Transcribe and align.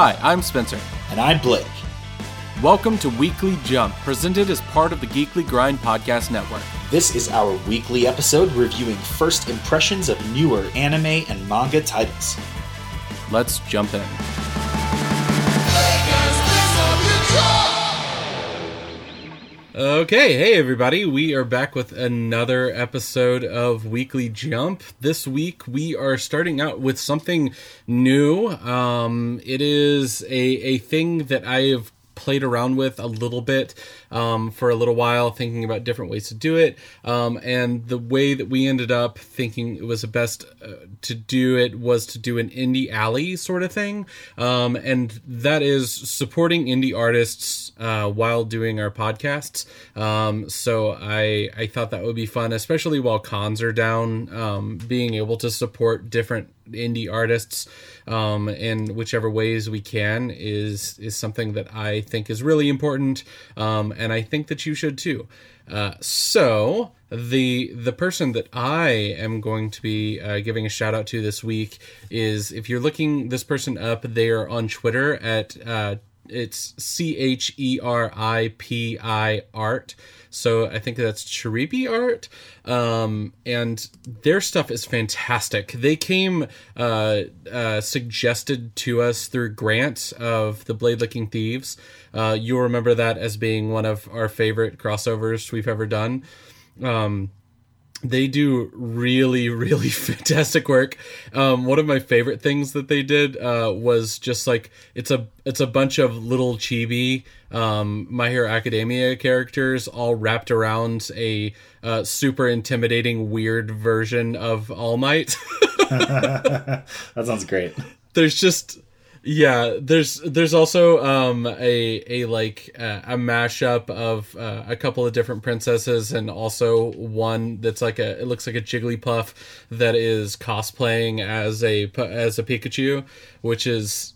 Hi, 0.00 0.16
I'm 0.22 0.42
Spencer. 0.42 0.78
And 1.10 1.18
I'm 1.18 1.40
Blake. 1.40 1.66
Welcome 2.62 2.98
to 2.98 3.08
Weekly 3.08 3.58
Jump, 3.64 3.92
presented 3.96 4.48
as 4.48 4.60
part 4.60 4.92
of 4.92 5.00
the 5.00 5.08
Geekly 5.08 5.44
Grind 5.44 5.80
Podcast 5.80 6.30
Network. 6.30 6.62
This 6.88 7.16
is 7.16 7.28
our 7.30 7.58
weekly 7.66 8.06
episode 8.06 8.52
reviewing 8.52 8.94
first 8.94 9.48
impressions 9.48 10.08
of 10.08 10.32
newer 10.32 10.70
anime 10.76 11.24
and 11.28 11.48
manga 11.48 11.80
titles. 11.82 12.38
Let's 13.32 13.58
jump 13.66 13.92
in. 13.92 14.37
Okay, 19.78 20.36
hey 20.36 20.54
everybody, 20.54 21.04
we 21.04 21.34
are 21.34 21.44
back 21.44 21.76
with 21.76 21.92
another 21.92 22.68
episode 22.74 23.44
of 23.44 23.86
Weekly 23.86 24.28
Jump. 24.28 24.82
This 25.00 25.24
week 25.24 25.68
we 25.68 25.94
are 25.94 26.18
starting 26.18 26.60
out 26.60 26.80
with 26.80 26.98
something 26.98 27.54
new. 27.86 28.48
Um, 28.48 29.40
it 29.46 29.60
is 29.60 30.22
a, 30.22 30.34
a 30.34 30.78
thing 30.78 31.26
that 31.26 31.46
I 31.46 31.60
have 31.66 31.92
played 32.16 32.42
around 32.42 32.74
with 32.74 32.98
a 32.98 33.06
little 33.06 33.40
bit 33.40 33.72
um, 34.10 34.50
for 34.50 34.70
a 34.70 34.74
little 34.74 34.94
while, 34.94 35.30
thinking 35.30 35.64
about 35.64 35.84
different 35.84 36.10
ways 36.10 36.28
to 36.28 36.34
do 36.34 36.56
it. 36.56 36.78
Um, 37.04 37.38
and 37.42 37.86
the 37.88 37.98
way 37.98 38.34
that 38.34 38.48
we 38.48 38.66
ended 38.66 38.90
up 38.90 39.18
thinking 39.18 39.76
it 39.76 39.84
was 39.84 40.02
the 40.02 40.08
best 40.08 40.44
uh, 40.62 40.86
to 41.02 41.14
do 41.14 41.56
it 41.56 41.78
was 41.78 42.06
to 42.06 42.18
do 42.18 42.38
an 42.38 42.50
indie 42.50 42.90
alley 42.90 43.36
sort 43.36 43.62
of 43.62 43.72
thing. 43.72 44.06
Um, 44.36 44.76
and 44.76 45.20
that 45.26 45.62
is 45.62 45.92
supporting 45.92 46.66
indie 46.66 46.96
artists 46.96 47.72
uh, 47.78 48.08
while 48.08 48.44
doing 48.44 48.80
our 48.80 48.90
podcasts. 48.90 49.66
Um, 49.96 50.48
so 50.48 50.92
I, 50.92 51.50
I 51.56 51.66
thought 51.66 51.90
that 51.90 52.02
would 52.02 52.16
be 52.16 52.26
fun, 52.26 52.52
especially 52.52 53.00
while 53.00 53.18
cons 53.18 53.62
are 53.62 53.72
down, 53.72 54.34
um, 54.34 54.78
being 54.78 55.14
able 55.14 55.36
to 55.38 55.50
support 55.50 56.10
different 56.10 56.52
indie 56.72 57.10
artists 57.12 57.68
um, 58.06 58.48
in 58.48 58.94
whichever 58.94 59.28
ways 59.28 59.68
we 59.68 59.80
can 59.80 60.30
is 60.30 60.98
is 60.98 61.16
something 61.16 61.52
that 61.52 61.74
I 61.74 62.00
think 62.00 62.30
is 62.30 62.42
really 62.42 62.68
important. 62.68 63.24
Um, 63.56 63.92
and 63.98 64.12
I 64.12 64.22
think 64.22 64.46
that 64.46 64.64
you 64.64 64.74
should 64.74 64.96
too. 64.96 65.26
Uh, 65.70 65.94
so 66.00 66.92
the 67.10 67.72
the 67.74 67.92
person 67.92 68.32
that 68.32 68.48
I 68.52 68.88
am 68.88 69.40
going 69.40 69.70
to 69.70 69.82
be 69.82 70.20
uh, 70.20 70.40
giving 70.40 70.64
a 70.66 70.70
shout 70.70 70.94
out 70.94 71.06
to 71.08 71.20
this 71.20 71.42
week 71.42 71.78
is 72.10 72.52
if 72.52 72.68
you're 72.68 72.80
looking 72.80 73.28
this 73.28 73.44
person 73.44 73.76
up, 73.76 74.02
they 74.02 74.30
are 74.30 74.48
on 74.48 74.68
Twitter 74.68 75.16
at 75.16 75.56
uh, 75.66 75.96
it's 76.28 76.74
C 76.78 77.16
H 77.16 77.54
E 77.56 77.80
R 77.82 78.12
I 78.14 78.52
P 78.58 78.98
I 79.02 79.42
art. 79.52 79.94
So 80.30 80.66
I 80.66 80.78
think 80.78 80.96
that's 80.96 81.24
Chiripi 81.24 81.90
art. 81.90 82.28
Um, 82.64 83.32
and 83.46 83.88
their 84.22 84.40
stuff 84.40 84.70
is 84.70 84.84
fantastic. 84.84 85.72
They 85.72 85.96
came 85.96 86.46
uh, 86.76 87.22
uh, 87.50 87.80
suggested 87.80 88.76
to 88.76 89.02
us 89.02 89.26
through 89.26 89.50
Grant 89.50 90.12
of 90.18 90.64
the 90.66 90.74
Blade 90.74 91.00
Licking 91.00 91.28
Thieves. 91.28 91.76
Uh, 92.12 92.36
you'll 92.38 92.60
remember 92.60 92.94
that 92.94 93.18
as 93.18 93.36
being 93.36 93.70
one 93.70 93.84
of 93.84 94.08
our 94.12 94.28
favorite 94.28 94.78
crossovers 94.78 95.52
we've 95.52 95.68
ever 95.68 95.86
done. 95.86 96.24
Um, 96.82 97.30
they 98.02 98.28
do 98.28 98.70
really 98.74 99.48
really 99.48 99.88
fantastic 100.08 100.68
work. 100.68 100.96
Um, 101.32 101.64
one 101.64 101.78
of 101.78 101.86
my 101.86 101.98
favorite 101.98 102.40
things 102.40 102.72
that 102.72 102.88
they 102.88 103.02
did 103.02 103.36
uh, 103.36 103.72
was 103.76 104.18
just 104.18 104.46
like 104.46 104.70
it's 104.94 105.10
a 105.10 105.26
it's 105.44 105.60
a 105.60 105.66
bunch 105.66 105.98
of 105.98 106.16
little 106.24 106.56
chibi 106.56 107.24
um, 107.50 108.06
my 108.10 108.28
hero 108.28 108.48
academia 108.48 109.16
characters 109.16 109.88
all 109.88 110.14
wrapped 110.14 110.50
around 110.50 111.10
a 111.16 111.54
uh, 111.82 112.04
super 112.04 112.46
intimidating 112.48 113.30
weird 113.30 113.70
version 113.70 114.36
of 114.36 114.70
all 114.70 114.96
might. 114.96 115.36
That 115.88 116.84
sounds 117.24 117.44
great. 117.46 117.74
There's 118.12 118.34
just 118.34 118.78
yeah, 119.22 119.76
there's 119.80 120.20
there's 120.20 120.54
also 120.54 121.04
um, 121.04 121.46
a 121.46 122.02
a 122.06 122.24
like 122.26 122.70
uh, 122.78 123.00
a 123.04 123.16
mashup 123.16 123.90
of 123.90 124.34
uh, 124.36 124.64
a 124.66 124.76
couple 124.76 125.06
of 125.06 125.12
different 125.12 125.42
princesses 125.42 126.12
and 126.12 126.30
also 126.30 126.92
one 126.92 127.60
that's 127.60 127.82
like 127.82 127.98
a 127.98 128.20
it 128.20 128.26
looks 128.26 128.46
like 128.46 128.56
a 128.56 128.60
Jigglypuff 128.60 129.34
that 129.70 129.94
is 129.94 130.36
cosplaying 130.36 131.20
as 131.20 131.64
a 131.64 131.90
as 131.98 132.38
a 132.38 132.42
Pikachu, 132.42 133.04
which 133.42 133.66
is 133.66 134.14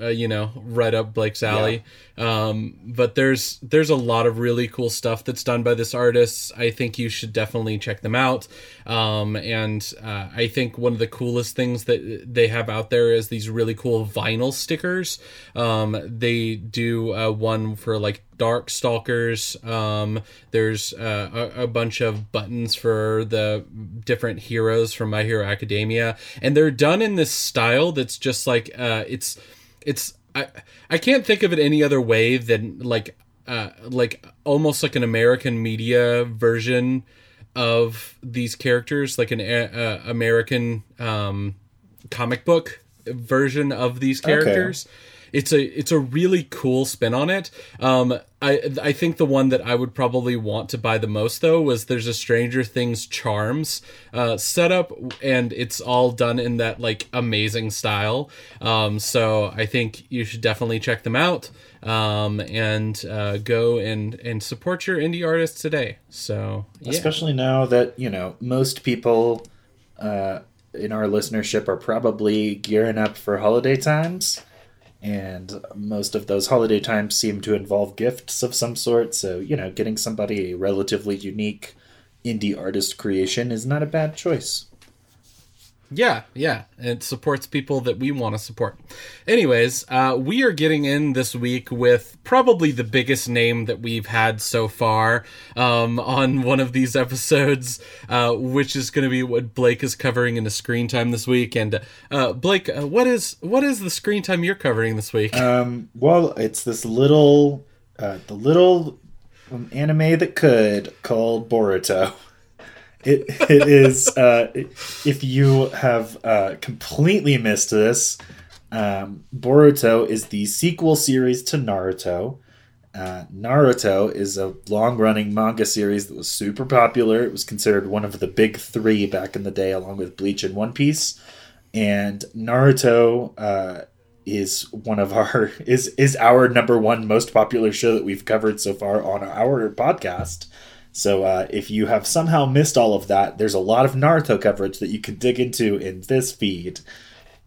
uh, 0.00 0.08
you 0.08 0.28
know 0.28 0.50
right 0.56 0.94
up 0.94 1.14
Blake's 1.14 1.42
alley. 1.42 1.84
Um, 2.18 2.78
but 2.84 3.14
there's 3.14 3.58
there's 3.62 3.90
a 3.90 3.96
lot 3.96 4.26
of 4.26 4.38
really 4.38 4.68
cool 4.68 4.90
stuff 4.90 5.24
that's 5.24 5.44
done 5.44 5.62
by 5.62 5.74
this 5.74 5.94
artist. 5.94 6.52
I 6.56 6.70
think 6.70 6.98
you 6.98 7.08
should 7.08 7.32
definitely 7.32 7.78
check 7.78 8.00
them 8.00 8.14
out. 8.14 8.46
Um, 8.86 9.36
and 9.36 9.92
uh, 10.02 10.28
I 10.34 10.48
think 10.48 10.76
one 10.76 10.92
of 10.92 10.98
the 10.98 11.06
coolest 11.06 11.56
things 11.56 11.84
that 11.84 12.24
they 12.26 12.48
have 12.48 12.68
out 12.68 12.90
there 12.90 13.12
is 13.12 13.28
these 13.28 13.48
really 13.48 13.74
cool 13.74 14.06
vinyl 14.06 14.52
stickers. 14.52 15.18
Um, 15.54 15.98
they 16.04 16.56
do 16.56 17.14
uh, 17.14 17.30
one 17.30 17.76
for 17.76 17.98
like 17.98 18.24
Dark 18.36 18.70
Stalkers. 18.70 19.56
Um, 19.62 20.20
there's 20.50 20.92
uh, 20.94 21.50
a, 21.56 21.62
a, 21.62 21.66
bunch 21.66 22.00
of 22.00 22.32
buttons 22.32 22.74
for 22.74 23.24
the 23.24 23.64
different 24.04 24.40
heroes 24.40 24.92
from 24.92 25.10
My 25.10 25.22
Hero 25.22 25.46
Academia, 25.46 26.16
and 26.40 26.56
they're 26.56 26.72
done 26.72 27.02
in 27.02 27.14
this 27.14 27.30
style 27.30 27.92
that's 27.92 28.18
just 28.18 28.46
like 28.46 28.70
uh, 28.76 29.04
it's 29.06 29.38
it's 29.80 30.14
I 30.34 30.46
I 30.90 30.98
can't 30.98 31.24
think 31.24 31.42
of 31.42 31.52
it 31.52 31.58
any 31.58 31.82
other 31.82 32.00
way 32.00 32.36
than 32.36 32.78
like 32.78 33.16
uh, 33.46 33.70
like 33.82 34.26
almost 34.44 34.82
like 34.82 34.96
an 34.96 35.02
American 35.02 35.62
media 35.62 36.24
version 36.24 37.04
of 37.54 38.18
these 38.22 38.54
characters, 38.54 39.18
like 39.18 39.30
an 39.30 39.40
uh, 39.40 40.02
American 40.06 40.84
um, 40.98 41.56
comic 42.10 42.44
book 42.44 42.82
version 43.06 43.72
of 43.72 44.00
these 44.00 44.20
characters. 44.20 44.86
Okay 44.86 44.96
it's 45.32 45.52
a 45.52 45.62
it's 45.62 45.90
a 45.90 45.98
really 45.98 46.44
cool 46.44 46.84
spin 46.84 47.14
on 47.14 47.30
it. 47.30 47.50
Um, 47.80 48.18
I 48.40 48.60
I 48.82 48.92
think 48.92 49.16
the 49.16 49.26
one 49.26 49.48
that 49.48 49.66
I 49.66 49.74
would 49.74 49.94
probably 49.94 50.36
want 50.36 50.68
to 50.70 50.78
buy 50.78 50.98
the 50.98 51.06
most 51.06 51.40
though 51.40 51.60
was 51.60 51.86
there's 51.86 52.06
a 52.06 52.14
Stranger 52.14 52.62
Things 52.62 53.06
charms 53.06 53.82
uh, 54.12 54.36
setup, 54.36 54.92
and 55.22 55.52
it's 55.52 55.80
all 55.80 56.12
done 56.12 56.38
in 56.38 56.58
that 56.58 56.80
like 56.80 57.08
amazing 57.12 57.70
style. 57.70 58.30
Um, 58.60 58.98
so 58.98 59.52
I 59.56 59.66
think 59.66 60.04
you 60.10 60.24
should 60.24 60.42
definitely 60.42 60.80
check 60.80 61.02
them 61.02 61.16
out 61.16 61.50
um, 61.82 62.40
and 62.40 63.02
uh, 63.06 63.38
go 63.38 63.78
and 63.78 64.14
and 64.16 64.42
support 64.42 64.86
your 64.86 64.98
indie 64.98 65.26
artists 65.26 65.60
today. 65.62 65.98
So 66.10 66.66
yeah. 66.80 66.90
especially 66.90 67.32
now 67.32 67.64
that 67.66 67.98
you 67.98 68.10
know 68.10 68.36
most 68.40 68.82
people. 68.82 69.46
Uh, 69.98 70.40
in 70.74 70.90
our 70.90 71.04
listenership 71.04 71.68
are 71.68 71.76
probably 71.76 72.54
gearing 72.54 72.96
up 72.96 73.14
for 73.14 73.36
holiday 73.38 73.76
times 73.76 74.40
and 75.02 75.64
most 75.74 76.14
of 76.14 76.28
those 76.28 76.46
holiday 76.46 76.78
times 76.78 77.16
seem 77.16 77.40
to 77.40 77.54
involve 77.54 77.96
gifts 77.96 78.42
of 78.42 78.54
some 78.54 78.76
sort. 78.76 79.14
So, 79.14 79.40
you 79.40 79.56
know, 79.56 79.70
getting 79.70 79.96
somebody 79.96 80.52
a 80.52 80.56
relatively 80.56 81.16
unique 81.16 81.74
indie 82.24 82.56
artist 82.56 82.96
creation 82.98 83.50
is 83.50 83.66
not 83.66 83.82
a 83.82 83.86
bad 83.86 84.16
choice. 84.16 84.66
Yeah, 85.94 86.22
yeah. 86.34 86.64
It 86.78 87.02
supports 87.02 87.46
people 87.46 87.80
that 87.82 87.98
we 87.98 88.10
want 88.10 88.34
to 88.34 88.38
support. 88.38 88.78
Anyways, 89.26 89.84
uh, 89.88 90.16
we 90.18 90.42
are 90.42 90.52
getting 90.52 90.84
in 90.84 91.12
this 91.12 91.34
week 91.34 91.70
with 91.70 92.16
probably 92.24 92.72
the 92.72 92.84
biggest 92.84 93.28
name 93.28 93.66
that 93.66 93.80
we've 93.80 94.06
had 94.06 94.40
so 94.40 94.68
far 94.68 95.24
um, 95.56 95.98
on 96.00 96.42
one 96.42 96.60
of 96.60 96.72
these 96.72 96.96
episodes, 96.96 97.80
uh, 98.08 98.32
which 98.32 98.74
is 98.74 98.90
going 98.90 99.04
to 99.04 99.10
be 99.10 99.22
what 99.22 99.54
Blake 99.54 99.82
is 99.82 99.94
covering 99.94 100.36
in 100.36 100.44
the 100.44 100.50
screen 100.50 100.88
time 100.88 101.10
this 101.10 101.26
week. 101.26 101.56
And 101.56 101.80
uh, 102.10 102.32
Blake, 102.32 102.68
uh, 102.68 102.86
what 102.86 103.06
is 103.06 103.36
what 103.40 103.62
is 103.64 103.80
the 103.80 103.90
screen 103.90 104.22
time 104.22 104.44
you're 104.44 104.54
covering 104.54 104.96
this 104.96 105.12
week? 105.12 105.36
Um, 105.36 105.90
well, 105.94 106.32
it's 106.32 106.64
this 106.64 106.84
little, 106.84 107.64
uh, 107.98 108.18
the 108.26 108.34
little 108.34 108.98
anime 109.72 110.18
that 110.18 110.34
could 110.34 110.94
called 111.02 111.48
Boruto. 111.48 112.14
It 113.04 113.24
it 113.50 113.68
is 113.68 114.08
uh, 114.16 114.52
if 114.54 115.24
you 115.24 115.66
have 115.70 116.22
uh, 116.24 116.56
completely 116.60 117.36
missed 117.38 117.70
this, 117.70 118.18
um, 118.70 119.24
Boruto 119.36 120.06
is 120.06 120.26
the 120.26 120.46
sequel 120.46 120.96
series 120.96 121.42
to 121.44 121.56
Naruto. 121.58 122.38
Uh, 122.94 123.24
Naruto 123.34 124.14
is 124.14 124.36
a 124.36 124.54
long 124.68 124.98
running 124.98 125.32
manga 125.32 125.64
series 125.64 126.08
that 126.08 126.16
was 126.16 126.30
super 126.30 126.64
popular. 126.64 127.22
It 127.24 127.32
was 127.32 127.44
considered 127.44 127.86
one 127.86 128.04
of 128.04 128.20
the 128.20 128.26
big 128.26 128.58
three 128.58 129.06
back 129.06 129.34
in 129.34 129.44
the 129.44 129.50
day, 129.50 129.72
along 129.72 129.96
with 129.96 130.16
Bleach 130.16 130.44
and 130.44 130.54
One 130.54 130.72
Piece. 130.72 131.20
And 131.74 132.22
Naruto 132.36 133.32
uh, 133.38 133.86
is 134.26 134.70
one 134.72 134.98
of 134.98 135.12
our 135.12 135.50
is 135.66 135.88
is 135.98 136.16
our 136.16 136.48
number 136.48 136.78
one 136.78 137.06
most 137.06 137.32
popular 137.32 137.72
show 137.72 137.94
that 137.94 138.04
we've 138.04 138.24
covered 138.24 138.60
so 138.60 138.74
far 138.74 139.02
on 139.02 139.22
our 139.24 139.70
podcast. 139.70 140.46
So 140.92 141.24
uh, 141.24 141.46
if 141.50 141.70
you 141.70 141.86
have 141.86 142.06
somehow 142.06 142.46
missed 142.46 142.76
all 142.76 142.94
of 142.94 143.08
that, 143.08 143.38
there's 143.38 143.54
a 143.54 143.58
lot 143.58 143.84
of 143.84 143.92
Naruto 143.92 144.40
coverage 144.40 144.78
that 144.78 144.90
you 144.90 145.00
can 145.00 145.16
dig 145.16 145.40
into 145.40 145.76
in 145.76 146.02
this 146.02 146.32
feed. 146.32 146.80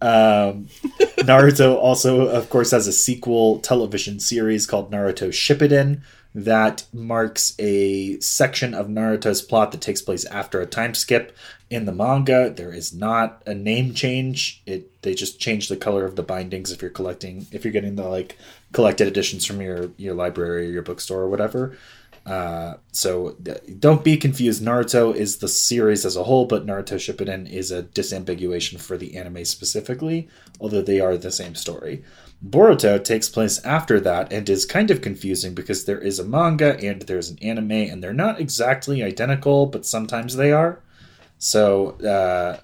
Um, 0.02 0.68
Naruto 1.20 1.76
also, 1.76 2.28
of 2.28 2.50
course, 2.50 2.72
has 2.72 2.88
a 2.88 2.94
sequel 2.94 3.60
television 3.60 4.20
series 4.20 4.66
called 4.66 4.92
Naruto 4.92 5.30
Shippuden, 5.30 6.02
that 6.36 6.84
marks 6.92 7.56
a 7.60 8.20
section 8.20 8.74
of 8.74 8.88
Naruto's 8.88 9.42
plot 9.42 9.72
that 9.72 9.80
takes 9.80 10.02
place 10.02 10.26
after 10.26 10.60
a 10.60 10.66
time 10.66 10.94
skip. 10.94 11.36
In 11.70 11.86
the 11.86 11.94
manga, 11.94 12.50
there 12.50 12.74
is 12.74 12.94
not 12.94 13.42
a 13.48 13.56
name 13.56 13.94
change. 13.94 14.62
It 14.66 15.02
they 15.02 15.16
just 15.16 15.40
change 15.40 15.70
the 15.70 15.78
color 15.78 16.06
of 16.06 16.18
the 16.18 16.24
bindings 16.24 16.72
if 16.72 16.82
you're 16.82 16.92
collecting 16.92 17.48
if 17.52 17.64
you're 17.64 17.72
getting 17.72 17.96
the 17.96 18.08
like 18.08 18.38
collected 18.74 19.08
editions 19.08 19.46
from 19.46 19.62
your 19.62 19.90
your 19.98 20.14
library 20.14 20.68
or 20.68 20.72
your 20.72 20.82
bookstore 20.84 21.22
or 21.22 21.30
whatever. 21.30 21.78
Uh, 22.26 22.76
so 22.92 23.38
don't 23.80 24.04
be 24.04 24.18
confused. 24.18 24.64
Naruto 24.64 25.14
is 25.14 25.38
the 25.38 25.48
series 25.48 26.06
as 26.06 26.16
a 26.16 26.24
whole, 26.24 26.46
but 26.46 26.66
Naruto 26.66 26.96
Shippuden 26.96 27.48
is 27.50 27.72
a 27.72 27.84
disambiguation 27.84 28.80
for 28.80 28.98
the 28.98 29.16
anime 29.16 29.46
specifically, 29.46 30.28
although 30.60 30.82
they 30.82 31.00
are 31.00 31.18
the 31.18 31.32
same 31.32 31.54
story. 31.54 32.04
Boruto 32.44 33.04
takes 33.04 33.30
place 33.30 33.64
after 33.64 34.00
that 34.00 34.34
and 34.34 34.50
is 34.50 34.66
kind 34.66 34.90
of 34.92 35.02
confusing 35.02 35.54
because 35.54 35.86
there 35.86 36.00
is 36.00 36.20
a 36.20 36.26
manga 36.26 36.78
and 36.80 37.04
there's 37.04 37.30
an 37.30 37.38
anime, 37.42 37.72
and 37.72 38.04
they're 38.04 38.14
not 38.14 38.40
exactly 38.40 39.04
identical, 39.04 39.68
but 39.68 39.86
sometimes 39.86 40.36
they 40.36 40.52
are. 40.52 40.82
So 41.38 41.92
uh, 42.02 42.60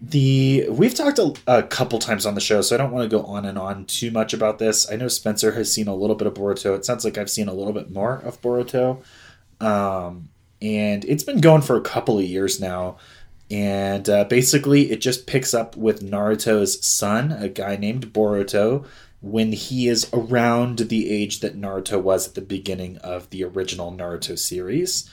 the 0.00 0.66
we've 0.70 0.94
talked 0.94 1.18
a, 1.18 1.34
a, 1.46 1.62
couple 1.62 1.98
times 1.98 2.24
on 2.24 2.34
the 2.34 2.40
show, 2.40 2.62
so 2.62 2.74
I 2.74 2.78
don't 2.78 2.90
want 2.90 3.08
to 3.10 3.16
go 3.16 3.22
on 3.24 3.44
and 3.44 3.58
on 3.58 3.84
too 3.84 4.10
much 4.10 4.32
about 4.32 4.58
this. 4.58 4.90
I 4.90 4.96
know 4.96 5.08
Spencer 5.08 5.52
has 5.52 5.72
seen 5.72 5.88
a 5.88 5.94
little 5.94 6.16
bit 6.16 6.26
of 6.26 6.34
Boruto. 6.34 6.74
It 6.74 6.84
sounds 6.86 7.04
like 7.04 7.18
I've 7.18 7.30
seen 7.30 7.48
a 7.48 7.52
little 7.52 7.74
bit 7.74 7.90
more 7.90 8.16
of 8.16 8.40
Boruto, 8.40 9.02
um, 9.60 10.30
and 10.62 11.04
it's 11.04 11.22
been 11.22 11.40
going 11.40 11.60
for 11.60 11.76
a 11.76 11.82
couple 11.82 12.18
of 12.18 12.24
years 12.24 12.60
now. 12.60 12.96
And 13.50 14.08
uh, 14.08 14.24
basically, 14.24 14.92
it 14.92 15.00
just 15.00 15.26
picks 15.26 15.52
up 15.52 15.76
with 15.76 16.02
Naruto's 16.02 16.84
son, 16.86 17.32
a 17.32 17.48
guy 17.48 17.76
named 17.76 18.12
Boruto, 18.12 18.86
when 19.20 19.52
he 19.52 19.88
is 19.88 20.08
around 20.12 20.78
the 20.78 21.10
age 21.10 21.40
that 21.40 21.60
Naruto 21.60 22.00
was 22.00 22.28
at 22.28 22.34
the 22.34 22.40
beginning 22.40 22.96
of 22.98 23.28
the 23.30 23.44
original 23.44 23.92
Naruto 23.92 24.38
series. 24.38 25.10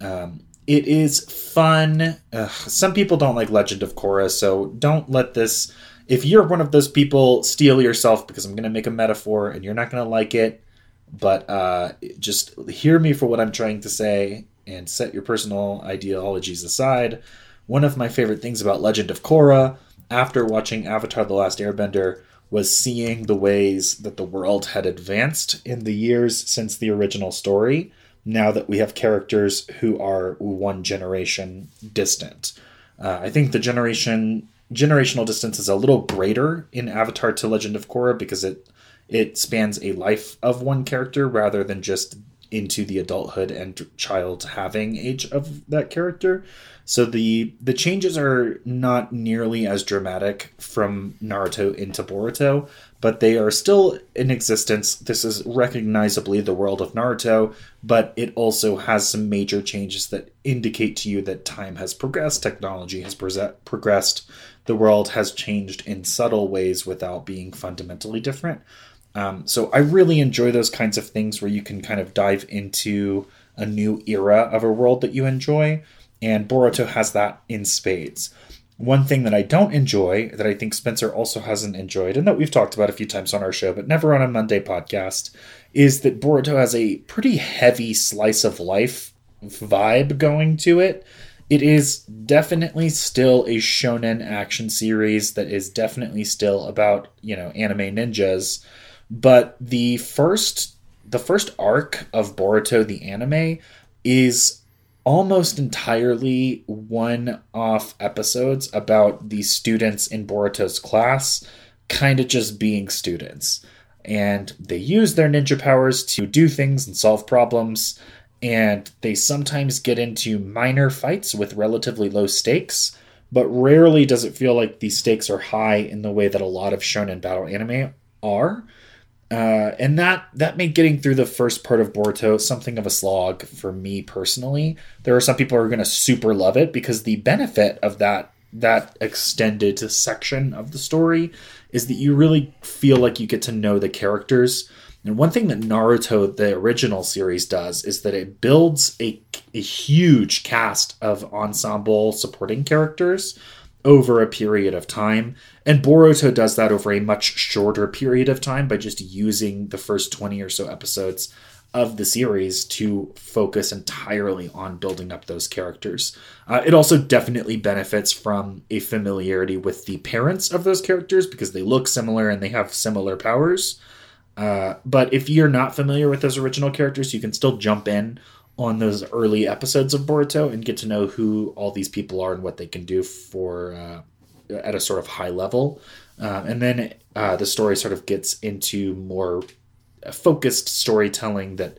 Um, 0.00 0.40
it 0.68 0.86
is 0.86 1.20
fun. 1.20 2.18
Ugh, 2.30 2.50
some 2.50 2.92
people 2.92 3.16
don't 3.16 3.34
like 3.34 3.50
Legend 3.50 3.82
of 3.82 3.94
Korra, 3.94 4.30
so 4.30 4.66
don't 4.66 5.10
let 5.10 5.32
this. 5.32 5.72
If 6.06 6.26
you're 6.26 6.46
one 6.46 6.60
of 6.60 6.72
those 6.72 6.88
people, 6.88 7.42
steel 7.42 7.80
yourself 7.80 8.26
because 8.26 8.44
I'm 8.44 8.52
going 8.52 8.64
to 8.64 8.68
make 8.68 8.86
a 8.86 8.90
metaphor 8.90 9.50
and 9.50 9.64
you're 9.64 9.72
not 9.72 9.90
going 9.90 10.04
to 10.04 10.08
like 10.08 10.34
it. 10.34 10.62
But 11.10 11.48
uh, 11.48 11.92
just 12.18 12.54
hear 12.68 12.98
me 12.98 13.14
for 13.14 13.24
what 13.24 13.40
I'm 13.40 13.50
trying 13.50 13.80
to 13.80 13.88
say 13.88 14.44
and 14.66 14.88
set 14.88 15.14
your 15.14 15.22
personal 15.22 15.80
ideologies 15.84 16.62
aside. 16.62 17.22
One 17.66 17.82
of 17.82 17.96
my 17.96 18.08
favorite 18.08 18.42
things 18.42 18.60
about 18.60 18.82
Legend 18.82 19.10
of 19.10 19.22
Korra, 19.22 19.78
after 20.10 20.44
watching 20.44 20.86
Avatar 20.86 21.24
The 21.24 21.32
Last 21.32 21.60
Airbender, 21.60 22.20
was 22.50 22.76
seeing 22.76 23.22
the 23.22 23.34
ways 23.34 23.96
that 23.98 24.18
the 24.18 24.24
world 24.24 24.66
had 24.66 24.84
advanced 24.84 25.66
in 25.66 25.84
the 25.84 25.94
years 25.94 26.46
since 26.46 26.76
the 26.76 26.90
original 26.90 27.32
story 27.32 27.90
now 28.28 28.52
that 28.52 28.68
we 28.68 28.76
have 28.76 28.94
characters 28.94 29.66
who 29.80 29.98
are 29.98 30.34
one 30.34 30.84
generation 30.84 31.68
distant. 31.94 32.52
Uh, 32.98 33.18
I 33.22 33.30
think 33.30 33.52
the 33.52 33.58
generation 33.58 34.48
generational 34.70 35.24
distance 35.24 35.58
is 35.58 35.68
a 35.68 35.74
little 35.74 36.02
greater 36.02 36.68
in 36.70 36.88
Avatar 36.88 37.32
to 37.32 37.48
Legend 37.48 37.74
of 37.74 37.88
Korra 37.88 38.16
because 38.16 38.44
it 38.44 38.68
it 39.08 39.38
spans 39.38 39.82
a 39.82 39.92
life 39.92 40.36
of 40.42 40.60
one 40.60 40.84
character 40.84 41.26
rather 41.26 41.64
than 41.64 41.80
just 41.80 42.18
into 42.50 42.84
the 42.84 42.98
adulthood 42.98 43.50
and 43.50 43.86
child 43.96 44.44
having 44.44 44.96
age 44.96 45.30
of 45.30 45.68
that 45.68 45.90
character. 45.90 46.44
So 46.84 47.04
the 47.04 47.52
the 47.60 47.74
changes 47.74 48.16
are 48.16 48.60
not 48.64 49.12
nearly 49.12 49.66
as 49.66 49.82
dramatic 49.82 50.54
from 50.56 51.16
Naruto 51.22 51.74
into 51.74 52.02
Boruto, 52.02 52.66
but 53.02 53.20
they 53.20 53.36
are 53.36 53.50
still 53.50 53.98
in 54.16 54.30
existence. 54.30 54.94
This 54.96 55.22
is 55.22 55.44
recognizably 55.44 56.40
the 56.40 56.54
world 56.54 56.80
of 56.80 56.94
Naruto, 56.94 57.54
but 57.82 58.14
it 58.16 58.32
also 58.34 58.76
has 58.76 59.06
some 59.06 59.28
major 59.28 59.60
changes 59.60 60.06
that 60.08 60.32
indicate 60.44 60.96
to 60.96 61.10
you 61.10 61.20
that 61.22 61.44
time 61.44 61.76
has 61.76 61.92
progressed, 61.92 62.42
technology 62.42 63.02
has 63.02 63.14
progressed, 63.14 64.30
the 64.64 64.74
world 64.74 65.10
has 65.10 65.32
changed 65.32 65.86
in 65.86 66.04
subtle 66.04 66.48
ways 66.48 66.86
without 66.86 67.26
being 67.26 67.52
fundamentally 67.52 68.20
different. 68.20 68.62
Um, 69.14 69.46
so 69.46 69.70
I 69.70 69.78
really 69.78 70.20
enjoy 70.20 70.52
those 70.52 70.70
kinds 70.70 70.96
of 70.98 71.08
things 71.08 71.40
where 71.42 71.50
you 71.50 71.62
can 71.62 71.82
kind 71.82 71.98
of 71.98 72.14
dive 72.14 72.44
into 72.48 73.26
a 73.56 73.66
new 73.66 74.02
era 74.06 74.42
of 74.52 74.62
a 74.62 74.72
world 74.72 75.00
that 75.00 75.12
you 75.12 75.26
enjoy 75.26 75.82
and 76.20 76.48
Boruto 76.48 76.86
has 76.86 77.12
that 77.12 77.42
in 77.48 77.64
spades. 77.64 78.34
One 78.76 79.04
thing 79.04 79.24
that 79.24 79.34
I 79.34 79.42
don't 79.42 79.74
enjoy, 79.74 80.28
that 80.30 80.46
I 80.46 80.54
think 80.54 80.72
Spencer 80.72 81.12
also 81.12 81.40
hasn't 81.40 81.74
enjoyed, 81.74 82.16
and 82.16 82.26
that 82.26 82.38
we've 82.38 82.50
talked 82.50 82.74
about 82.74 82.90
a 82.90 82.92
few 82.92 83.06
times 83.06 83.34
on 83.34 83.42
our 83.42 83.52
show, 83.52 83.72
but 83.72 83.88
never 83.88 84.14
on 84.14 84.22
a 84.22 84.28
Monday 84.28 84.60
podcast, 84.60 85.30
is 85.74 86.02
that 86.02 86.20
Boruto 86.20 86.56
has 86.56 86.74
a 86.74 86.98
pretty 86.98 87.36
heavy 87.36 87.92
slice 87.92 88.44
of 88.44 88.60
life 88.60 89.12
vibe 89.44 90.18
going 90.18 90.56
to 90.58 90.78
it. 90.78 91.04
It 91.50 91.62
is 91.62 92.00
definitely 92.00 92.88
still 92.90 93.44
a 93.44 93.56
shonen 93.56 94.24
action 94.24 94.70
series 94.70 95.34
that 95.34 95.48
is 95.48 95.70
definitely 95.70 96.24
still 96.24 96.66
about, 96.66 97.08
you 97.20 97.34
know, 97.34 97.48
anime 97.50 97.96
ninjas, 97.96 98.64
but 99.10 99.56
the 99.60 99.96
first 99.98 100.76
the 101.04 101.18
first 101.18 101.50
arc 101.58 102.06
of 102.12 102.36
Boruto 102.36 102.86
the 102.86 103.02
anime 103.02 103.58
is 104.04 104.60
almost 105.04 105.58
entirely 105.58 106.62
one 106.66 107.40
off 107.54 107.94
episodes 107.98 108.68
about 108.74 109.30
the 109.30 109.42
students 109.42 110.06
in 110.06 110.26
Boruto's 110.26 110.78
class 110.78 111.42
kind 111.88 112.20
of 112.20 112.28
just 112.28 112.58
being 112.58 112.88
students. 112.88 113.64
And 114.04 114.52
they 114.60 114.76
use 114.76 115.14
their 115.14 115.28
ninja 115.28 115.58
powers 115.58 116.04
to 116.06 116.26
do 116.26 116.48
things 116.48 116.86
and 116.86 116.96
solve 116.96 117.26
problems. 117.26 117.98
And 118.42 118.90
they 119.00 119.14
sometimes 119.14 119.80
get 119.80 119.98
into 119.98 120.38
minor 120.38 120.90
fights 120.90 121.34
with 121.34 121.54
relatively 121.54 122.08
low 122.08 122.26
stakes, 122.26 122.96
but 123.32 123.46
rarely 123.48 124.06
does 124.06 124.24
it 124.24 124.36
feel 124.36 124.54
like 124.54 124.80
the 124.80 124.90
stakes 124.90 125.28
are 125.28 125.38
high 125.38 125.76
in 125.76 126.02
the 126.02 126.12
way 126.12 126.28
that 126.28 126.40
a 126.40 126.46
lot 126.46 126.72
of 126.72 126.80
shonen 126.80 127.20
battle 127.20 127.46
anime 127.46 127.94
are. 128.22 128.64
Uh, 129.30 129.74
and 129.78 129.98
that 129.98 130.26
that 130.32 130.56
made 130.56 130.74
getting 130.74 130.98
through 130.98 131.14
the 131.14 131.26
first 131.26 131.62
part 131.62 131.80
of 131.80 131.92
Boruto 131.92 132.40
something 132.40 132.78
of 132.78 132.86
a 132.86 132.90
slog 132.90 133.42
for 133.42 133.72
me 133.72 134.00
personally. 134.00 134.76
There 135.02 135.14
are 135.14 135.20
some 135.20 135.36
people 135.36 135.58
who 135.58 135.64
are 135.64 135.68
going 135.68 135.80
to 135.80 135.84
super 135.84 136.32
love 136.32 136.56
it 136.56 136.72
because 136.72 137.02
the 137.02 137.16
benefit 137.16 137.78
of 137.82 137.98
that 137.98 138.32
that 138.52 138.96
extended 139.00 139.78
section 139.90 140.54
of 140.54 140.70
the 140.70 140.78
story 140.78 141.30
is 141.70 141.86
that 141.88 141.94
you 141.94 142.14
really 142.14 142.54
feel 142.62 142.96
like 142.96 143.20
you 143.20 143.26
get 143.26 143.42
to 143.42 143.52
know 143.52 143.78
the 143.78 143.90
characters. 143.90 144.70
And 145.04 145.16
one 145.16 145.30
thing 145.30 145.48
that 145.48 145.60
Naruto, 145.60 146.34
the 146.34 146.54
original 146.54 147.02
series, 147.02 147.46
does 147.46 147.84
is 147.84 148.02
that 148.02 148.14
it 148.14 148.40
builds 148.40 148.96
a, 149.00 149.20
a 149.54 149.60
huge 149.60 150.42
cast 150.42 150.96
of 151.00 151.32
ensemble 151.32 152.12
supporting 152.12 152.64
characters 152.64 153.38
over 153.84 154.20
a 154.20 154.26
period 154.26 154.74
of 154.74 154.86
time. 154.86 155.36
And 155.64 155.82
Boruto 155.82 156.32
does 156.32 156.56
that 156.56 156.72
over 156.72 156.92
a 156.92 157.00
much 157.00 157.36
shorter 157.36 157.86
period 157.86 158.28
of 158.28 158.40
time 158.40 158.68
by 158.68 158.76
just 158.76 159.00
using 159.00 159.68
the 159.68 159.78
first 159.78 160.12
20 160.12 160.40
or 160.42 160.48
so 160.48 160.68
episodes 160.68 161.32
of 161.74 161.98
the 161.98 162.04
series 162.04 162.64
to 162.64 163.12
focus 163.14 163.72
entirely 163.72 164.50
on 164.54 164.78
building 164.78 165.12
up 165.12 165.26
those 165.26 165.46
characters. 165.46 166.16
Uh, 166.46 166.62
it 166.64 166.72
also 166.72 166.96
definitely 166.96 167.56
benefits 167.56 168.10
from 168.10 168.62
a 168.70 168.80
familiarity 168.80 169.56
with 169.56 169.84
the 169.84 169.98
parents 169.98 170.50
of 170.50 170.64
those 170.64 170.80
characters 170.80 171.26
because 171.26 171.52
they 171.52 171.62
look 171.62 171.86
similar 171.86 172.30
and 172.30 172.42
they 172.42 172.48
have 172.48 172.72
similar 172.72 173.16
powers. 173.16 173.78
Uh, 174.36 174.76
but 174.84 175.12
if 175.12 175.28
you're 175.28 175.48
not 175.48 175.74
familiar 175.74 176.08
with 176.08 176.22
those 176.22 176.38
original 176.38 176.70
characters, 176.70 177.12
you 177.12 177.20
can 177.20 177.32
still 177.32 177.58
jump 177.58 177.86
in 177.86 178.18
on 178.58 178.80
those 178.80 179.08
early 179.12 179.46
episodes 179.46 179.94
of 179.94 180.02
Boruto 180.02 180.52
and 180.52 180.64
get 180.64 180.76
to 180.78 180.88
know 180.88 181.06
who 181.06 181.52
all 181.56 181.70
these 181.70 181.88
people 181.88 182.20
are 182.20 182.34
and 182.34 182.42
what 182.42 182.56
they 182.56 182.66
can 182.66 182.84
do 182.84 183.04
for 183.04 183.72
uh, 183.72 184.02
at 184.52 184.74
a 184.74 184.80
sort 184.80 184.98
of 184.98 185.06
high 185.06 185.30
level. 185.30 185.80
Um, 186.18 186.46
and 186.46 186.60
then 186.60 186.94
uh, 187.14 187.36
the 187.36 187.46
story 187.46 187.76
sort 187.76 187.92
of 187.92 188.04
gets 188.04 188.38
into 188.40 188.94
more 188.94 189.44
focused 190.12 190.68
storytelling 190.68 191.56
that 191.56 191.78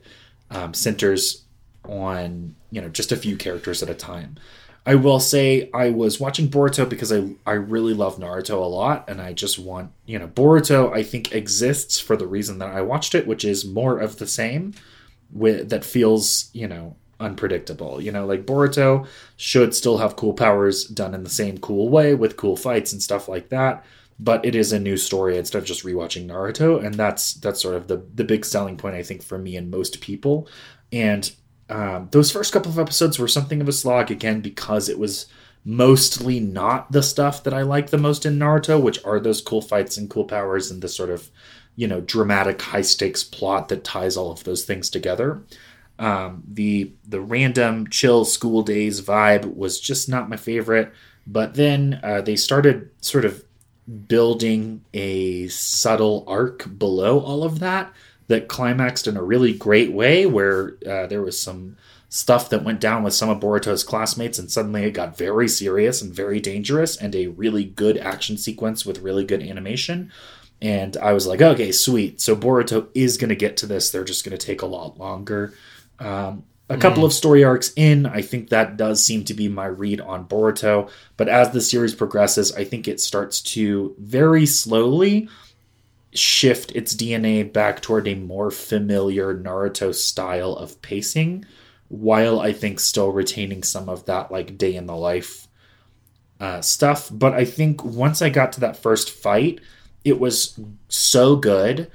um, 0.50 0.74
centers 0.74 1.44
on 1.86 2.56
you 2.72 2.82
know 2.82 2.90
just 2.90 3.12
a 3.12 3.18
few 3.18 3.36
characters 3.36 3.84
at 3.84 3.90
a 3.90 3.94
time. 3.94 4.38
I 4.86 4.96
will 4.96 5.20
say 5.20 5.70
I 5.74 5.90
was 5.90 6.20
watching 6.20 6.48
Boruto 6.48 6.88
because 6.88 7.12
I 7.12 7.32
I 7.46 7.54
really 7.54 7.94
love 7.94 8.18
Naruto 8.18 8.54
a 8.54 8.66
lot, 8.66 9.10
and 9.10 9.22
I 9.22 9.34
just 9.34 9.60
want 9.60 9.92
you 10.06 10.18
know 10.18 10.28
Boruto 10.28 10.94
I 10.94 11.04
think 11.04 11.34
exists 11.34 12.00
for 12.00 12.16
the 12.16 12.28
reason 12.28 12.60
that 12.60 12.70
I 12.70 12.82
watched 12.82 13.16
it, 13.16 13.28
which 13.28 13.44
is 13.44 13.66
more 13.66 14.00
of 14.00 14.18
the 14.18 14.28
same 14.28 14.74
with 15.32 15.70
that 15.70 15.86
feels 15.86 16.50
you 16.54 16.68
know 16.68 16.96
unpredictable. 17.20 18.02
You 18.02 18.12
know, 18.12 18.26
like 18.26 18.46
Boruto 18.46 19.08
should 19.38 19.76
still 19.76 19.98
have 19.98 20.16
cool 20.16 20.34
powers 20.34 20.86
done 20.86 21.14
in 21.14 21.24
the 21.24 21.30
same 21.30 21.58
cool 21.58 21.90
way 21.90 22.16
with 22.16 22.38
cool 22.38 22.56
fights 22.56 22.94
and 22.94 23.02
stuff 23.02 23.28
like 23.28 23.50
that. 23.50 23.86
But 24.22 24.46
it 24.46 24.54
is 24.54 24.74
a 24.74 24.80
new 24.80 24.98
story 24.98 25.38
instead 25.38 25.60
of 25.60 25.66
just 25.66 25.86
rewatching 25.86 26.28
Naruto, 26.28 26.84
and 26.84 26.96
that's 26.96 27.36
that's 27.36 27.62
sort 27.62 27.76
of 27.76 27.88
the 27.88 28.04
the 28.16 28.24
big 28.24 28.46
selling 28.46 28.78
point 28.78 28.96
I 28.96 29.04
think 29.04 29.24
for 29.24 29.38
me 29.38 29.56
and 29.56 29.72
most 29.72 30.02
people. 30.02 30.48
And 30.92 31.32
um, 31.70 32.10
those 32.12 32.32
first 32.32 32.52
couple 32.52 32.72
of 32.72 32.80
episodes 32.80 33.20
were 33.20 33.28
something 33.28 33.62
of 33.62 33.70
a 33.70 33.74
slog 33.74 34.12
again 34.12 34.42
because 34.42 34.90
it 34.90 35.00
was 35.00 35.28
mostly 35.64 36.40
not 36.40 36.92
the 36.92 37.04
stuff 37.04 37.44
that 37.44 37.54
I 37.54 37.62
like 37.62 37.90
the 37.90 37.98
most 37.98 38.26
in 38.26 38.40
Naruto, 38.40 38.82
which 38.82 39.04
are 39.06 39.20
those 39.20 39.42
cool 39.42 39.62
fights 39.62 39.98
and 39.98 40.10
cool 40.10 40.26
powers 40.26 40.72
and 40.72 40.82
the 40.82 40.88
sort 40.88 41.10
of, 41.10 41.30
you 41.80 41.88
know, 41.88 42.02
dramatic 42.02 42.62
high 42.62 42.82
stakes 42.82 43.24
plot 43.24 43.70
that 43.70 43.86
ties 43.86 44.18
all 44.18 44.32
of 44.32 44.44
those 44.44 44.66
things 44.66 44.90
together. 44.90 45.42
Um, 45.98 46.44
the 46.46 46.92
the 47.08 47.22
random 47.22 47.90
chill 47.90 48.26
school 48.26 48.64
days 48.64 49.02
vibe 49.02 49.56
was 49.56 49.80
just 49.80 50.10
not 50.10 50.28
my 50.28 50.36
favorite. 50.36 50.92
But 51.26 51.54
then 51.54 52.02
uh, 52.04 52.20
they 52.22 52.36
started 52.36 52.90
sort 53.00 53.24
of 53.24 53.46
building 54.08 54.84
a 54.94 55.48
subtle 55.48 56.26
arc 56.28 56.78
below 56.78 57.22
all 57.22 57.44
of 57.46 57.60
that 57.60 57.94
that 58.28 58.50
climaxed 58.50 59.08
in 59.08 59.16
a 59.16 59.24
really 59.24 59.54
great 59.54 59.94
way, 59.94 60.26
where 60.26 60.76
uh, 60.86 61.08
there 61.08 61.22
was 61.22 61.42
some 61.42 61.78
stuff 62.10 62.50
that 62.50 62.64
went 62.66 62.82
down 62.82 63.04
with 63.04 63.14
some 63.14 63.30
of 63.30 63.40
Boruto's 63.40 63.86
classmates, 63.86 64.38
and 64.38 64.52
suddenly 64.52 64.84
it 64.84 64.92
got 64.92 65.18
very 65.18 65.48
serious 65.48 66.02
and 66.02 66.14
very 66.14 66.42
dangerous, 66.42 66.98
and 66.98 67.16
a 67.16 67.28
really 67.28 67.64
good 67.64 67.98
action 67.98 68.38
sequence 68.38 68.86
with 68.86 69.00
really 69.00 69.24
good 69.24 69.42
animation. 69.42 70.12
And 70.62 70.98
I 70.98 71.14
was 71.14 71.26
like, 71.26 71.42
okay, 71.42 71.72
sweet. 71.72 72.20
So 72.20 72.36
Boruto 72.36 72.88
is 72.94 73.18
going 73.18 73.30
to 73.30 73.36
get 73.36 73.58
to 73.58 73.66
this. 73.66 73.92
They're 73.92 74.04
just 74.04 74.26
going 74.26 74.38
to 74.38 74.46
take 74.46 74.62
a 74.62 74.68
lot 74.68 75.00
longer. 75.00 75.54
Um, 76.00 76.44
a 76.70 76.78
couple 76.78 77.04
mm. 77.04 77.08
of 77.08 77.14
story 77.14 77.44
arcs 77.44 77.72
in, 77.76 78.06
I 78.06 78.22
think 78.22 78.50
that 78.50 78.78
does 78.78 79.04
seem 79.04 79.24
to 79.26 79.34
be 79.34 79.48
my 79.48 79.66
read 79.66 80.02
on 80.02 80.28
Boruto. 80.28 80.90
But 81.18 81.28
as 81.28 81.52
the 81.52 81.62
series 81.62 81.96
progresses, 81.96 82.52
I 82.54 82.64
think 82.64 82.88
it 82.88 83.00
starts 83.00 83.42
to 83.42 83.96
very 83.98 84.46
slowly 84.46 85.30
shift 86.14 86.72
its 86.76 86.96
DNA 86.96 87.52
back 87.52 87.82
toward 87.82 88.08
a 88.08 88.16
more 88.16 88.52
familiar 88.52 89.34
Naruto 89.36 89.94
style 89.94 90.54
of 90.54 90.82
pacing 90.82 91.46
while 91.88 92.40
I 92.40 92.54
think 92.54 92.80
still 92.80 93.12
retaining 93.12 93.64
some 93.64 93.90
of 93.90 94.06
that 94.06 94.32
like 94.32 94.58
day 94.58 94.76
in 94.76 94.86
the 94.86 94.96
life 94.96 95.48
uh, 96.40 96.62
stuff. 96.62 97.10
But 97.12 97.34
I 97.34 97.46
think 97.46 97.84
once 97.84 98.22
I 98.22 98.30
got 98.30 98.54
to 98.54 98.60
that 98.62 98.78
first 98.78 99.10
fight, 99.10 99.60
it 100.04 100.20
was 100.20 100.60
so 100.88 101.36
good 101.36 101.92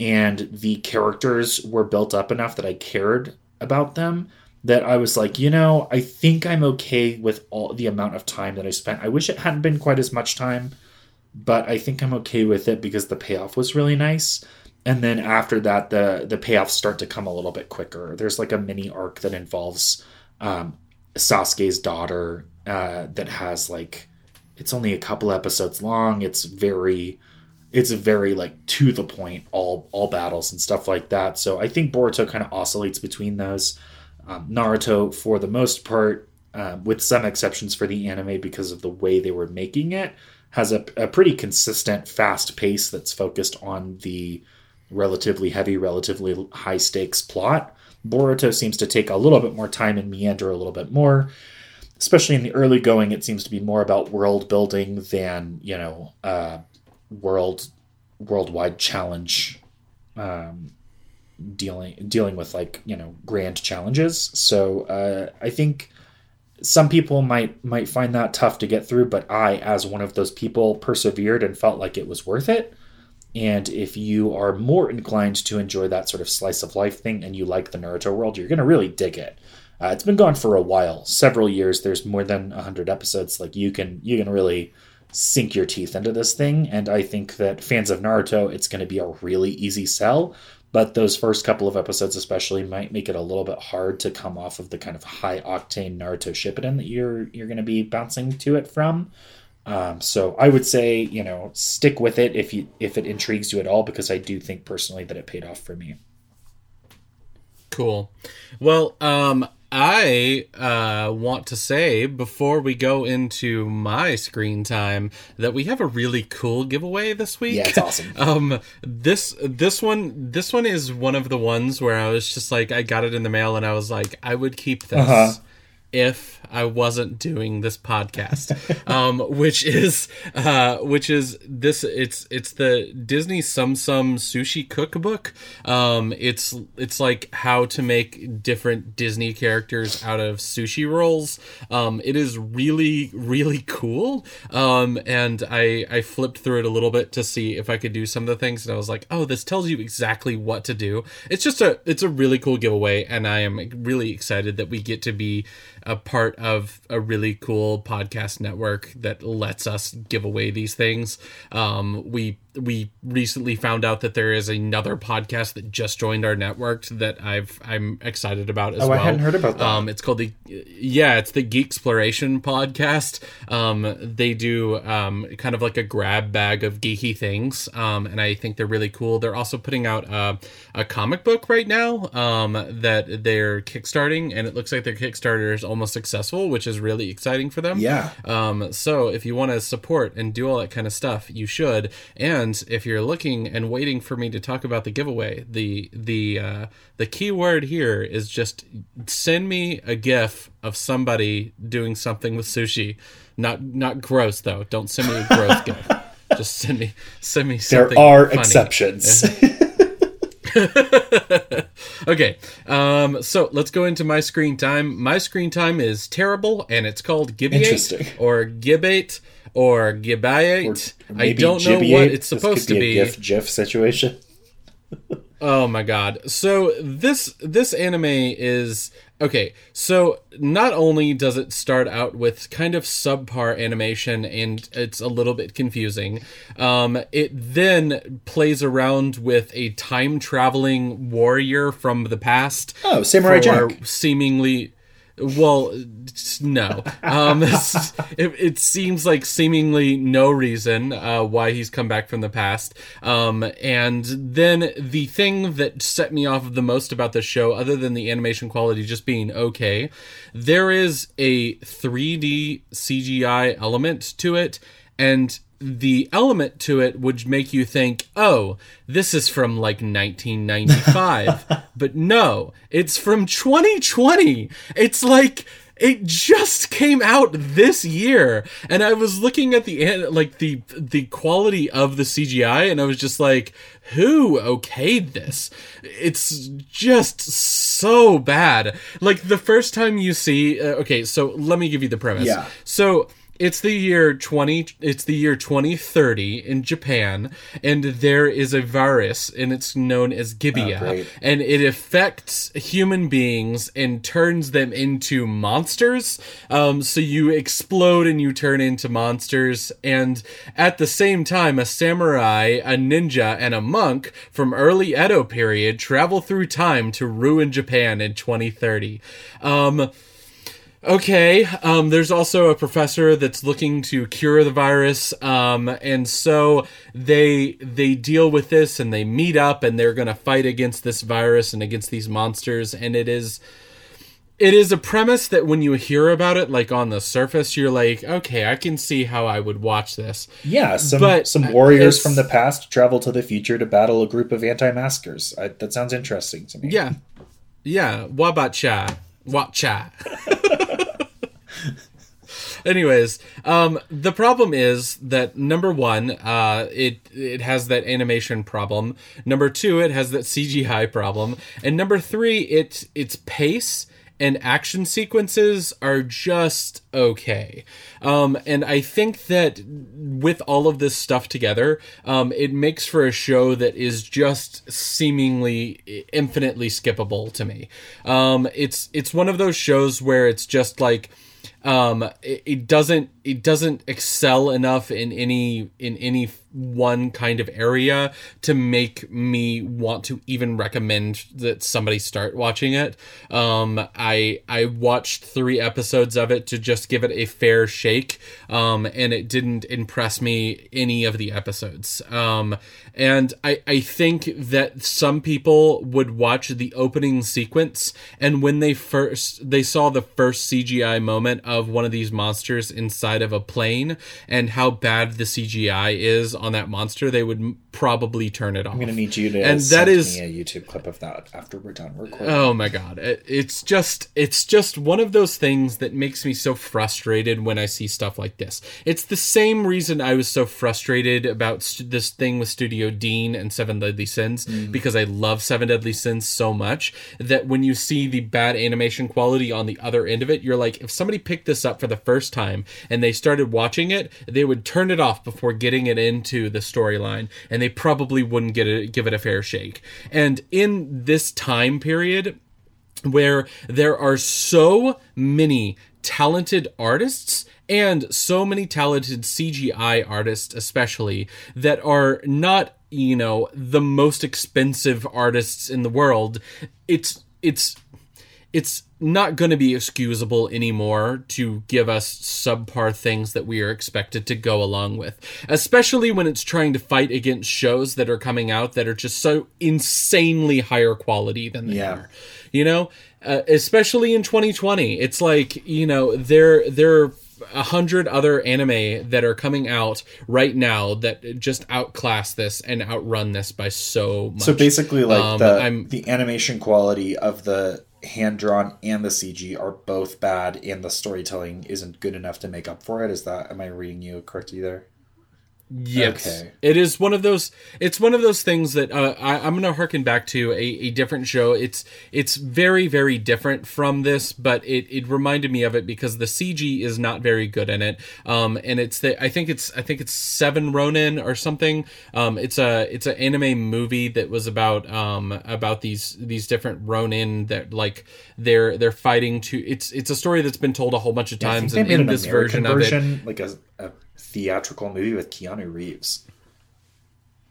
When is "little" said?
17.32-17.52, 49.16-49.40, 50.56-50.72, 93.20-93.44, 146.70-146.90, 235.08-235.34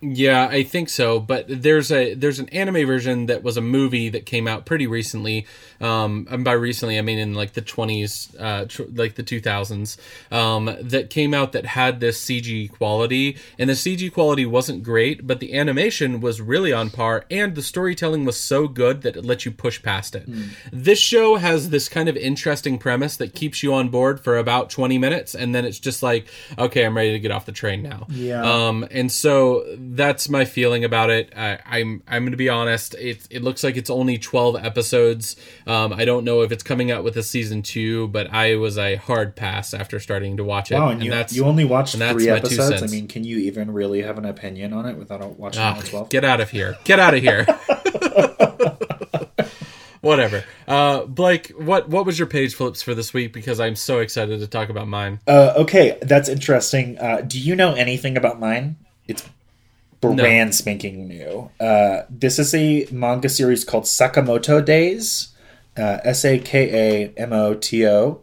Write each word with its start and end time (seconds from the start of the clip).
Yeah, 0.01 0.47
I 0.47 0.63
think 0.63 0.89
so. 0.89 1.19
But 1.19 1.45
there's 1.47 1.91
a 1.91 2.15
there's 2.15 2.39
an 2.39 2.49
anime 2.49 2.87
version 2.87 3.27
that 3.27 3.43
was 3.43 3.55
a 3.55 3.61
movie 3.61 4.09
that 4.09 4.25
came 4.25 4.47
out 4.47 4.65
pretty 4.65 4.87
recently. 4.87 5.45
Um, 5.79 6.27
and 6.29 6.43
by 6.43 6.53
recently, 6.53 6.97
I 6.97 7.01
mean 7.01 7.19
in 7.19 7.33
like 7.33 7.53
the 7.53 7.61
20s, 7.61 8.35
uh, 8.39 8.65
tr- 8.65 8.83
like 8.93 9.15
the 9.15 9.23
2000s. 9.23 9.97
Um, 10.31 10.75
that 10.81 11.09
came 11.09 11.33
out 11.33 11.51
that 11.51 11.65
had 11.65 11.99
this 11.99 12.23
CG 12.23 12.71
quality, 12.71 13.37
and 13.59 13.69
the 13.69 13.73
CG 13.73 14.11
quality 14.11 14.45
wasn't 14.45 14.83
great, 14.83 15.25
but 15.27 15.39
the 15.39 15.53
animation 15.53 16.19
was 16.19 16.41
really 16.41 16.73
on 16.73 16.89
par, 16.89 17.25
and 17.29 17.55
the 17.55 17.61
storytelling 17.63 18.25
was 18.25 18.39
so 18.39 18.67
good 18.67 19.01
that 19.03 19.15
it 19.15 19.25
let 19.25 19.45
you 19.45 19.51
push 19.51 19.81
past 19.81 20.15
it. 20.15 20.27
This 20.71 20.99
show 20.99 21.37
has 21.37 21.69
this 21.69 21.89
kind 21.89 22.09
of 22.09 22.17
interesting 22.17 22.77
premise 22.77 23.17
that 23.17 23.33
keeps 23.33 23.63
you 23.63 23.73
on 23.73 23.89
board 23.89 24.19
for 24.19 24.37
about 24.37 24.69
20 24.69 24.97
minutes, 24.97 25.35
and 25.35 25.53
then 25.53 25.65
it's 25.65 25.79
just 25.79 26.03
like, 26.03 26.27
okay, 26.57 26.85
I'm 26.85 26.95
ready 26.95 27.11
to 27.11 27.19
get 27.19 27.31
off 27.31 27.45
the 27.45 27.51
train 27.51 27.81
now. 27.81 28.07
Yeah. 28.09 28.43
Um, 28.43 28.87
and 28.91 29.11
so 29.11 29.65
that's 29.93 30.29
my 30.29 30.45
feeling 30.45 30.85
about 30.85 31.09
it. 31.09 31.33
I, 31.35 31.59
I'm 31.65 32.01
I'm 32.07 32.23
going 32.23 32.31
to 32.31 32.37
be 32.37 32.47
honest. 32.47 32.93
It 32.95 33.27
it 33.29 33.43
looks 33.43 33.63
like 33.63 33.75
it's 33.75 33.89
only 33.89 34.17
12 34.17 34.55
episodes. 34.63 35.35
Um, 35.67 35.91
I 35.91 36.05
don't 36.05 36.23
know 36.23 36.41
if 36.41 36.51
it's 36.51 36.63
coming 36.63 36.91
out 36.91 37.03
with 37.03 37.17
a 37.17 37.23
season 37.23 37.61
two, 37.61 38.07
but 38.07 38.31
I 38.33 38.55
was 38.55 38.77
a 38.77 38.95
hard 38.95 39.35
pass 39.35 39.73
after 39.73 39.99
starting 39.99 40.37
to 40.37 40.45
watch 40.45 40.71
it. 40.71 40.75
Wow, 40.75 40.89
and, 40.89 41.03
you, 41.03 41.11
that's 41.11 41.35
you 41.35 41.43
only 41.43 41.65
watched 41.65 41.95
three 41.95 42.29
episodes. 42.29 42.81
I 42.81 42.87
mean, 42.87 43.07
can 43.07 43.25
you 43.25 43.37
even 43.39 43.73
really 43.73 44.01
have 44.01 44.17
an 44.17 44.25
opinion 44.25 44.71
on 44.71 44.85
it 44.85 44.97
without 44.97 45.37
watching 45.37 45.61
all 45.61 45.81
twelve? 45.81 46.09
get 46.09 46.23
out 46.23 46.39
of 46.39 46.49
here. 46.49 46.77
Get 46.85 46.99
out 46.99 47.13
of 47.13 47.21
here. 47.21 47.45
Whatever. 50.01 50.45
Uh, 50.67 51.05
Blake, 51.05 51.49
what 51.49 51.89
what 51.89 52.05
was 52.05 52.17
your 52.17 52.27
page 52.27 52.55
flips 52.55 52.81
for 52.81 52.95
this 52.95 53.13
week? 53.13 53.33
Because 53.33 53.59
I'm 53.59 53.75
so 53.75 53.99
excited 53.99 54.39
to 54.39 54.47
talk 54.47 54.69
about 54.69 54.87
mine. 54.87 55.19
Uh, 55.27 55.53
okay, 55.57 55.97
that's 56.01 56.29
interesting. 56.29 56.97
Uh, 56.97 57.21
do 57.21 57.37
you 57.39 57.55
know 57.55 57.73
anything 57.73 58.15
about 58.15 58.39
mine? 58.39 58.77
It's 59.07 59.23
brand 60.01 60.55
spanking 60.55 61.07
new. 61.07 61.49
Uh, 61.59 62.01
this 62.09 62.39
is 62.39 62.53
a 62.53 62.87
manga 62.91 63.29
series 63.29 63.63
called 63.63 63.83
Sakamoto 63.85 64.63
Days. 64.63 65.29
Uh, 65.77 65.99
S 66.03 66.25
A 66.25 66.37
K 66.37 66.69
A 66.73 67.13
M 67.17 67.31
O 67.31 67.53
T 67.53 67.87
O, 67.87 68.21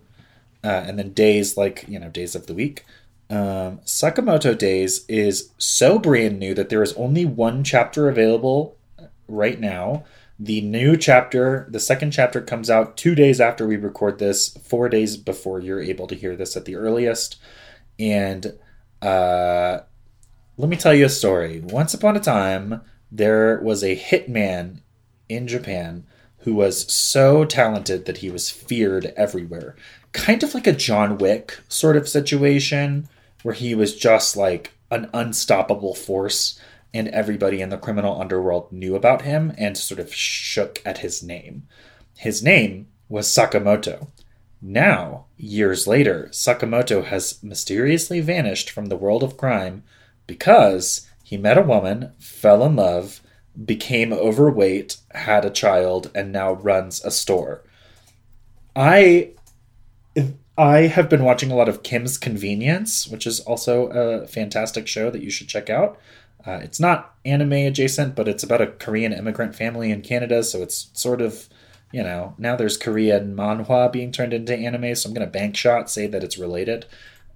uh, 0.62 0.66
and 0.66 0.98
then 0.98 1.14
days 1.14 1.56
like 1.56 1.84
you 1.88 1.98
know 1.98 2.10
days 2.10 2.34
of 2.34 2.46
the 2.46 2.52
week. 2.52 2.84
Um, 3.30 3.78
Sakamoto 3.86 4.56
Days 4.56 5.06
is 5.08 5.50
so 5.56 5.98
brand 5.98 6.38
new 6.38 6.52
that 6.54 6.68
there 6.68 6.82
is 6.82 6.92
only 6.94 7.24
one 7.24 7.64
chapter 7.64 8.08
available 8.08 8.76
right 9.28 9.58
now. 9.58 10.04
The 10.38 10.60
new 10.60 10.96
chapter, 10.96 11.66
the 11.70 11.80
second 11.80 12.12
chapter, 12.12 12.40
comes 12.40 12.70
out 12.70 12.96
two 12.96 13.14
days 13.14 13.40
after 13.40 13.66
we 13.66 13.76
record 13.76 14.18
this, 14.18 14.56
four 14.58 14.88
days 14.88 15.16
before 15.16 15.58
you're 15.58 15.82
able 15.82 16.06
to 16.06 16.14
hear 16.14 16.36
this 16.36 16.56
at 16.56 16.64
the 16.64 16.76
earliest. 16.76 17.36
And 17.98 18.58
uh, 19.02 19.80
let 20.58 20.68
me 20.68 20.76
tell 20.76 20.92
you 20.92 21.06
a 21.06 21.08
story. 21.08 21.60
Once 21.60 21.94
upon 21.94 22.16
a 22.16 22.20
time, 22.20 22.82
there 23.12 23.60
was 23.62 23.84
a 23.84 23.96
hitman 23.96 24.80
in 25.28 25.46
Japan 25.46 26.04
who 26.38 26.54
was 26.54 26.92
so 26.92 27.44
talented 27.44 28.06
that 28.06 28.18
he 28.18 28.28
was 28.28 28.50
feared 28.50 29.06
everywhere. 29.16 29.76
Kind 30.12 30.42
of 30.42 30.54
like 30.54 30.66
a 30.66 30.72
John 30.72 31.16
Wick 31.16 31.60
sort 31.68 31.96
of 31.96 32.08
situation 32.08 33.08
where 33.44 33.54
he 33.54 33.76
was 33.76 33.96
just 33.96 34.36
like 34.36 34.72
an 34.90 35.08
unstoppable 35.14 35.94
force 35.94 36.60
and 36.92 37.06
everybody 37.08 37.60
in 37.60 37.68
the 37.68 37.78
criminal 37.78 38.20
underworld 38.20 38.72
knew 38.72 38.96
about 38.96 39.22
him 39.22 39.52
and 39.56 39.78
sort 39.78 40.00
of 40.00 40.12
shook 40.12 40.82
at 40.84 40.98
his 40.98 41.22
name. 41.22 41.68
His 42.16 42.42
name 42.42 42.88
was 43.08 43.28
Sakamoto. 43.28 44.08
Now, 44.60 45.26
years 45.36 45.86
later, 45.86 46.28
Sakamoto 46.32 47.04
has 47.04 47.40
mysteriously 47.44 48.20
vanished 48.20 48.70
from 48.70 48.86
the 48.86 48.96
world 48.96 49.22
of 49.22 49.36
crime 49.36 49.84
because 50.28 51.08
he 51.24 51.36
met 51.36 51.58
a 51.58 51.62
woman, 51.62 52.12
fell 52.20 52.64
in 52.64 52.76
love, 52.76 53.20
became 53.64 54.12
overweight, 54.12 54.98
had 55.10 55.44
a 55.44 55.50
child, 55.50 56.12
and 56.14 56.30
now 56.30 56.52
runs 56.52 57.04
a 57.04 57.10
store. 57.10 57.64
I 58.76 59.32
I 60.56 60.82
have 60.88 61.08
been 61.08 61.24
watching 61.24 61.52
a 61.52 61.56
lot 61.56 61.68
of 61.68 61.82
Kim's 61.82 62.18
Convenience, 62.18 63.06
which 63.06 63.26
is 63.26 63.40
also 63.40 63.86
a 63.88 64.26
fantastic 64.26 64.86
show 64.88 65.10
that 65.10 65.22
you 65.22 65.30
should 65.30 65.48
check 65.48 65.70
out. 65.70 65.98
Uh, 66.44 66.60
it's 66.62 66.80
not 66.80 67.14
anime 67.24 67.52
adjacent, 67.52 68.16
but 68.16 68.26
it's 68.26 68.42
about 68.42 68.60
a 68.60 68.66
Korean 68.66 69.12
immigrant 69.12 69.54
family 69.54 69.90
in 69.90 70.02
Canada, 70.02 70.42
so 70.42 70.62
it's 70.62 70.90
sort 70.94 71.20
of, 71.20 71.48
you 71.92 72.02
know, 72.02 72.34
now 72.38 72.56
there's 72.56 72.76
Korean 72.76 73.36
manhwa 73.36 73.92
being 73.92 74.10
turned 74.12 74.32
into 74.32 74.56
anime, 74.56 74.94
so 74.94 75.08
I'm 75.08 75.14
going 75.14 75.26
to 75.26 75.30
bank 75.30 75.56
shot 75.56 75.90
say 75.90 76.06
that 76.06 76.24
it's 76.24 76.38
related. 76.38 76.86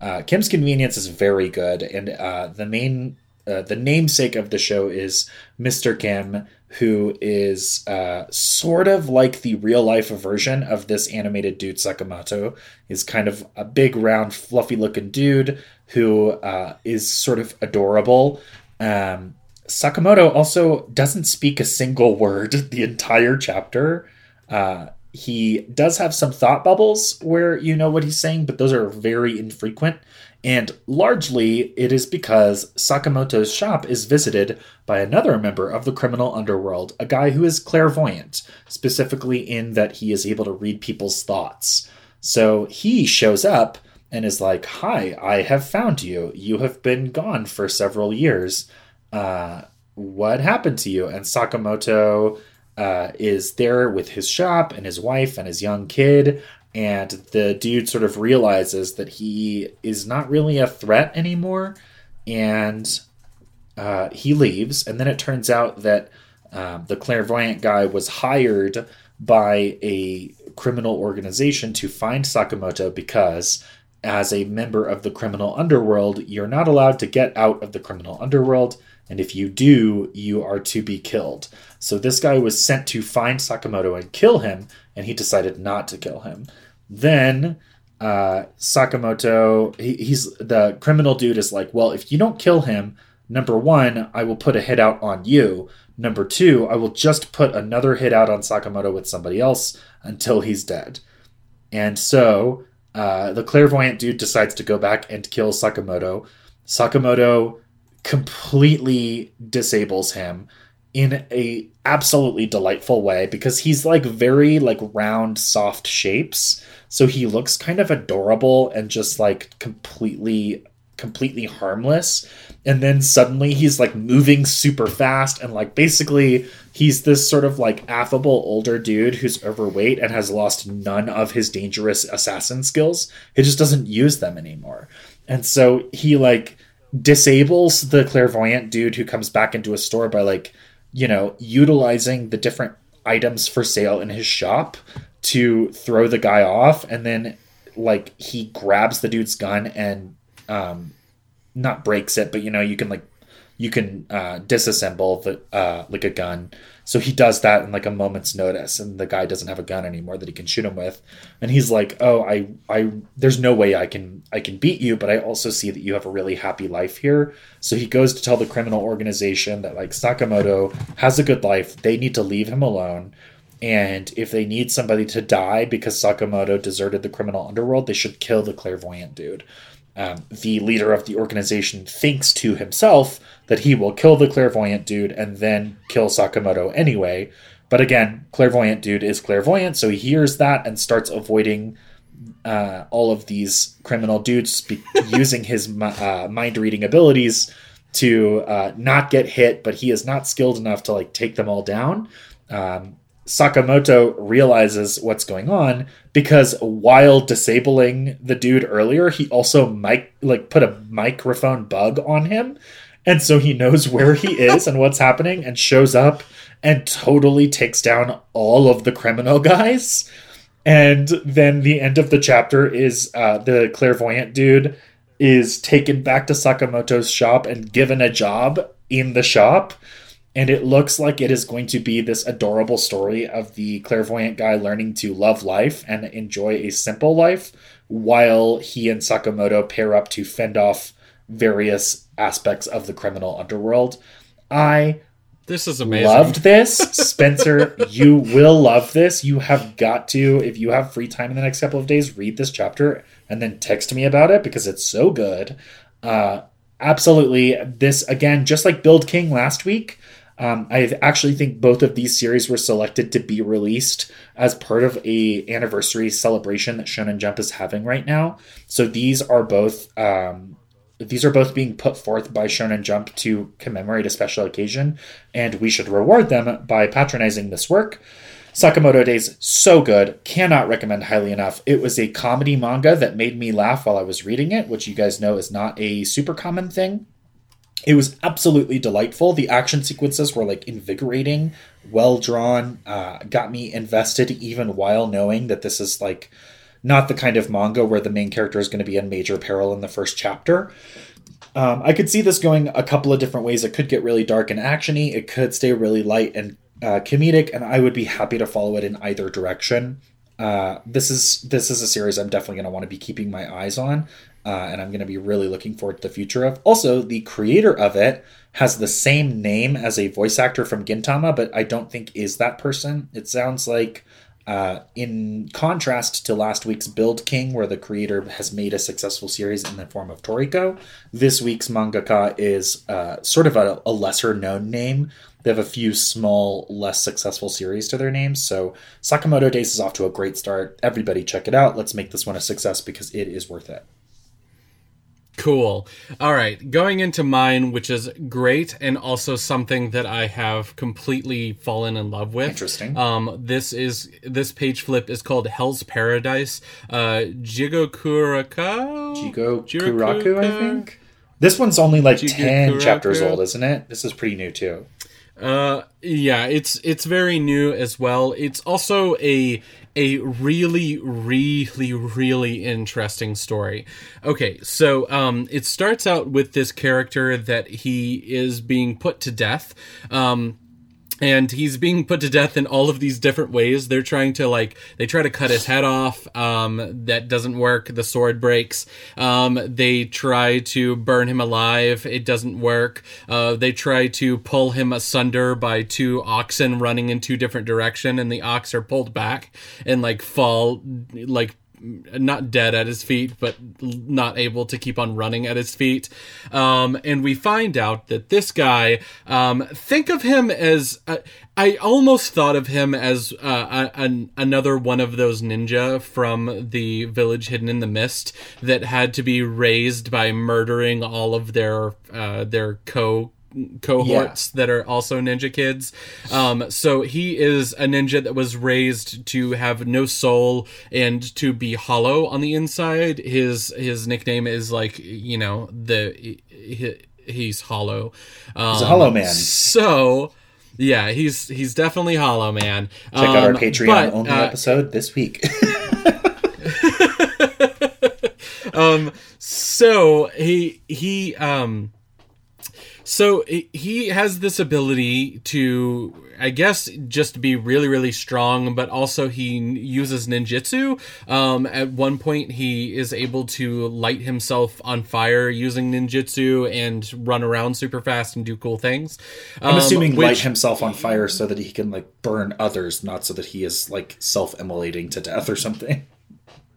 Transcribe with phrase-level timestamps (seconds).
[0.02, 4.58] Uh, Kim's Convenience is very good, and uh, the main, uh, the namesake of the
[4.58, 5.96] show is Mr.
[5.96, 6.46] Kim,
[6.78, 12.56] who is uh, sort of like the real life version of this animated dude Sakamoto.
[12.88, 18.40] He's kind of a big, round, fluffy looking dude who uh, is sort of adorable.
[18.80, 19.36] Um,
[19.68, 24.08] Sakamoto also doesn't speak a single word the entire chapter.
[25.12, 28.88] He does have some thought bubbles where you know what he's saying, but those are
[28.88, 29.98] very infrequent.
[30.44, 36.34] And largely, it is because Sakamoto's shop is visited by another member of the criminal
[36.34, 41.22] underworld, a guy who is clairvoyant, specifically in that he is able to read people's
[41.22, 41.88] thoughts.
[42.20, 43.78] So he shows up
[44.10, 46.32] and is like, Hi, I have found you.
[46.34, 48.68] You have been gone for several years.
[49.12, 49.62] Uh,
[49.94, 51.06] what happened to you?
[51.06, 52.40] And Sakamoto
[52.76, 56.42] uh, is there with his shop and his wife and his young kid.
[56.74, 61.76] And the dude sort of realizes that he is not really a threat anymore.
[62.26, 63.00] And
[63.76, 64.86] uh, he leaves.
[64.86, 66.10] And then it turns out that
[66.52, 68.86] um, the clairvoyant guy was hired
[69.18, 73.64] by a criminal organization to find Sakamoto because,
[74.02, 77.80] as a member of the criminal underworld, you're not allowed to get out of the
[77.80, 78.76] criminal underworld.
[79.08, 81.48] And if you do, you are to be killed.
[81.78, 85.88] So this guy was sent to find Sakamoto and kill him, and he decided not
[85.88, 86.46] to kill him.
[86.88, 87.58] Then
[88.00, 92.96] uh, Sakamoto, he, he's the criminal dude is like, well, if you don't kill him,
[93.28, 95.68] number one, I will put a hit out on you.
[95.96, 100.40] Number two, I will just put another hit out on Sakamoto with somebody else until
[100.40, 101.00] he's dead.
[101.70, 106.26] And so uh, the clairvoyant dude decides to go back and kill Sakamoto.
[106.66, 107.60] Sakamoto
[108.02, 110.48] completely disables him
[110.94, 116.64] in a absolutely delightful way because he's like very like round soft shapes.
[116.88, 120.64] So he looks kind of adorable and just like completely
[120.98, 122.28] completely harmless.
[122.64, 127.58] And then suddenly he's like moving super fast and like basically he's this sort of
[127.58, 133.10] like affable older dude who's overweight and has lost none of his dangerous assassin skills.
[133.34, 134.88] He just doesn't use them anymore.
[135.26, 136.56] And so he like
[137.00, 140.52] disables the clairvoyant dude who comes back into a store by like
[140.92, 142.74] you know utilizing the different
[143.06, 144.76] items for sale in his shop
[145.22, 146.84] to throw the guy off.
[146.84, 147.36] And then
[147.76, 150.14] like he grabs the dude's gun and
[150.48, 150.92] um
[151.54, 153.02] not breaks it but you know you can like
[153.62, 156.50] you can uh disassemble the uh like a gun.
[156.84, 159.62] So he does that in like a moment's notice and the guy doesn't have a
[159.62, 161.00] gun anymore that he can shoot him with.
[161.40, 164.96] And he's like oh i i there's no way i can i can beat you
[164.96, 167.34] but i also see that you have a really happy life here.
[167.60, 171.76] So he goes to tell the criminal organization that like sakamoto has a good life.
[171.76, 173.14] They need to leave him alone.
[173.62, 178.18] And if they need somebody to die because Sakamoto deserted the criminal underworld, they should
[178.18, 179.44] kill the clairvoyant dude.
[179.94, 184.86] Um, the leader of the organization thinks to himself that he will kill the clairvoyant
[184.86, 187.30] dude and then kill Sakamoto anyway.
[187.68, 191.76] But again, clairvoyant dude is clairvoyant, so he hears that and starts avoiding
[192.44, 197.52] uh, all of these criminal dudes be- using his uh, mind reading abilities
[197.94, 201.48] to uh, not get hit, but he is not skilled enough to like take them
[201.48, 202.08] all down.
[202.50, 210.12] Um, Sakamoto realizes what's going on because while disabling the dude earlier, he also mic
[210.22, 212.58] like put a microphone bug on him.
[213.06, 216.22] And so he knows where he is and what's happening and shows up
[216.62, 220.10] and totally takes down all of the criminal guys.
[220.64, 224.78] And then the end of the chapter is uh, the clairvoyant dude
[225.18, 229.74] is taken back to Sakamoto's shop and given a job in the shop
[230.34, 234.38] and it looks like it is going to be this adorable story of the clairvoyant
[234.38, 237.52] guy learning to love life and enjoy a simple life
[237.88, 240.92] while he and Sakamoto pair up to fend off
[241.28, 244.02] various aspects of the criminal underworld.
[244.50, 245.00] I
[245.46, 246.06] this is amazing.
[246.06, 246.76] Loved this.
[246.92, 249.24] Spencer, you will love this.
[249.24, 252.16] You have got to, if you have free time in the next couple of days,
[252.16, 255.56] read this chapter and then text me about it because it's so good.
[256.02, 256.42] Uh,
[256.80, 257.56] absolutely.
[257.64, 259.98] This, again, just like Build King last week,
[260.38, 264.82] um, I actually think both of these series were selected to be released as part
[264.82, 268.38] of a anniversary celebration that Shonen Jump is having right now.
[268.66, 270.56] So these are both um,
[270.98, 274.98] these are both being put forth by Shonen Jump to commemorate a special occasion,
[275.34, 278.00] and we should reward them by patronizing this work.
[278.52, 280.22] Sakamoto Days, so good.
[280.24, 281.62] Cannot recommend highly enough.
[281.64, 284.86] It was a comedy manga that made me laugh while I was reading it, which
[284.86, 287.06] you guys know is not a super common thing
[287.84, 289.32] it was absolutely delightful.
[289.32, 291.52] The action sequences were like invigorating,
[291.90, 296.30] well drawn, uh, got me invested even while knowing that this is like
[296.82, 299.38] not the kind of manga where the main character is going to be in major
[299.38, 300.72] peril in the first chapter.
[301.54, 303.62] Um, I could see this going a couple of different ways.
[303.62, 305.14] It could get really dark and actiony.
[305.14, 308.76] It could stay really light and uh, comedic, and I would be happy to follow
[308.76, 310.00] it in either direction.
[310.38, 313.30] Uh, this is this is a series I'm definitely going to want to be keeping
[313.30, 314.08] my eyes on
[314.44, 316.60] uh, and I'm going to be really looking forward to the future of.
[316.64, 321.34] Also, the creator of it has the same name as a voice actor from Gintama,
[321.34, 323.08] but I don't think is that person.
[323.12, 324.04] It sounds like,
[324.46, 329.28] uh, in contrast to last week's Build King, where the creator has made a successful
[329.28, 330.76] series in the form of Toriko,
[331.12, 335.10] this week's mangaka is uh, sort of a, a lesser known name.
[335.44, 338.42] They have a few small, less successful series to their names.
[338.42, 340.78] So Sakamoto Days is off to a great start.
[340.82, 341.76] Everybody check it out.
[341.76, 343.84] Let's make this one a success because it is worth it.
[345.36, 345.88] Cool.
[346.20, 346.70] All right.
[346.70, 352.10] Going into mine, which is great and also something that I have completely fallen in
[352.10, 352.50] love with.
[352.50, 352.96] Interesting.
[352.96, 356.60] Um, this is this page flip is called Hell's Paradise.
[356.90, 359.16] Uh, Jigokuraka.
[359.16, 361.00] Jigo Kuraku, I think.
[361.40, 363.88] This one's only like ten chapters old, isn't it?
[363.88, 364.86] This is pretty new too.
[365.40, 368.32] Uh, yeah, it's it's very new as well.
[368.36, 369.60] It's also a
[369.94, 373.86] a really, really, really interesting story.
[374.24, 379.30] Okay, so um, it starts out with this character that he is being put to
[379.30, 379.74] death.
[380.10, 380.58] Um,
[381.22, 383.86] and he's being put to death in all of these different ways.
[383.86, 387.86] They're trying to like they try to cut his head off um, that doesn't work.
[387.86, 388.86] The sword breaks.
[389.16, 392.04] Um, they try to burn him alive.
[392.04, 393.04] It doesn't work.
[393.28, 398.18] Uh, they try to pull him asunder by two oxen running in two different direction
[398.18, 399.54] and the ox are pulled back
[399.86, 400.82] and like fall
[401.14, 405.74] like not dead at his feet, but not able to keep on running at his
[405.74, 406.08] feet.
[406.50, 411.18] Um, and we find out that this guy, um, think of him as, uh,
[411.56, 417.04] I almost thought of him as uh, an, another one of those ninja from the
[417.06, 421.94] village hidden in the mist that had to be raised by murdering all of their
[422.12, 423.32] uh, their co
[423.80, 424.58] cohorts yeah.
[424.60, 425.92] that are also ninja kids.
[426.30, 431.52] Um, so he is a ninja that was raised to have no soul and to
[431.52, 433.18] be hollow on the inside.
[433.18, 436.12] His his nickname is like you know the
[436.48, 438.12] he, he's hollow.
[438.56, 439.26] Um, he's a hollow man.
[439.26, 440.32] So.
[440.78, 442.88] Yeah, he's he's definitely Hollow Man.
[443.12, 445.44] Check um, out our um, Patreon but, only uh, episode this week.
[448.74, 451.92] um so he he um
[453.04, 459.28] so he has this ability to, I guess, just be really, really strong, but also
[459.28, 461.00] he uses ninjutsu.
[461.28, 467.26] Um, at one point, he is able to light himself on fire using ninjutsu and
[467.26, 469.18] run around super fast and do cool things.
[469.60, 473.02] I'm assuming um, which, light himself on fire so that he can like burn others,
[473.02, 476.06] not so that he is like self-immolating to death or something.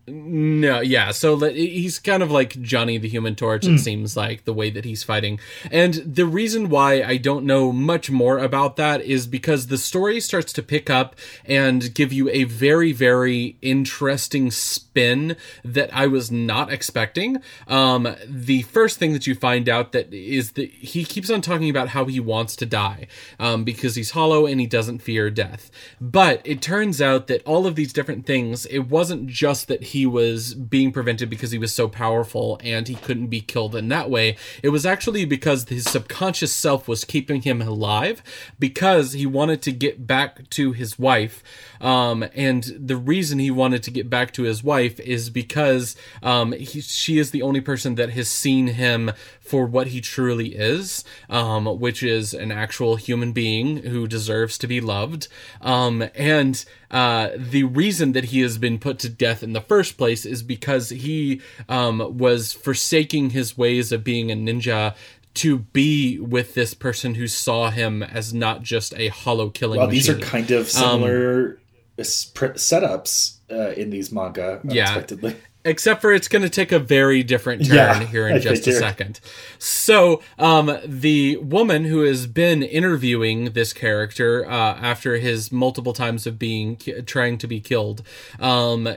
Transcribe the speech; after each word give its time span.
No, 0.08 0.82
yeah. 0.82 1.10
So 1.10 1.36
he's 1.50 1.98
kind 1.98 2.22
of 2.22 2.30
like 2.30 2.62
Johnny 2.62 3.00
the 3.00 3.10
Human 3.10 3.36
Torch, 3.36 3.66
it 3.66 3.72
mm. 3.72 3.80
seems 3.80 4.16
like, 4.16 4.46
the 4.46 4.54
way 4.54 4.70
that 4.70 4.86
he's 4.86 5.02
fighting. 5.02 5.40
And 5.72 5.96
the 5.96 6.28
reason 6.28 6.70
why 6.70 7.02
I 7.02 7.18
don't 7.18 7.44
know 7.44 7.72
much 7.72 8.12
more 8.12 8.38
about 8.38 8.76
that 8.76 9.02
is 9.02 9.26
because 9.26 9.66
the 9.66 9.80
story 9.80 10.20
starts 10.20 10.54
to 10.54 10.62
pick 10.62 10.92
up 10.92 11.16
and 11.44 11.92
give 11.96 12.14
you 12.14 12.30
a 12.30 12.44
very, 12.44 12.92
very 12.92 13.58
interesting 13.64 14.52
spin 14.52 15.38
that 15.64 15.90
I 15.92 16.06
was 16.06 16.30
not 16.30 16.72
expecting. 16.72 17.42
Um, 17.68 18.16
the 18.28 18.62
first 18.62 19.00
thing 19.00 19.14
that 19.14 19.26
you 19.26 19.34
find 19.34 19.68
out 19.68 19.92
that 19.94 20.14
is 20.14 20.52
that 20.52 20.70
he 20.70 21.04
keeps 21.04 21.32
on 21.32 21.42
talking 21.42 21.70
about 21.72 21.90
how 21.90 22.06
he 22.06 22.20
wants 22.20 22.56
to 22.58 22.68
die 22.68 23.08
um, 23.40 23.64
because 23.64 23.96
he's 23.96 24.12
hollow 24.12 24.46
and 24.46 24.60
he 24.60 24.68
doesn't 24.68 25.00
fear 25.00 25.32
death. 25.32 25.72
But 26.00 26.42
it 26.46 26.62
turns 26.62 27.02
out 27.02 27.26
that 27.26 27.44
all 27.44 27.66
of 27.66 27.76
these 27.76 27.92
different 27.92 28.28
things, 28.28 28.68
it 28.68 28.88
wasn't 28.88 29.26
just 29.28 29.68
that 29.68 29.82
he 29.82 29.95
he 29.96 30.06
was 30.06 30.54
being 30.54 30.92
prevented 30.92 31.30
because 31.30 31.52
he 31.52 31.58
was 31.58 31.72
so 31.72 31.88
powerful 31.88 32.60
and 32.62 32.90
he 32.90 32.96
couldn't 32.96 33.28
be 33.28 33.40
killed 33.40 33.74
in 33.74 33.88
that 33.88 34.10
way. 34.10 34.36
It 34.62 34.68
was 34.68 34.86
actually 34.86 35.24
because 35.24 35.70
his 35.70 35.86
subconscious 35.86 36.52
self 36.52 36.86
was 36.86 37.06
keeping 37.06 37.44
him 37.44 37.62
alive 37.62 38.22
because 38.60 39.14
he 39.14 39.26
wanted 39.26 39.62
to 39.62 39.72
get 39.72 40.06
back 40.06 40.50
to 40.50 40.74
his 40.74 41.00
wife. 41.00 41.42
Um, 41.86 42.26
and 42.34 42.64
the 42.80 42.98
reason 42.98 43.38
he 43.38 43.52
wanted 43.52 43.84
to 43.84 43.92
get 43.92 44.10
back 44.10 44.34
to 44.34 44.44
his 44.44 44.64
wife 44.64 45.00
is 45.00 45.30
because 45.30 45.96
um, 46.24 46.52
he, 46.54 46.82
she 46.82 47.20
is 47.20 47.30
the 47.30 47.44
only 47.44 47.62
person 47.62 47.94
that 47.94 48.10
has 48.10 48.28
seen 48.28 48.68
him 48.68 49.12
for 49.40 49.68
what 49.68 49.88
he 49.88 50.02
truly 50.02 50.56
is, 50.56 51.04
um, 51.30 51.68
which 51.80 52.02
is 52.02 52.34
an 52.34 52.52
actual 52.52 52.96
human 52.96 53.34
being 53.34 53.84
who 53.84 54.08
deserves 54.08 54.58
to 54.58 54.66
be 54.66 54.82
loved. 54.82 55.28
Um, 55.62 56.10
and 56.16 56.66
uh, 56.90 57.30
the 57.38 57.66
reason 57.66 58.14
that 58.14 58.26
he 58.26 58.42
has 58.42 58.58
been 58.58 58.80
put 58.80 58.98
to 59.00 59.10
death 59.10 59.44
in 59.44 59.54
the 59.54 59.62
first 59.62 59.96
place 59.96 60.26
is 60.26 60.42
because 60.42 60.90
he 60.90 61.40
um, 61.70 62.18
was 62.18 62.52
forsaking 62.52 63.30
his 63.30 63.56
ways 63.56 63.92
of 63.92 64.04
being 64.04 64.32
a 64.32 64.36
ninja 64.36 64.96
to 65.36 65.60
be 65.60 66.18
with 66.18 66.56
this 66.56 66.74
person 66.74 67.16
who 67.16 67.28
saw 67.28 67.70
him 67.70 68.02
as 68.02 68.34
not 68.34 68.64
just 68.64 68.96
a 68.96 69.10
hollow 69.10 69.50
killing. 69.50 69.78
Well, 69.78 69.88
these 69.88 70.10
are 70.10 70.18
kind 70.18 70.50
of 70.50 70.72
similar 70.72 71.50
um, 71.50 71.58
setups 72.04 73.38
uh, 73.52 73.72
in 73.72 73.90
these 73.90 74.12
manga. 74.12 74.60
Unexpectedly. 74.64 75.32
Yeah, 75.32 75.38
except 75.66 76.00
for 76.02 76.14
it's 76.14 76.28
going 76.28 76.44
to 76.44 76.50
take 76.50 76.72
a 76.72 76.80
very 76.80 77.24
different 77.24 77.66
turn 77.66 77.76
yeah, 77.76 78.00
here 78.06 78.28
in 78.28 78.36
I 78.36 78.40
just 78.40 78.68
a 78.68 78.72
second. 78.72 79.20
So, 79.58 80.22
um, 80.38 80.78
the 80.86 81.38
woman 81.38 81.86
who 81.86 82.02
has 82.02 82.28
been 82.28 82.64
interviewing 82.64 83.54
this 83.54 83.74
character 83.74 84.46
uh, 84.46 84.76
after 84.76 85.18
his 85.18 85.52
multiple 85.52 85.94
times 85.94 86.28
of 86.28 86.40
being 86.40 86.78
trying 87.06 87.38
to 87.40 87.48
be 87.48 87.60
killed 87.60 88.04
um, 88.40 88.88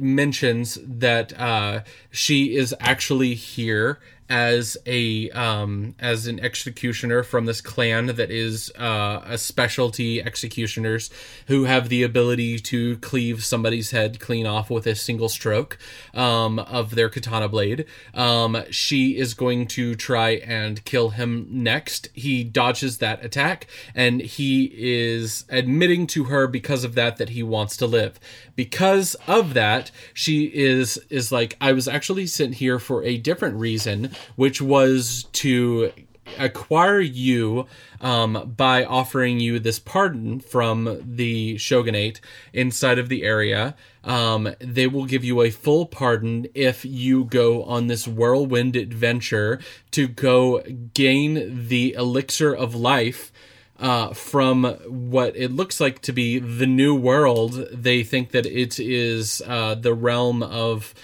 mentions 0.00 0.78
that 0.82 1.38
uh, 1.38 1.82
she 2.10 2.56
is 2.56 2.74
actually 2.80 3.34
here 3.34 4.00
as 4.28 4.76
a 4.86 5.30
um, 5.30 5.94
as 5.98 6.26
an 6.26 6.40
executioner 6.40 7.22
from 7.22 7.44
this 7.44 7.60
clan 7.60 8.06
that 8.06 8.30
is 8.30 8.72
uh, 8.78 9.22
a 9.24 9.36
specialty 9.36 10.22
executioners 10.22 11.10
who 11.46 11.64
have 11.64 11.88
the 11.88 12.02
ability 12.02 12.58
to 12.58 12.96
cleave 12.98 13.44
somebody's 13.44 13.90
head 13.90 14.18
clean 14.18 14.46
off 14.46 14.70
with 14.70 14.86
a 14.86 14.94
single 14.94 15.28
stroke 15.28 15.78
um, 16.14 16.58
of 16.58 16.94
their 16.94 17.08
katana 17.08 17.48
blade. 17.48 17.84
Um, 18.14 18.64
she 18.70 19.18
is 19.18 19.34
going 19.34 19.66
to 19.68 19.94
try 19.94 20.30
and 20.30 20.84
kill 20.84 21.10
him 21.10 21.46
next. 21.50 22.08
He 22.14 22.44
dodges 22.44 22.98
that 22.98 23.24
attack 23.24 23.66
and 23.94 24.20
he 24.20 24.72
is 24.74 25.44
admitting 25.50 26.06
to 26.08 26.24
her 26.24 26.46
because 26.46 26.84
of 26.84 26.94
that 26.94 27.18
that 27.18 27.30
he 27.30 27.42
wants 27.42 27.76
to 27.78 27.86
live. 27.86 28.18
Because 28.56 29.16
of 29.26 29.54
that, 29.54 29.90
she 30.14 30.44
is 30.44 30.96
is 31.10 31.30
like 31.30 31.56
I 31.60 31.72
was 31.72 31.88
actually 31.88 32.26
sent 32.26 32.54
here 32.54 32.78
for 32.78 33.02
a 33.04 33.18
different 33.18 33.56
reason 33.56 34.13
which 34.36 34.60
was 34.60 35.24
to 35.32 35.92
acquire 36.38 37.00
you 37.00 37.66
um, 38.00 38.54
by 38.56 38.84
offering 38.84 39.40
you 39.40 39.58
this 39.58 39.78
pardon 39.78 40.40
from 40.40 41.00
the 41.04 41.56
shogunate 41.58 42.20
inside 42.52 42.98
of 42.98 43.08
the 43.08 43.22
area. 43.22 43.74
Um, 44.02 44.54
they 44.58 44.86
will 44.86 45.06
give 45.06 45.24
you 45.24 45.42
a 45.42 45.50
full 45.50 45.86
pardon 45.86 46.46
if 46.54 46.84
you 46.84 47.24
go 47.24 47.64
on 47.64 47.86
this 47.86 48.06
whirlwind 48.06 48.76
adventure 48.76 49.60
to 49.92 50.06
go 50.06 50.62
gain 50.92 51.68
the 51.68 51.94
elixir 51.94 52.52
of 52.52 52.74
life. 52.74 53.32
Uh, 53.76 54.14
from 54.14 54.64
what 54.86 55.34
it 55.36 55.50
looks 55.50 55.80
like 55.80 56.00
to 56.00 56.12
be 56.12 56.38
the 56.38 56.66
new 56.66 56.94
world, 56.94 57.66
they 57.72 58.04
think 58.04 58.30
that 58.30 58.46
it 58.46 58.78
is 58.78 59.42
uh, 59.48 59.74
the 59.74 59.92
realm 59.92 60.44
of 60.44 60.94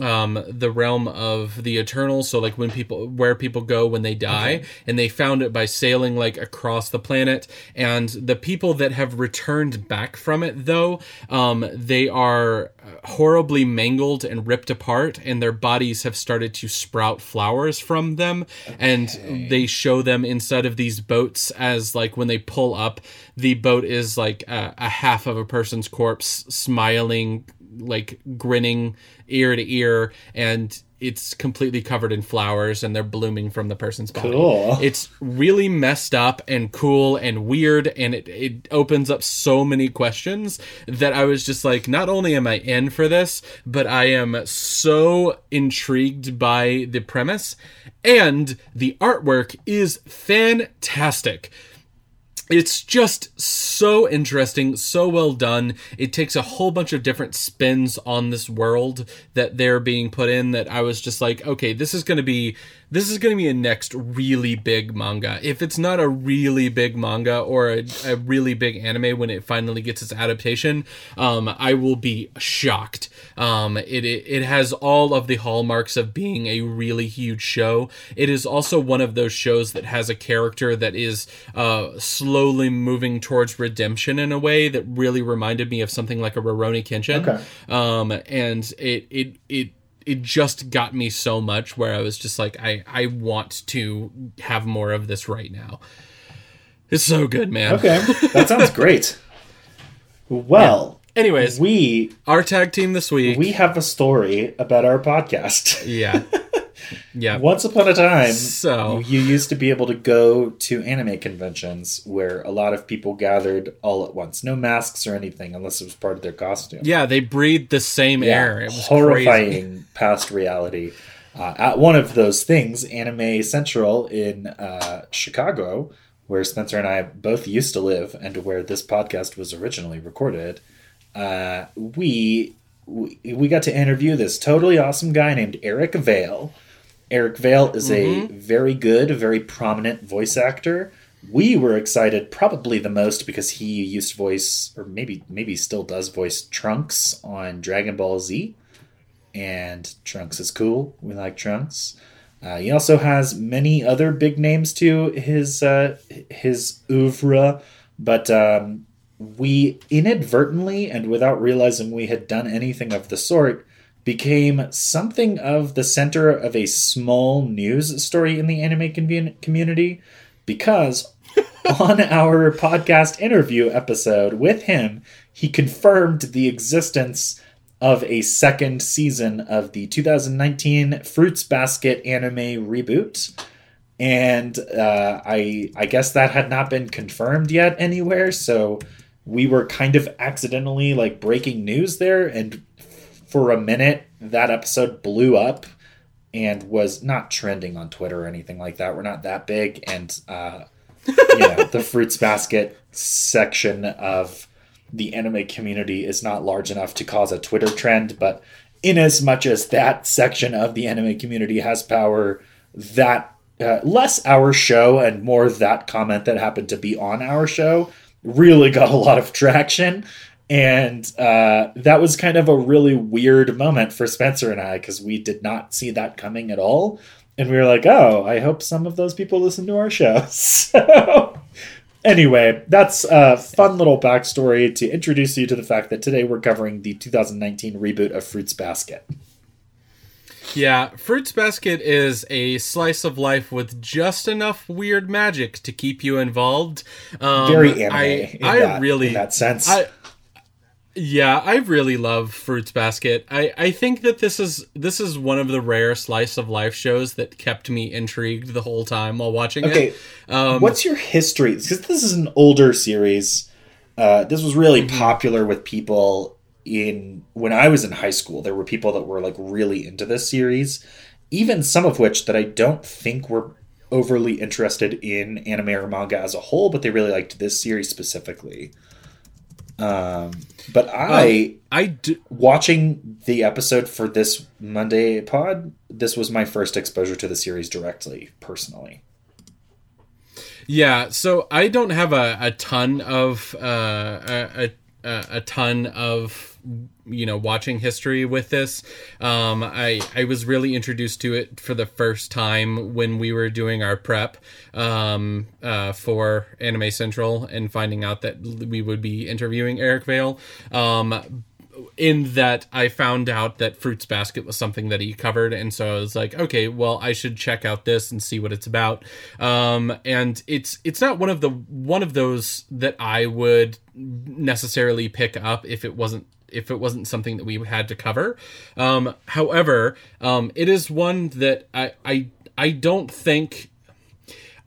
um, 0.00 0.42
the 0.48 0.70
realm 0.70 1.08
of 1.08 1.62
the 1.62 1.78
eternal. 1.78 2.22
So 2.22 2.38
like 2.38 2.58
when 2.58 2.70
people 2.70 3.06
where 3.08 3.34
people 3.34 3.62
go 3.62 3.86
when 3.86 4.02
they 4.02 4.14
die, 4.14 4.56
okay. 4.56 4.64
and 4.86 4.98
they 4.98 5.08
found 5.08 5.42
it 5.42 5.52
by 5.52 5.64
sailing 5.64 6.16
like 6.16 6.36
across 6.36 6.90
the 6.90 6.98
planet. 6.98 7.46
And 7.74 8.08
the 8.08 8.36
people 8.36 8.74
that 8.74 8.92
have 8.92 9.18
returned 9.18 9.88
back 9.88 10.16
from 10.16 10.42
it, 10.42 10.66
though, 10.66 11.00
um, 11.28 11.68
they 11.72 12.08
are 12.08 12.72
horribly 13.04 13.64
mangled 13.64 14.24
and 14.24 14.46
ripped 14.46 14.70
apart, 14.70 15.18
and 15.24 15.42
their 15.42 15.52
bodies 15.52 16.02
have 16.02 16.16
started 16.16 16.54
to 16.54 16.68
sprout 16.68 17.20
flowers 17.20 17.78
from 17.78 18.16
them. 18.16 18.46
Okay. 18.68 18.76
And 18.78 19.48
they 19.50 19.66
show 19.66 20.02
them 20.02 20.24
inside 20.24 20.66
of 20.66 20.76
these 20.76 21.00
boats 21.00 21.50
as 21.52 21.94
like 21.94 22.16
when 22.16 22.28
they 22.28 22.38
pull 22.38 22.74
up, 22.74 23.00
the 23.36 23.54
boat 23.54 23.84
is 23.84 24.18
like 24.18 24.42
a, 24.48 24.74
a 24.78 24.88
half 24.88 25.26
of 25.26 25.36
a 25.36 25.44
person's 25.44 25.88
corpse 25.88 26.44
smiling 26.48 27.44
like 27.78 28.20
grinning 28.36 28.96
ear 29.28 29.56
to 29.56 29.72
ear 29.72 30.12
and 30.34 30.82
it's 30.98 31.34
completely 31.34 31.82
covered 31.82 32.10
in 32.10 32.22
flowers 32.22 32.82
and 32.82 32.96
they're 32.96 33.02
blooming 33.02 33.50
from 33.50 33.68
the 33.68 33.76
person's 33.76 34.10
body. 34.10 34.30
Cool. 34.30 34.78
It's 34.80 35.10
really 35.20 35.68
messed 35.68 36.14
up 36.14 36.40
and 36.48 36.72
cool 36.72 37.16
and 37.16 37.44
weird 37.44 37.88
and 37.88 38.14
it, 38.14 38.28
it 38.28 38.68
opens 38.70 39.10
up 39.10 39.22
so 39.22 39.64
many 39.64 39.88
questions 39.88 40.58
that 40.86 41.12
I 41.12 41.24
was 41.24 41.44
just 41.44 41.64
like, 41.64 41.86
not 41.86 42.08
only 42.08 42.34
am 42.34 42.46
I 42.46 42.58
in 42.58 42.88
for 42.88 43.08
this, 43.08 43.42
but 43.66 43.86
I 43.86 44.06
am 44.06 44.46
so 44.46 45.38
intrigued 45.50 46.38
by 46.38 46.86
the 46.88 47.00
premise 47.00 47.56
and 48.02 48.56
the 48.74 48.96
artwork 49.00 49.56
is 49.66 50.00
fantastic 50.06 51.50
it's 52.48 52.82
just 52.82 53.38
so 53.40 54.08
interesting, 54.08 54.76
so 54.76 55.08
well 55.08 55.32
done. 55.32 55.74
It 55.98 56.12
takes 56.12 56.36
a 56.36 56.42
whole 56.42 56.70
bunch 56.70 56.92
of 56.92 57.02
different 57.02 57.34
spins 57.34 57.98
on 58.06 58.30
this 58.30 58.48
world 58.48 59.10
that 59.34 59.56
they're 59.56 59.80
being 59.80 60.10
put 60.10 60.28
in 60.28 60.52
that 60.52 60.70
I 60.70 60.82
was 60.82 61.00
just 61.00 61.20
like, 61.20 61.44
okay, 61.46 61.72
this 61.72 61.92
is 61.92 62.04
going 62.04 62.18
to 62.18 62.22
be 62.22 62.56
this 62.90 63.10
is 63.10 63.18
going 63.18 63.32
to 63.32 63.36
be 63.36 63.48
a 63.48 63.54
next 63.54 63.94
really 63.94 64.54
big 64.54 64.94
manga. 64.94 65.38
If 65.42 65.60
it's 65.62 65.78
not 65.78 65.98
a 65.98 66.08
really 66.08 66.68
big 66.68 66.96
manga 66.96 67.38
or 67.40 67.70
a, 67.70 67.84
a 68.04 68.16
really 68.16 68.54
big 68.54 68.76
anime 68.76 69.18
when 69.18 69.30
it 69.30 69.44
finally 69.44 69.82
gets 69.82 70.02
its 70.02 70.12
adaptation, 70.12 70.84
um, 71.16 71.54
I 71.58 71.74
will 71.74 71.96
be 71.96 72.30
shocked. 72.38 73.08
Um, 73.36 73.76
it, 73.76 74.04
it 74.04 74.24
it 74.26 74.42
has 74.44 74.72
all 74.72 75.14
of 75.14 75.26
the 75.26 75.36
hallmarks 75.36 75.96
of 75.96 76.14
being 76.14 76.46
a 76.46 76.60
really 76.60 77.06
huge 77.08 77.42
show. 77.42 77.88
It 78.14 78.28
is 78.28 78.46
also 78.46 78.78
one 78.78 79.00
of 79.00 79.14
those 79.14 79.32
shows 79.32 79.72
that 79.72 79.84
has 79.84 80.08
a 80.08 80.14
character 80.14 80.76
that 80.76 80.94
is 80.94 81.26
uh, 81.54 81.98
slowly 81.98 82.70
moving 82.70 83.20
towards 83.20 83.58
redemption 83.58 84.18
in 84.18 84.32
a 84.32 84.38
way 84.38 84.68
that 84.68 84.84
really 84.86 85.22
reminded 85.22 85.70
me 85.70 85.80
of 85.80 85.90
something 85.90 86.20
like 86.20 86.36
a 86.36 86.40
Rurouni 86.40 86.84
Kenshin. 86.84 87.26
Okay. 87.26 87.44
Um, 87.68 88.12
and 88.26 88.72
it 88.78 89.06
it 89.10 89.36
it 89.48 89.70
it 90.06 90.22
just 90.22 90.70
got 90.70 90.94
me 90.94 91.10
so 91.10 91.40
much 91.40 91.76
where 91.76 91.92
I 91.94 92.00
was 92.00 92.16
just 92.16 92.38
like, 92.38 92.56
I 92.60 92.82
I 92.86 93.06
want 93.06 93.66
to 93.66 94.10
have 94.40 94.64
more 94.66 94.92
of 94.92 95.06
this 95.08 95.28
right 95.28 95.50
now. 95.52 95.80
It's 96.88 97.04
so 97.04 97.26
good, 97.26 97.52
man. 97.52 97.74
Okay, 97.74 97.98
that 98.32 98.48
sounds 98.48 98.70
great. 98.80 99.18
Well, 100.28 101.00
Anyways, 101.14 101.58
we 101.58 102.12
our 102.26 102.42
tag 102.42 102.72
team 102.72 102.92
this 102.92 103.10
week. 103.10 103.38
we 103.38 103.52
have 103.52 103.76
a 103.76 103.82
story 103.82 104.54
about 104.58 104.84
our 104.84 104.98
podcast. 104.98 105.82
yeah. 105.86 106.22
Yeah. 107.14 107.36
Once 107.38 107.64
upon 107.64 107.88
a 107.88 107.94
time, 107.94 108.32
So- 108.32 108.98
you 109.00 109.20
used 109.20 109.48
to 109.48 109.54
be 109.54 109.70
able 109.70 109.86
to 109.86 109.94
go 109.94 110.50
to 110.50 110.82
anime 110.82 111.18
conventions 111.18 112.02
where 112.04 112.42
a 112.42 112.50
lot 112.50 112.74
of 112.74 112.86
people 112.86 113.14
gathered 113.14 113.74
all 113.82 114.04
at 114.04 114.14
once. 114.14 114.42
No 114.44 114.56
masks 114.56 115.06
or 115.06 115.14
anything, 115.14 115.54
unless 115.54 115.80
it 115.80 115.84
was 115.84 115.94
part 115.94 116.16
of 116.16 116.22
their 116.22 116.32
costume. 116.32 116.80
Yeah, 116.82 117.06
they 117.06 117.20
breathed 117.20 117.70
the 117.70 117.80
same 117.80 118.22
air. 118.22 118.60
It 118.60 118.66
was 118.66 118.86
horrifying 118.86 119.50
crazy. 119.50 119.84
past 119.94 120.30
reality. 120.30 120.92
Uh, 121.38 121.54
at 121.58 121.78
one 121.78 121.96
of 121.96 122.14
those 122.14 122.44
things, 122.44 122.84
Anime 122.84 123.42
Central 123.42 124.06
in 124.06 124.46
uh, 124.46 125.04
Chicago, 125.10 125.90
where 126.28 126.42
Spencer 126.44 126.78
and 126.78 126.88
I 126.88 127.02
both 127.02 127.46
used 127.46 127.72
to 127.74 127.80
live, 127.80 128.16
and 128.20 128.38
where 128.38 128.62
this 128.62 128.82
podcast 128.84 129.36
was 129.36 129.52
originally 129.52 129.98
recorded, 130.00 130.60
uh, 131.14 131.66
we, 131.76 132.54
we 132.86 133.18
we 133.24 133.48
got 133.48 133.62
to 133.64 133.76
interview 133.76 134.16
this 134.16 134.38
totally 134.38 134.78
awesome 134.78 135.12
guy 135.12 135.34
named 135.34 135.58
Eric 135.62 135.94
Vale. 135.94 136.52
Eric 137.10 137.38
Vale 137.38 137.72
is 137.72 137.90
a 137.90 138.26
very 138.26 138.74
good, 138.74 139.10
very 139.10 139.40
prominent 139.40 140.02
voice 140.02 140.36
actor. 140.36 140.92
We 141.30 141.56
were 141.56 141.76
excited 141.76 142.30
probably 142.30 142.78
the 142.78 142.88
most 142.88 143.26
because 143.26 143.50
he 143.50 143.82
used 143.82 144.12
to 144.12 144.16
voice, 144.16 144.72
or 144.76 144.84
maybe 144.84 145.24
maybe 145.28 145.56
still 145.56 145.82
does 145.82 146.08
voice 146.08 146.42
Trunks 146.42 147.20
on 147.24 147.60
Dragon 147.60 147.96
Ball 147.96 148.18
Z 148.20 148.54
and 149.36 149.94
Trunks 150.04 150.40
is 150.40 150.50
cool. 150.50 150.96
We 151.02 151.14
like 151.14 151.36
Trunks. 151.36 152.00
Uh, 152.42 152.58
he 152.58 152.70
also 152.70 152.96
has 152.96 153.34
many 153.34 153.84
other 153.84 154.12
big 154.12 154.38
names 154.38 154.72
to 154.74 155.10
his 155.10 155.62
uh, 155.62 155.98
his 156.30 156.80
oeuvre, 156.90 157.60
but 157.98 158.30
um, 158.30 158.86
we 159.18 159.78
inadvertently 159.90 160.90
and 160.90 161.08
without 161.08 161.40
realizing 161.40 161.90
we 161.90 162.06
had 162.06 162.26
done 162.26 162.46
anything 162.46 162.92
of 162.92 163.08
the 163.08 163.16
sort 163.16 163.65
became 164.06 164.70
something 164.70 165.36
of 165.40 165.74
the 165.74 165.82
center 165.82 166.30
of 166.30 166.54
a 166.54 166.64
small 166.64 167.44
news 167.46 168.02
story 168.02 168.38
in 168.38 168.46
the 168.46 168.62
anime 168.62 169.34
community 169.42 170.00
because 170.46 171.12
on 171.80 172.00
our 172.00 172.52
podcast 172.52 173.20
interview 173.20 173.68
episode 173.68 174.34
with 174.34 174.62
him, 174.62 175.02
he 175.32 175.48
confirmed 175.48 176.20
the 176.20 176.46
existence 176.46 177.42
of 177.80 178.04
a 178.04 178.22
second 178.22 178.80
season 178.80 179.40
of 179.40 179.72
the 179.72 179.88
2019 179.88 181.02
Fruits 181.02 181.42
Basket 181.42 182.00
anime 182.06 182.64
reboot. 182.64 183.38
And 183.98 184.56
uh, 184.58 185.20
I 185.26 185.72
I 185.74 185.86
guess 185.86 186.12
that 186.12 186.30
had 186.30 186.48
not 186.48 186.70
been 186.70 186.88
confirmed 186.90 187.50
yet 187.50 187.74
anywhere, 187.78 188.30
so 188.30 188.78
we 189.24 189.48
were 189.48 189.66
kind 189.66 189.96
of 189.96 190.08
accidentally 190.18 190.94
like 190.94 191.20
breaking 191.20 191.64
news 191.64 191.96
there, 191.98 192.26
and 192.26 192.62
for 193.36 193.50
a 193.50 193.60
minute 193.60 194.08
that 194.18 194.50
episode 194.50 195.02
blew 195.02 195.36
up 195.36 195.66
and 196.32 196.62
was 196.62 197.02
not 197.02 197.30
trending 197.30 197.76
on 197.76 197.90
Twitter 197.90 198.22
or 198.22 198.26
anything 198.26 198.58
like 198.58 198.78
that. 198.78 198.96
We're 198.96 199.02
not 199.02 199.24
that 199.24 199.46
big, 199.46 199.84
and 199.86 200.18
uh, 200.26 200.60
you 201.06 201.38
know 201.38 201.64
the 201.64 201.80
fruits 201.86 202.16
basket 202.16 202.80
section 202.92 203.84
of 203.84 204.48
the 204.90 205.12
anime 205.12 205.46
community 205.48 206.06
is 206.06 206.22
not 206.22 206.46
large 206.46 206.70
enough 206.70 206.94
to 206.94 207.04
cause 207.04 207.30
a 207.30 207.38
Twitter 207.38 207.68
trend, 207.68 208.18
but 208.18 208.42
in 208.82 208.96
as 208.96 209.20
much 209.20 209.44
as 209.44 209.66
that 209.66 210.06
section 210.06 210.54
of 210.54 210.72
the 210.72 210.86
anime 210.86 211.18
community 211.18 211.60
has 211.60 211.82
power, 211.82 212.42
that 212.72 213.36
uh, 213.60 213.80
less 213.82 214.24
our 214.24 214.54
show 214.54 214.98
and 214.98 215.22
more 215.22 215.50
that 215.50 215.86
comment 215.86 216.24
that 216.24 216.38
happened 216.38 216.70
to 216.70 216.78
be 216.78 216.96
on 216.96 217.20
our 217.20 217.46
show 217.46 217.92
really 218.24 218.70
got 218.70 218.90
a 218.90 218.96
lot 218.96 219.18
of 219.18 219.34
traction. 219.34 220.06
And 220.48 221.10
uh, 221.18 221.72
that 221.74 222.00
was 222.00 222.16
kind 222.16 222.36
of 222.36 222.48
a 222.48 222.56
really 222.56 222.94
weird 222.94 223.56
moment 223.58 223.92
for 223.92 224.06
Spencer 224.06 224.52
and 224.52 224.60
I 224.60 224.78
because 224.78 225.00
we 225.00 225.18
did 225.18 225.42
not 225.42 225.74
see 225.74 225.90
that 225.90 226.16
coming 226.16 226.50
at 226.50 226.58
all. 226.58 227.00
And 227.38 227.50
we 227.50 227.56
were 227.56 227.66
like, 227.66 227.84
oh, 227.84 228.24
I 228.24 228.38
hope 228.38 228.62
some 228.62 228.86
of 228.86 228.96
those 228.96 229.12
people 229.12 229.40
listen 229.40 229.66
to 229.66 229.76
our 229.76 229.90
show. 229.90 230.26
So, 230.28 231.38
anyway, 232.04 232.64
that's 232.68 233.04
a 233.04 233.36
fun 233.36 233.78
little 233.78 234.00
backstory 234.00 234.74
to 234.76 234.88
introduce 234.88 235.36
you 235.36 235.46
to 235.46 235.56
the 235.56 235.62
fact 235.62 235.90
that 235.90 236.02
today 236.02 236.24
we're 236.24 236.40
covering 236.40 236.82
the 236.82 236.94
2019 236.94 237.74
reboot 237.78 238.12
of 238.12 238.24
Fruits 238.24 238.52
Basket. 238.52 239.06
Yeah, 240.54 240.90
Fruits 240.96 241.32
Basket 241.32 241.80
is 241.80 242.24
a 242.30 242.58
slice 242.58 243.04
of 243.04 243.18
life 243.18 243.52
with 243.52 243.80
just 243.82 244.28
enough 244.28 244.68
weird 244.68 245.10
magic 245.10 245.54
to 245.64 245.72
keep 245.72 246.02
you 246.02 246.18
involved. 246.18 246.84
Um, 247.20 247.52
Very 247.52 247.84
anime 247.84 247.96
I, 247.96 248.04
in, 248.04 248.44
I 248.44 248.58
that, 248.60 248.80
really 248.80 249.08
in 249.08 249.14
that 249.14 249.34
sense. 249.34 249.68
I, 249.68 249.88
yeah, 250.96 251.38
I 251.38 251.56
really 251.56 251.96
love 251.96 252.32
Fruits 252.34 252.72
Basket. 252.72 253.26
I, 253.30 253.52
I 253.56 253.70
think 253.70 254.00
that 254.02 254.18
this 254.18 254.40
is 254.40 254.66
this 254.74 254.98
is 255.00 255.18
one 255.18 255.38
of 255.38 255.48
the 255.48 255.60
rare 255.60 255.94
slice 255.94 256.38
of 256.38 256.48
life 256.48 256.74
shows 256.74 257.14
that 257.14 257.38
kept 257.38 257.70
me 257.70 257.92
intrigued 257.92 258.48
the 258.54 258.62
whole 258.62 258.84
time 258.84 259.18
while 259.18 259.32
watching 259.32 259.64
Okay, 259.64 259.88
it. 259.88 259.94
Um, 260.28 260.60
what's 260.60 260.84
your 260.84 260.96
history? 260.96 261.54
Because 261.56 261.82
this 261.82 262.02
is 262.02 262.14
an 262.14 262.28
older 262.34 262.72
series. 262.72 263.50
Uh, 263.98 264.24
this 264.24 264.42
was 264.42 264.56
really 264.56 264.82
Mm-hmm. 264.82 264.96
popular 264.98 265.44
with 265.46 265.64
people 265.64 266.38
in 266.64 267.24
when 267.34 267.52
I 267.52 267.68
was 267.68 267.84
in 267.84 267.92
high 267.92 268.10
school. 268.10 268.42
There 268.42 268.54
were 268.54 268.64
people 268.64 268.92
that 268.92 269.02
were 269.02 269.20
like 269.20 269.36
really 269.38 269.86
into 269.86 270.06
this 270.06 270.30
series, 270.30 270.84
even 271.30 271.62
some 271.62 271.84
of 271.86 271.98
which 271.98 272.24
that 272.26 272.36
I 272.36 272.42
don't 272.42 272.84
think 272.84 273.28
were 273.30 273.54
overly 273.92 274.40
interested 274.40 274.94
in 274.94 275.38
anime 275.38 275.68
or 275.70 275.86
manga 275.86 276.18
as 276.18 276.34
a 276.34 276.40
whole, 276.40 276.70
but 276.70 276.82
they 276.82 276.90
really 276.90 277.10
liked 277.12 277.38
this 277.38 277.62
series 277.62 277.88
specifically. 277.88 278.72
Um, 279.78 280.32
but 280.72 280.88
I 280.92 281.56
I 281.70 281.86
do, 281.86 282.16
watching 282.30 283.18
the 283.26 283.44
episode 283.44 283.88
for 283.88 284.08
this 284.08 284.46
Monday 284.58 285.20
pod, 285.20 285.72
this 285.90 286.16
was 286.16 286.30
my 286.30 286.44
first 286.44 286.76
exposure 286.76 287.16
to 287.16 287.28
the 287.28 287.36
series 287.36 287.68
directly, 287.68 288.30
personally. 288.40 289.02
Yeah, 290.66 291.10
so 291.10 291.46
I 291.50 291.68
don't 291.68 291.90
have 291.90 292.12
a, 292.12 292.36
a 292.40 292.50
ton 292.50 293.00
of 293.00 293.54
uh, 293.60 294.20
a, 294.26 294.72
a 295.04 295.24
a 295.30 295.40
ton 295.40 295.86
of 295.86 296.58
you 297.06 297.26
know 297.26 297.36
watching 297.36 297.80
history 297.80 298.24
with 298.24 298.50
this. 298.50 298.82
Um, 299.20 299.62
I 299.62 300.00
I 300.14 300.24
was 300.24 300.44
really 300.44 300.74
introduced 300.74 301.20
to 301.22 301.34
it 301.34 301.60
for 301.60 301.74
the 301.74 301.86
first 301.86 302.30
time 302.30 302.94
when 302.94 303.18
we 303.18 303.32
were 303.32 303.50
doing 303.50 303.82
our 303.82 303.96
prep 303.96 304.36
um, 304.74 305.46
uh, 305.62 305.92
for 305.92 306.46
Anime 306.60 306.90
Central 306.90 307.44
and 307.44 307.70
finding 307.70 308.04
out 308.04 308.22
that 308.22 308.40
we 308.40 308.82
would 308.82 309.00
be 309.00 309.28
interviewing 309.28 309.80
Eric 309.80 310.04
Vale. 310.04 310.38
Um, 310.72 311.44
in 311.96 312.34
that 312.34 312.66
I 312.72 312.88
found 312.88 313.28
out 313.28 313.58
that 313.58 313.76
Fruits 313.76 314.06
Basket 314.06 314.44
was 314.44 314.56
something 314.56 314.88
that 314.88 315.00
he 315.00 315.14
covered, 315.14 315.52
and 315.52 315.72
so 315.72 315.96
I 315.96 316.00
was 316.00 316.16
like, 316.16 316.34
okay, 316.34 316.68
well, 316.68 316.98
I 317.02 317.12
should 317.12 317.36
check 317.36 317.64
out 317.64 317.84
this 317.84 318.10
and 318.10 318.22
see 318.22 318.38
what 318.38 318.52
it's 318.52 318.66
about. 318.66 319.04
Um, 319.38 319.96
and 320.04 320.42
it's 320.46 320.78
it's 320.84 321.00
not 321.00 321.18
one 321.18 321.28
of 321.28 321.40
the 321.40 321.50
one 321.50 322.02
of 322.02 322.14
those 322.14 322.64
that 322.70 322.96
I 322.98 323.26
would 323.26 323.78
necessarily 323.94 325.08
pick 325.08 325.36
up 325.36 325.66
if 325.66 325.84
it 325.84 325.96
wasn't 325.96 326.26
if 326.48 326.70
it 326.70 326.80
wasn't 326.80 327.08
something 327.08 327.36
that 327.36 327.44
we 327.44 327.58
had 327.64 327.88
to 327.88 327.94
cover. 327.94 328.36
Um, 328.76 329.14
however, 329.26 329.96
um, 330.20 330.50
it 330.54 330.68
is 330.68 330.90
one 330.90 331.28
that 331.30 331.68
I 331.74 331.92
I 332.04 332.28
I 332.56 332.70
don't 332.70 333.10
think 333.10 333.70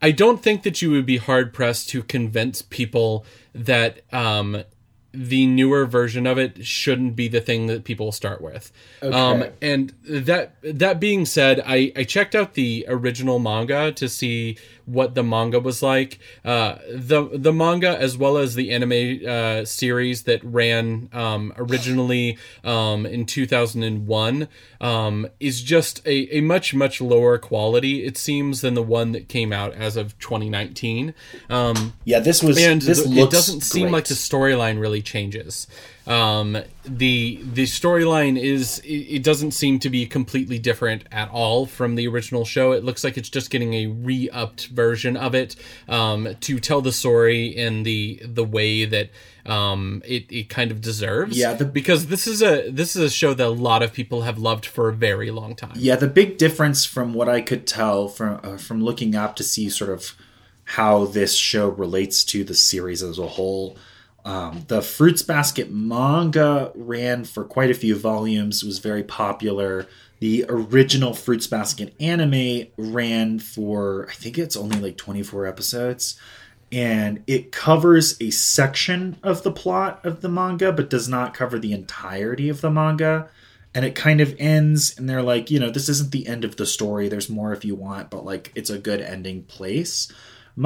I 0.02 0.10
don't 0.12 0.42
think 0.42 0.62
that 0.62 0.80
you 0.80 0.90
would 0.92 1.06
be 1.06 1.18
hard 1.18 1.52
pressed 1.52 1.88
to 1.90 2.02
convince 2.02 2.62
people 2.62 3.24
that 3.54 4.00
um, 4.12 4.64
the 5.12 5.46
newer 5.46 5.86
version 5.86 6.26
of 6.26 6.38
it 6.38 6.64
shouldn't 6.64 7.16
be 7.16 7.26
the 7.28 7.40
thing 7.40 7.66
that 7.66 7.84
people 7.84 8.12
start 8.12 8.40
with. 8.40 8.72
Um, 9.02 9.44
and 9.60 9.92
that 10.08 10.54
that 10.62 11.00
being 11.00 11.26
said, 11.26 11.60
I, 11.66 11.92
I 11.96 12.04
checked 12.04 12.34
out 12.34 12.54
the 12.54 12.84
original 12.88 13.38
manga 13.38 13.92
to 13.92 14.08
see 14.08 14.56
what 14.90 15.14
the 15.14 15.22
manga 15.22 15.60
was 15.60 15.82
like. 15.82 16.18
Uh, 16.44 16.76
the 16.92 17.28
the 17.32 17.52
manga 17.52 17.98
as 17.98 18.16
well 18.16 18.36
as 18.36 18.54
the 18.54 18.70
anime 18.70 19.26
uh, 19.26 19.64
series 19.64 20.24
that 20.24 20.42
ran 20.44 21.08
um, 21.12 21.52
originally 21.56 22.38
um, 22.64 23.06
in 23.06 23.26
2001 23.26 24.48
um, 24.80 25.26
is 25.38 25.62
just 25.62 26.06
a, 26.06 26.36
a 26.36 26.40
much 26.40 26.74
much 26.74 27.00
lower 27.00 27.38
quality 27.38 28.04
it 28.04 28.16
seems 28.16 28.60
than 28.60 28.74
the 28.74 28.82
one 28.82 29.12
that 29.12 29.28
came 29.28 29.52
out 29.52 29.72
as 29.74 29.96
of 29.96 30.18
2019. 30.18 31.14
Um, 31.48 31.94
Yeah, 32.04 32.20
this 32.20 32.42
was 32.42 32.58
and 32.58 32.82
this 32.82 33.06
looks 33.06 33.34
it 33.34 33.36
doesn't 33.36 33.60
seem 33.62 33.90
like 33.90 34.06
the 34.06 34.14
storyline 34.14 34.80
really 34.80 34.99
changes. 35.02 35.66
Um, 36.06 36.56
the 36.84 37.40
the 37.42 37.64
storyline 37.64 38.38
is 38.40 38.78
it, 38.80 38.88
it 38.88 39.22
doesn't 39.22 39.52
seem 39.52 39.78
to 39.80 39.90
be 39.90 40.06
completely 40.06 40.58
different 40.58 41.04
at 41.12 41.30
all 41.30 41.66
from 41.66 41.94
the 41.94 42.08
original 42.08 42.44
show. 42.44 42.72
It 42.72 42.84
looks 42.84 43.04
like 43.04 43.16
it's 43.16 43.28
just 43.28 43.50
getting 43.50 43.74
a 43.74 43.86
re-upped 43.86 44.66
version 44.68 45.16
of 45.16 45.34
it 45.34 45.56
um, 45.88 46.36
to 46.40 46.58
tell 46.58 46.80
the 46.80 46.92
story 46.92 47.46
in 47.46 47.82
the 47.84 48.20
the 48.24 48.44
way 48.44 48.84
that 48.84 49.10
um, 49.46 50.02
it, 50.04 50.30
it 50.30 50.48
kind 50.48 50.70
of 50.70 50.80
deserves. 50.80 51.36
Yeah, 51.36 51.54
the- 51.54 51.64
because 51.64 52.06
this 52.06 52.26
is 52.26 52.42
a 52.42 52.70
this 52.70 52.96
is 52.96 53.02
a 53.02 53.10
show 53.10 53.34
that 53.34 53.46
a 53.46 53.48
lot 53.48 53.82
of 53.82 53.92
people 53.92 54.22
have 54.22 54.38
loved 54.38 54.66
for 54.66 54.88
a 54.88 54.92
very 54.92 55.30
long 55.30 55.54
time. 55.54 55.72
Yeah, 55.76 55.96
the 55.96 56.08
big 56.08 56.38
difference 56.38 56.84
from 56.84 57.14
what 57.14 57.28
I 57.28 57.40
could 57.40 57.66
tell 57.66 58.08
from 58.08 58.40
uh, 58.42 58.56
from 58.56 58.82
looking 58.82 59.14
up 59.14 59.36
to 59.36 59.44
see 59.44 59.68
sort 59.70 59.90
of 59.90 60.14
how 60.64 61.04
this 61.06 61.34
show 61.34 61.68
relates 61.68 62.22
to 62.24 62.44
the 62.44 62.54
series 62.54 63.02
as 63.02 63.18
a 63.18 63.26
whole. 63.26 63.76
Um, 64.24 64.64
the 64.68 64.82
Fruits 64.82 65.22
Basket 65.22 65.70
manga 65.70 66.72
ran 66.74 67.24
for 67.24 67.44
quite 67.44 67.70
a 67.70 67.74
few 67.74 67.96
volumes, 67.96 68.62
was 68.62 68.78
very 68.78 69.02
popular. 69.02 69.86
The 70.20 70.44
original 70.48 71.14
Fruits 71.14 71.46
Basket 71.46 71.94
anime 71.98 72.66
ran 72.76 73.38
for, 73.38 74.06
I 74.10 74.14
think 74.14 74.38
it's 74.38 74.56
only 74.56 74.78
like 74.78 74.96
24 74.96 75.46
episodes. 75.46 76.18
And 76.72 77.24
it 77.26 77.50
covers 77.50 78.16
a 78.20 78.30
section 78.30 79.16
of 79.22 79.42
the 79.42 79.50
plot 79.50 80.04
of 80.04 80.20
the 80.20 80.28
manga, 80.28 80.72
but 80.72 80.90
does 80.90 81.08
not 81.08 81.34
cover 81.34 81.58
the 81.58 81.72
entirety 81.72 82.48
of 82.48 82.60
the 82.60 82.70
manga 82.70 83.28
and 83.74 83.84
it 83.84 83.94
kind 83.94 84.20
of 84.20 84.34
ends 84.38 84.96
and 84.98 85.08
they're 85.08 85.22
like 85.22 85.50
you 85.50 85.58
know 85.58 85.70
this 85.70 85.88
isn't 85.88 86.10
the 86.10 86.26
end 86.26 86.44
of 86.44 86.56
the 86.56 86.66
story 86.66 87.08
there's 87.08 87.30
more 87.30 87.52
if 87.52 87.64
you 87.64 87.74
want 87.74 88.10
but 88.10 88.24
like 88.24 88.52
it's 88.54 88.70
a 88.70 88.78
good 88.78 89.00
ending 89.00 89.42
place 89.44 90.12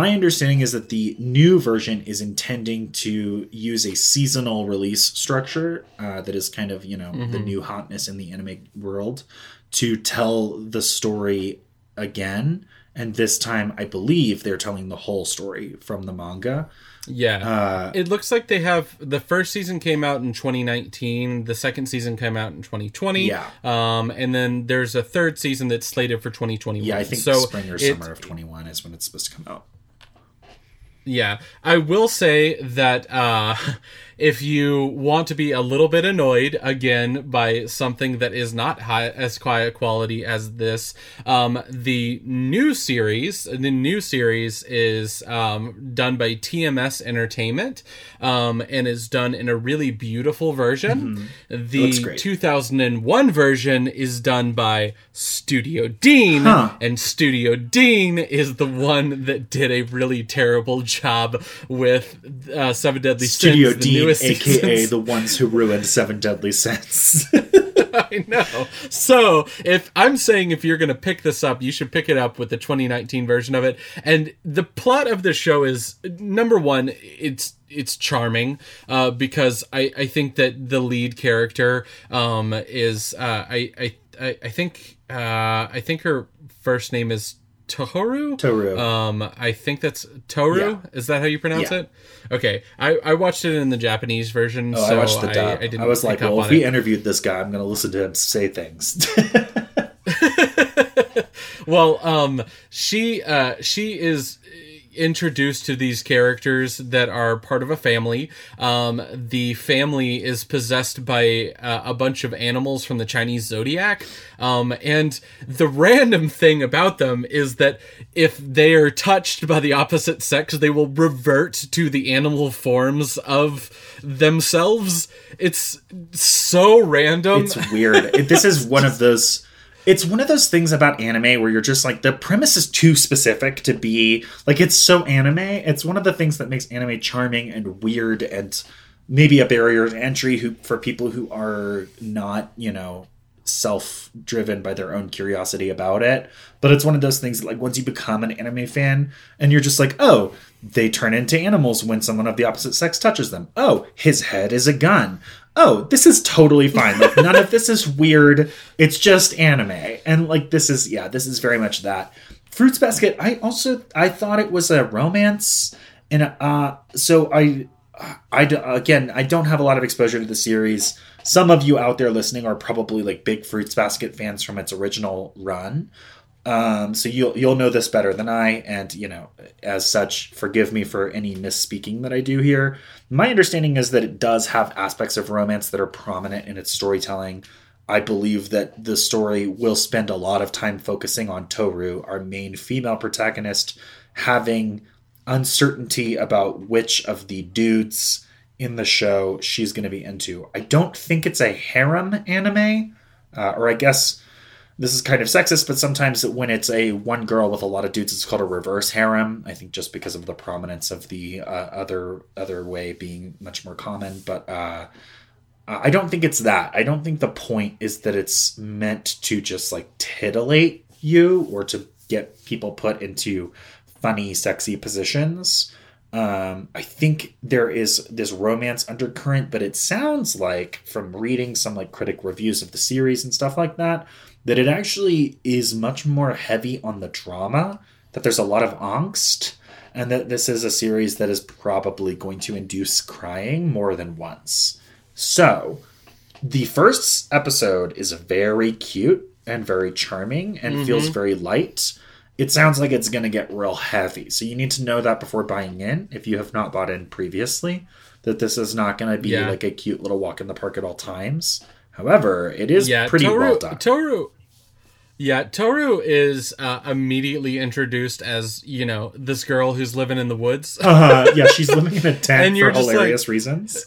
my 0.01 0.11
understanding 0.11 0.61
is 0.61 0.73
that 0.73 0.89
the 0.89 1.15
new 1.21 1.61
version 1.61 2.03
is 2.03 2.21
intending 2.21 2.91
to 3.05 3.49
use 3.53 3.85
a 3.87 3.95
seasonal 3.95 4.67
release 4.67 5.05
structure 5.05 5.85
uh, 5.99 6.21
that 6.23 6.35
is 6.35 6.49
kind 6.49 6.71
of 6.73 6.85
you 6.85 6.97
know 6.97 7.13
the 7.35 7.39
new 7.39 7.61
hotness 7.63 8.09
in 8.09 8.17
the 8.17 8.33
anime 8.33 8.59
world 8.75 9.23
to 9.71 9.97
tell 9.97 10.59
the 10.59 10.83
story 10.83 11.61
again 11.97 12.67
and 12.97 13.15
this 13.15 13.39
time 13.39 13.73
i 13.79 13.85
believe 13.85 14.43
they're 14.43 14.57
telling 14.57 14.89
the 14.89 14.97
whole 15.07 15.25
story 15.25 15.75
from 15.81 16.03
the 16.09 16.13
manga 16.13 16.69
Yeah. 17.07 17.39
uh, 17.49 17.93
it 17.95 18.09
looks 18.09 18.33
like 18.33 18.49
they 18.49 18.61
have 18.61 18.97
the 18.99 19.21
first 19.21 19.53
season 19.53 19.79
came 19.79 20.03
out 20.03 20.23
in 20.23 20.33
2019, 20.33 21.45
the 21.45 21.55
second 21.55 21.87
season 21.87 22.17
came 22.17 22.35
out 22.37 22.53
in 22.57 22.63
2020. 22.63 23.27
Yeah. 23.29 23.45
Um, 23.63 24.11
and 24.11 24.35
then 24.35 24.67
there's 24.69 24.95
a 24.95 25.03
third 25.03 25.39
season 25.39 25.69
that's 25.69 25.87
slated 25.87 26.23
for 26.23 26.31
2021. 26.31 26.83
yeah 26.85 26.97
i 26.97 27.05
think 27.05 27.21
so 27.23 27.35
spring 27.35 27.69
or 27.71 27.79
summer 27.79 28.11
of 28.11 28.21
21 28.21 28.67
is 28.67 28.83
when 28.85 28.95
it's 28.95 29.05
supposed 29.05 29.29
to 29.31 29.37
come 29.37 29.47
out 29.47 29.67
Yeah, 31.05 31.39
I 31.63 31.79
will 31.79 32.09
say 32.09 32.61
that 32.63 33.07
uh, 33.11 33.57
if 34.19 34.43
you 34.43 34.85
want 34.87 35.27
to 35.29 35.35
be 35.35 35.53
a 35.53 35.61
little 35.61 35.89
bit 35.89 36.05
annoyed 36.05 36.59
again 36.63 37.23
by 37.31 37.67
something 37.67 38.19
that 38.19 38.33
is 38.35 38.55
not 38.55 38.83
high 38.83 39.09
as 39.09 39.39
high 39.39 39.71
quality 39.71 40.25
as 40.25 40.53
this, 40.55 40.95
um, 41.27 41.63
the 41.69 42.21
new 42.25 42.75
series, 42.75 43.45
the 43.45 43.71
new 43.71 44.01
series 44.01 44.63
is 44.65 45.23
um, 45.27 45.91
done 45.95 46.17
by 46.17 46.35
TMS 46.35 47.03
Entertainment, 47.03 47.83
um, 48.21 48.63
and 48.69 48.87
is 48.87 49.09
done 49.09 49.35
in 49.35 49.49
a 49.49 49.57
really 49.57 49.91
beautiful 49.91 50.53
version. 50.53 51.29
Looks 51.51 51.71
The 51.73 51.91
2001 52.19 53.31
version 53.31 53.87
is 53.89 54.21
done 54.21 54.53
by 54.53 54.95
Studio 55.13 55.89
Deen, 55.89 56.43
Huh. 56.43 56.71
and 56.81 56.99
Studio 56.99 57.57
Deen 57.57 58.19
is 58.19 58.57
the 58.57 58.67
one 58.67 59.25
that 59.25 59.51
did 59.51 59.71
a 59.71 59.83
really 59.83 60.23
terrible 60.25 60.83
job 60.83 61.43
with 61.69 62.49
uh, 62.53 62.73
Seven 62.73 63.03
Deadly 63.03 63.27
Studio 63.27 63.71
Sins, 63.71 63.85
Deen, 63.85 64.04
newest 64.05 64.25
aka 64.25 64.61
seasons. 64.61 64.91
the 64.91 64.99
ones 64.99 65.39
who 65.39 65.47
ruined 65.47 65.87
Seven 65.87 66.21
Deadly 66.21 66.53
Sins. 66.53 67.27
I 67.95 68.25
know. 68.27 68.67
So 68.91 69.47
if 69.65 69.91
I'm 69.95 70.17
saying 70.17 70.51
if 70.51 70.65
you're 70.65 70.77
going 70.77 70.89
to 70.89 70.95
pick 70.95 71.23
this 71.23 71.45
up, 71.45 71.63
you 71.63 71.71
should 71.71 71.93
pick 71.93 72.09
it 72.09 72.17
up 72.17 72.39
with 72.39 72.51
the 72.51 72.57
2019 72.57 73.27
version 73.27 73.55
of 73.55 73.65
it. 73.65 73.79
And 74.03 74.35
the 74.45 74.65
plot 74.65 75.07
of 75.07 75.23
the 75.23 75.33
show 75.33 75.65
is 75.65 75.97
number 76.05 76.59
one, 76.59 76.91
it's 77.01 77.55
it's 77.69 77.97
charming 77.97 78.59
uh, 78.89 79.11
because 79.11 79.65
I, 79.73 79.93
I 79.97 80.07
think 80.07 80.37
that 80.37 80.69
the 80.69 80.81
lead 80.81 81.17
character 81.17 81.87
um, 82.11 82.53
is 82.53 83.15
uh, 83.19 83.47
I, 83.49 83.73
I 83.79 83.95
I 84.21 84.39
I 84.43 84.49
think 84.49 84.99
uh, 85.11 85.69
I 85.73 85.83
think 85.85 86.03
her 86.03 86.29
first 86.61 86.93
name 86.93 87.11
is 87.13 87.37
Tohoru. 87.69 88.37
Tohru. 88.37 88.79
Um, 88.79 89.23
I 89.39 89.53
think 89.53 89.81
that's 89.81 90.05
Tohru. 90.29 90.59
Yeah. 90.83 90.91
Is 90.93 91.07
that 91.07 91.21
how 91.21 91.27
you 91.27 91.39
pronounce 91.39 91.71
Yeah. 91.71 91.81
it? 91.81 91.91
Okay, 92.31 92.63
I, 92.79 92.99
I 93.05 93.15
watched 93.15 93.45
it 93.45 93.55
in 93.55 93.71
the 93.71 93.77
Japanese 93.77 94.31
version, 94.31 94.75
Oh, 94.75 94.87
so 94.87 94.95
I 94.95 94.99
watched 94.99 95.21
the 95.21 95.29
dub. 95.29 95.61
I, 95.61 95.71
I, 95.79 95.83
I 95.83 95.87
was 95.87 96.05
like, 96.05 96.21
well, 96.21 96.43
if 96.43 96.51
we 96.51 96.65
it. 96.65 96.69
interviewed 96.69 97.05
this 97.05 97.21
guy, 97.21 97.41
I'm 97.41 97.51
going 97.51 97.63
to 97.63 97.69
listen 97.69 97.93
to 97.93 98.05
him 98.05 98.15
say 98.15 98.49
things. 98.49 99.07
well 101.67 101.99
um 102.07 102.43
she 102.69 103.23
uh 103.23 103.55
she 103.61 103.99
is 103.99 104.39
introduced 104.97 105.67
to 105.67 105.77
these 105.77 106.03
characters 106.03 106.79
that 106.79 107.09
are 107.09 107.37
part 107.37 107.63
of 107.63 107.71
a 107.71 107.77
family 107.77 108.31
um 108.59 109.03
the 109.13 109.55
family 109.55 110.23
is 110.23 110.45
possessed 110.45 111.05
by 111.05 111.53
uh, 111.61 111.83
a 111.85 111.95
bunch 111.95 112.25
of 112.25 112.33
animals 112.35 112.85
from 112.85 112.99
the 112.99 113.05
chinese 113.05 113.47
zodiac 113.47 114.07
um 114.39 114.75
and 114.83 115.21
the 115.47 115.69
random 115.69 116.29
thing 116.29 116.63
about 116.63 116.99
them 116.99 117.25
is 117.31 117.57
that 117.57 117.81
if 118.15 118.37
they 118.39 118.75
are 118.75 118.91
touched 118.91 119.47
by 119.47 119.61
the 119.61 119.73
opposite 119.73 120.23
sex 120.23 120.55
they 120.55 120.71
will 120.71 120.89
revert 120.89 121.53
to 121.71 121.91
the 121.91 122.13
animal 122.13 122.51
forms 122.51 123.19
of 123.19 123.71
themselves 124.03 125.09
it's 125.39 125.81
so 126.13 126.81
random 126.81 127.45
it's 127.45 127.73
weird. 127.73 128.13
This 128.29 128.45
is 128.45 128.67
one 128.67 128.85
of 128.85 128.99
those. 129.05 129.47
It's 129.87 130.05
one 130.05 130.21
of 130.21 130.29
those 130.29 130.49
things 130.49 130.73
about 130.73 131.01
anime 131.01 131.41
where 131.41 131.51
you're 131.51 131.61
just 131.61 131.85
like 131.85 132.03
the 132.03 132.13
premise 132.13 132.57
is 132.57 132.71
too 132.71 132.95
specific 132.95 133.57
to 133.63 133.75
be 133.75 134.25
like 134.47 134.61
it's 134.61 134.79
so 134.79 135.05
anime. 135.05 135.39
It's 135.39 135.85
one 135.85 135.97
of 135.97 136.05
the 136.05 136.13
things 136.13 136.39
that 136.39 136.49
makes 136.49 136.67
anime 136.69 137.01
charming 137.01 137.51
and 137.51 137.83
weird 137.83 138.23
and 138.23 138.63
maybe 139.09 139.41
a 139.41 139.47
barrier 139.47 139.89
to 139.89 139.97
entry 139.97 140.39
who 140.39 140.55
for 140.63 140.79
people 140.79 141.11
who 141.11 141.31
are 141.31 141.87
not 142.01 142.53
you 142.57 142.73
know 142.73 143.07
self 143.45 144.11
driven 144.25 144.63
by 144.63 144.75
their 144.75 144.95
own 144.95 145.11
curiosity 145.11 145.69
about 145.69 146.03
it. 146.03 146.31
But 146.61 146.73
it's 146.73 146.85
one 146.85 146.95
of 146.95 147.01
those 147.01 147.21
things 147.21 147.41
that, 147.41 147.47
like 147.47 147.61
once 147.61 147.77
you 147.77 147.85
become 147.85 148.25
an 148.25 148.33
anime 148.33 148.67
fan 148.67 149.13
and 149.39 149.53
you're 149.53 149.61
just 149.61 149.79
like, 149.79 149.95
oh, 149.99 150.33
they 150.63 150.89
turn 150.89 151.13
into 151.15 151.39
animals 151.39 151.85
when 151.85 152.01
someone 152.01 152.27
of 152.27 152.37
the 152.37 152.45
opposite 152.45 152.75
sex 152.75 152.99
touches 152.99 153.31
them. 153.31 153.49
Oh, 153.57 153.87
his 153.95 154.23
head 154.23 154.53
is 154.53 154.67
a 154.67 154.73
gun. 154.73 155.21
Oh, 155.57 155.83
this 155.83 156.07
is 156.07 156.23
totally 156.23 156.69
fine. 156.81 156.99
Like 156.99 157.17
none 157.17 157.37
of 157.37 157.51
this 157.51 157.69
is 157.69 157.89
weird. 157.89 158.53
It's 158.79 158.99
just 158.99 159.39
anime. 159.39 159.99
And 160.05 160.29
like 160.29 160.51
this 160.51 160.71
is 160.71 160.91
yeah, 160.91 161.09
this 161.09 161.27
is 161.27 161.39
very 161.39 161.59
much 161.59 161.83
that. 161.83 162.13
Fruits 162.51 162.79
Basket, 162.79 163.17
I 163.19 163.37
also 163.37 163.83
I 163.95 164.09
thought 164.09 164.39
it 164.39 164.53
was 164.53 164.71
a 164.71 164.85
romance 164.85 165.75
and 166.11 166.23
uh 166.41 166.77
so 166.95 167.33
I 167.33 167.69
I 168.33 168.43
again, 168.43 169.11
I 169.15 169.23
don't 169.23 169.47
have 169.47 169.61
a 169.61 169.63
lot 169.63 169.79
of 169.79 169.85
exposure 169.85 170.19
to 170.19 170.25
the 170.25 170.35
series. 170.35 170.99
Some 171.23 171.51
of 171.51 171.63
you 171.63 171.79
out 171.79 171.99
there 171.99 172.11
listening 172.11 172.47
are 172.47 172.57
probably 172.57 173.03
like 173.03 173.25
big 173.25 173.47
Fruits 173.47 173.75
Basket 173.75 174.15
fans 174.15 174.43
from 174.43 174.59
its 174.59 174.73
original 174.73 175.33
run. 175.37 175.91
Um, 176.47 176.95
so 176.95 177.09
you'll 177.09 177.37
you'll 177.39 177.57
know 177.57 177.71
this 177.71 177.89
better 177.89 178.13
than 178.13 178.29
I, 178.29 178.63
and 178.67 178.95
you 178.95 179.09
know, 179.09 179.31
as 179.63 179.89
such, 179.89 180.33
forgive 180.33 180.73
me 180.73 180.85
for 180.85 181.09
any 181.11 181.35
misspeaking 181.35 182.03
that 182.03 182.13
I 182.13 182.21
do 182.21 182.41
here. 182.41 182.79
My 183.09 183.31
understanding 183.31 183.77
is 183.77 183.93
that 183.93 184.05
it 184.05 184.19
does 184.19 184.49
have 184.49 184.73
aspects 184.77 185.17
of 185.17 185.31
romance 185.31 185.71
that 185.71 185.81
are 185.81 185.87
prominent 185.87 186.47
in 186.47 186.59
its 186.59 186.71
storytelling. 186.71 187.45
I 187.89 188.01
believe 188.01 188.51
that 188.51 188.83
the 188.83 188.97
story 188.97 189.47
will 189.47 189.77
spend 189.77 190.11
a 190.11 190.17
lot 190.17 190.43
of 190.43 190.53
time 190.53 190.79
focusing 190.79 191.29
on 191.31 191.49
Tohru, 191.49 192.07
our 192.07 192.21
main 192.21 192.57
female 192.57 192.97
protagonist, 192.97 193.79
having 194.15 194.83
uncertainty 195.27 196.17
about 196.17 196.69
which 196.69 197.05
of 197.07 197.29
the 197.29 197.43
dudes 197.43 198.27
in 198.59 198.77
the 198.77 198.85
show 198.85 199.41
she's 199.41 199.73
going 199.73 199.85
to 199.85 199.91
be 199.91 200.05
into. 200.05 200.49
I 200.55 200.61
don't 200.61 200.97
think 200.97 201.27
it's 201.27 201.41
a 201.41 201.53
harem 201.53 202.23
anime, 202.27 202.97
uh, 203.37 203.51
or 203.57 203.69
I 203.69 203.75
guess 203.75 204.23
this 204.79 204.95
is 204.95 205.03
kind 205.03 205.23
of 205.23 205.29
sexist, 205.29 205.67
but 205.67 205.79
sometimes 205.79 206.27
when 206.27 206.51
it's 206.51 206.69
a 206.69 206.93
one 206.93 207.27
girl 207.27 207.51
with 207.51 207.63
a 207.63 207.67
lot 207.67 207.85
of 207.85 207.93
dudes, 207.93 208.13
it's 208.13 208.25
called 208.25 208.43
a 208.43 208.47
reverse 208.47 208.91
harem. 208.91 209.45
I 209.47 209.55
think 209.55 209.71
just 209.71 209.93
because 209.93 210.15
of 210.15 210.27
the 210.27 210.35
prominence 210.35 210.91
of 210.91 211.09
the 211.09 211.43
uh, 211.43 211.45
other 211.45 212.23
other 212.37 212.65
way 212.65 212.93
being 212.93 213.35
much 213.41 213.65
more 213.65 213.77
common. 213.77 214.23
But 214.27 214.49
uh, 214.49 214.89
I 215.69 215.91
don't 215.91 216.09
think 216.09 216.25
it's 216.25 216.41
that. 216.41 216.73
I 216.75 216.83
don't 216.83 217.05
think 217.05 217.21
the 217.21 217.29
point 217.29 217.77
is 217.81 218.01
that 218.01 218.17
it's 218.17 218.59
meant 218.59 219.23
to 219.23 219.41
just 219.41 219.71
like 219.71 219.97
titillate 219.99 220.85
you 221.01 221.47
or 221.53 221.65
to 221.65 221.87
get 222.09 222.45
people 222.45 222.73
put 222.73 223.01
into 223.01 223.53
funny, 224.01 224.35
sexy 224.35 224.77
positions. 224.77 225.73
Um, 226.13 226.69
I 226.75 226.83
think 226.83 227.37
there 227.43 227.69
is 227.69 228.07
this 228.07 228.31
romance 228.31 228.89
undercurrent, 228.89 229.51
but 229.51 229.63
it 229.63 229.75
sounds 229.75 230.39
like 230.39 230.81
from 230.85 231.17
reading 231.17 231.57
some 231.57 231.75
like 231.75 231.91
critic 231.91 232.21
reviews 232.23 232.63
of 232.63 232.71
the 232.71 232.79
series 232.79 233.25
and 233.25 233.35
stuff 233.35 233.57
like 233.57 233.77
that, 233.79 234.07
that 234.45 234.59
it 234.59 234.69
actually 234.69 235.39
is 235.43 235.75
much 235.75 236.05
more 236.05 236.35
heavy 236.35 236.81
on 236.83 237.01
the 237.01 237.09
drama, 237.09 237.81
that 238.13 238.23
there's 238.23 238.39
a 238.39 238.45
lot 238.45 238.63
of 238.63 238.79
angst, 238.79 239.55
and 239.95 240.11
that 240.11 240.29
this 240.29 240.49
is 240.49 240.65
a 240.65 240.71
series 240.71 241.17
that 241.17 241.31
is 241.31 241.41
probably 241.41 242.15
going 242.15 242.41
to 242.41 242.57
induce 242.57 243.01
crying 243.01 243.73
more 243.73 243.95
than 243.95 244.17
once. 244.17 244.81
So, 245.15 245.79
the 246.43 246.65
first 246.65 247.33
episode 247.33 247.93
is 247.97 248.13
very 248.13 248.73
cute 248.73 249.31
and 249.47 249.65
very 249.65 249.93
charming 249.93 250.59
and 250.59 250.75
mm-hmm. 250.75 250.85
feels 250.85 251.09
very 251.09 251.35
light. 251.35 251.93
It 252.37 252.51
sounds 252.51 252.81
like 252.81 252.91
it's 252.91 253.09
going 253.09 253.23
to 253.23 253.29
get 253.29 253.53
real 253.53 253.77
heavy. 253.77 254.31
So, 254.31 254.45
you 254.45 254.57
need 254.57 254.73
to 254.73 254.85
know 254.85 255.01
that 255.01 255.21
before 255.21 255.45
buying 255.45 255.81
in 255.81 256.09
if 256.11 256.27
you 256.27 256.37
have 256.39 256.53
not 256.53 256.73
bought 256.73 256.91
in 256.91 257.07
previously, 257.07 257.87
that 258.23 258.41
this 258.41 258.59
is 258.59 258.75
not 258.75 258.99
going 258.99 259.15
to 259.15 259.23
be 259.23 259.31
yeah. 259.31 259.49
like 259.49 259.63
a 259.63 259.71
cute 259.71 260.03
little 260.03 260.19
walk 260.19 260.41
in 260.41 260.49
the 260.49 260.55
park 260.55 260.77
at 260.77 260.85
all 260.85 260.95
times. 260.95 261.65
However, 261.95 262.51
it 262.51 262.71
is 262.71 262.89
yeah, 262.89 263.09
pretty 263.09 263.25
Tohru, 263.25 263.39
well 263.39 263.59
done. 263.59 263.77
Tohru 263.77 264.31
yeah, 265.17 265.45
Tohru 265.45 266.03
is 266.03 266.53
uh, 266.59 266.81
immediately 266.85 267.59
introduced 267.59 268.21
as 268.21 268.65
you 268.67 268.85
know 268.85 269.13
this 269.15 269.45
girl 269.45 269.75
who's 269.75 269.95
living 269.95 270.19
in 270.19 270.29
the 270.29 270.37
woods. 270.37 270.79
uh-huh. 270.81 271.33
Yeah, 271.37 271.47
she's 271.47 271.71
living 271.75 271.95
in 271.95 272.07
a 272.07 272.19
tent 272.19 272.59
and 272.59 272.59
for 272.59 272.73
hilarious 272.73 273.23
like, 273.23 273.29
reasons. 273.29 273.87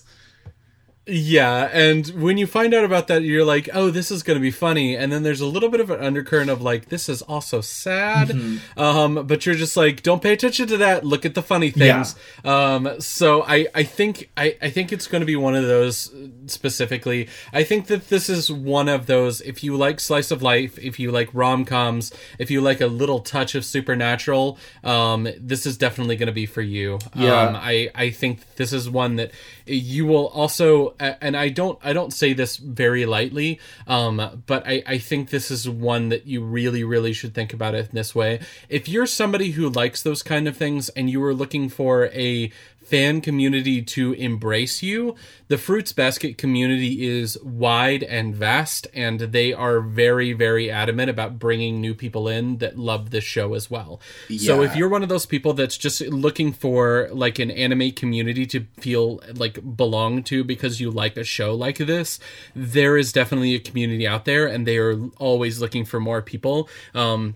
Yeah, 1.08 1.70
and 1.72 2.05
when 2.10 2.38
you 2.38 2.47
find 2.47 2.74
out 2.74 2.84
about 2.84 3.08
that, 3.08 3.24
you're 3.24 3.45
like, 3.45 3.70
"Oh, 3.74 3.89
this 3.89 4.12
is 4.12 4.24
going 4.24 4.38
to 4.38 4.41
be 4.41 4.51
funny," 4.51 4.95
and 4.95 5.12
then 5.12 5.24
there's 5.24 5.39
a 5.39 5.45
little 5.45 5.70
bit 5.70 5.80
of 5.80 5.89
an 5.89 6.03
undercurrent 6.03 6.49
of 6.49 6.62
like, 6.62 6.89
"This 6.89 7.08
is 7.08 7.22
also 7.22 7.62
sad," 7.62 8.30
mm-hmm. 8.30 8.80
um, 8.80 9.26
but 9.26 9.45
you're 9.45 9.55
just 9.55 9.78
like, 9.78 10.03
"Don't 10.03 10.22
pay 10.22 10.34
attention 10.34 10.68
to 10.68 10.78
that. 10.78 11.05
Look 11.05 11.26
at 11.26 11.34
the 11.34 11.41
funny 11.41 11.72
things." 11.72 12.16
Yeah. 12.43 12.74
Um, 12.76 12.99
so 12.99 13.43
I, 13.43 13.68
I 13.74 13.84
think, 13.84 14.30
I, 14.36 14.58
I 14.62 14.70
think 14.70 14.91
it's 14.91 15.08
going 15.08 15.22
to 15.22 15.26
be 15.26 15.38
one 15.38 15.55
of 15.55 15.64
those 15.64 16.12
specifically. 16.47 17.30
I 17.53 17.64
think 17.64 17.88
that 17.88 18.10
this 18.10 18.28
is 18.28 18.51
one 18.51 18.89
of 18.89 19.05
those. 19.05 19.39
If 19.41 19.64
you 19.64 19.78
like 19.78 20.01
slice 20.01 20.30
of 20.30 20.41
life, 20.41 20.78
if 20.78 20.99
you 20.99 21.12
like 21.12 21.30
rom 21.34 21.64
coms, 21.64 22.12
if 22.38 22.51
you 22.51 22.60
like 22.60 22.82
a 22.82 22.88
little 22.88 23.20
touch 23.20 23.55
of 23.55 23.64
supernatural, 23.64 24.58
um, 24.84 25.30
this 25.39 25.66
is 25.66 25.78
definitely 25.78 26.18
going 26.18 26.28
to 26.28 26.34
be 26.34 26.45
for 26.45 26.62
you. 26.62 26.99
Yeah, 27.16 27.43
um, 27.43 27.55
I, 27.55 27.89
I 27.95 28.10
think 28.10 28.55
this 28.55 28.74
is 28.74 28.89
one 28.89 29.16
that 29.16 29.32
you 29.66 30.05
will 30.05 30.28
also 30.28 30.95
and 31.00 31.38
I 31.38 31.50
don't 31.50 31.80
I 31.84 31.93
don't 31.93 32.14
say 32.14 32.34
this 32.34 32.58
very 32.58 33.06
lightly, 33.06 33.60
um, 33.88 34.43
but 34.45 34.68
I, 34.68 34.84
I 34.86 34.98
think 34.98 35.30
this 35.30 35.52
is 35.52 35.70
one 35.70 36.10
that 36.10 36.28
you 36.28 36.43
really 36.43 36.84
really 36.84 37.14
should 37.14 37.34
think 37.34 37.54
about 37.54 37.76
it 37.76 37.89
in 37.89 37.95
this 37.95 38.14
way. 38.14 38.39
If 38.70 38.88
you're 38.88 39.06
somebody 39.06 39.52
who 39.52 39.70
likes 39.70 40.02
those 40.02 40.24
kind 40.24 40.48
of 40.48 40.58
things 40.58 40.89
and 40.89 41.10
you 41.10 41.24
are 41.24 41.34
looking 41.34 41.70
for 41.70 42.06
a 42.08 42.52
fan 42.88 43.19
community 43.21 43.81
to 43.81 44.13
embrace 44.13 44.81
you. 44.81 45.15
The 45.49 45.57
Fruits 45.57 45.91
Basket 45.91 46.38
community 46.38 47.05
is 47.05 47.38
wide 47.43 48.03
and 48.03 48.35
vast, 48.35 48.88
and 48.93 49.19
they 49.19 49.51
are 49.53 49.81
very, 49.81 50.33
very 50.33 50.71
adamant 50.71 51.09
about 51.09 51.38
bringing 51.38 51.81
new 51.81 51.93
people 51.93 52.27
in 52.27 52.57
that 52.57 52.77
love 52.77 53.09
this 53.09 53.23
show 53.23 53.53
as 53.53 53.69
well. 53.69 53.99
Yeah. 54.29 54.47
So 54.47 54.61
if 54.63 54.75
you're 54.75 54.89
one 54.89 55.03
of 55.03 55.09
those 55.09 55.25
people 55.25 55.53
that's 55.53 55.77
just 55.77 56.01
looking 56.01 56.53
for 56.53 57.09
like 57.11 57.39
an 57.39 57.51
anime 57.51 57.91
community 57.91 58.45
to 58.47 58.65
feel 58.79 59.21
like 59.35 59.75
belong 59.75 60.23
to 60.23 60.43
because 60.43 60.79
you 60.79 60.89
like 60.89 61.17
a 61.17 61.23
show 61.23 61.53
like 61.53 61.77
this, 61.77 62.19
there 62.55 62.97
is 62.97 63.11
definitely 63.11 63.53
a 63.53 63.59
community 63.59 64.07
out 64.07 64.25
there, 64.25 64.47
and 64.47 64.65
they 64.65 64.77
are 64.77 64.97
always 65.17 65.59
looking 65.59 65.83
for 65.83 65.99
more 65.99 66.21
people. 66.21 66.69
Um, 66.93 67.35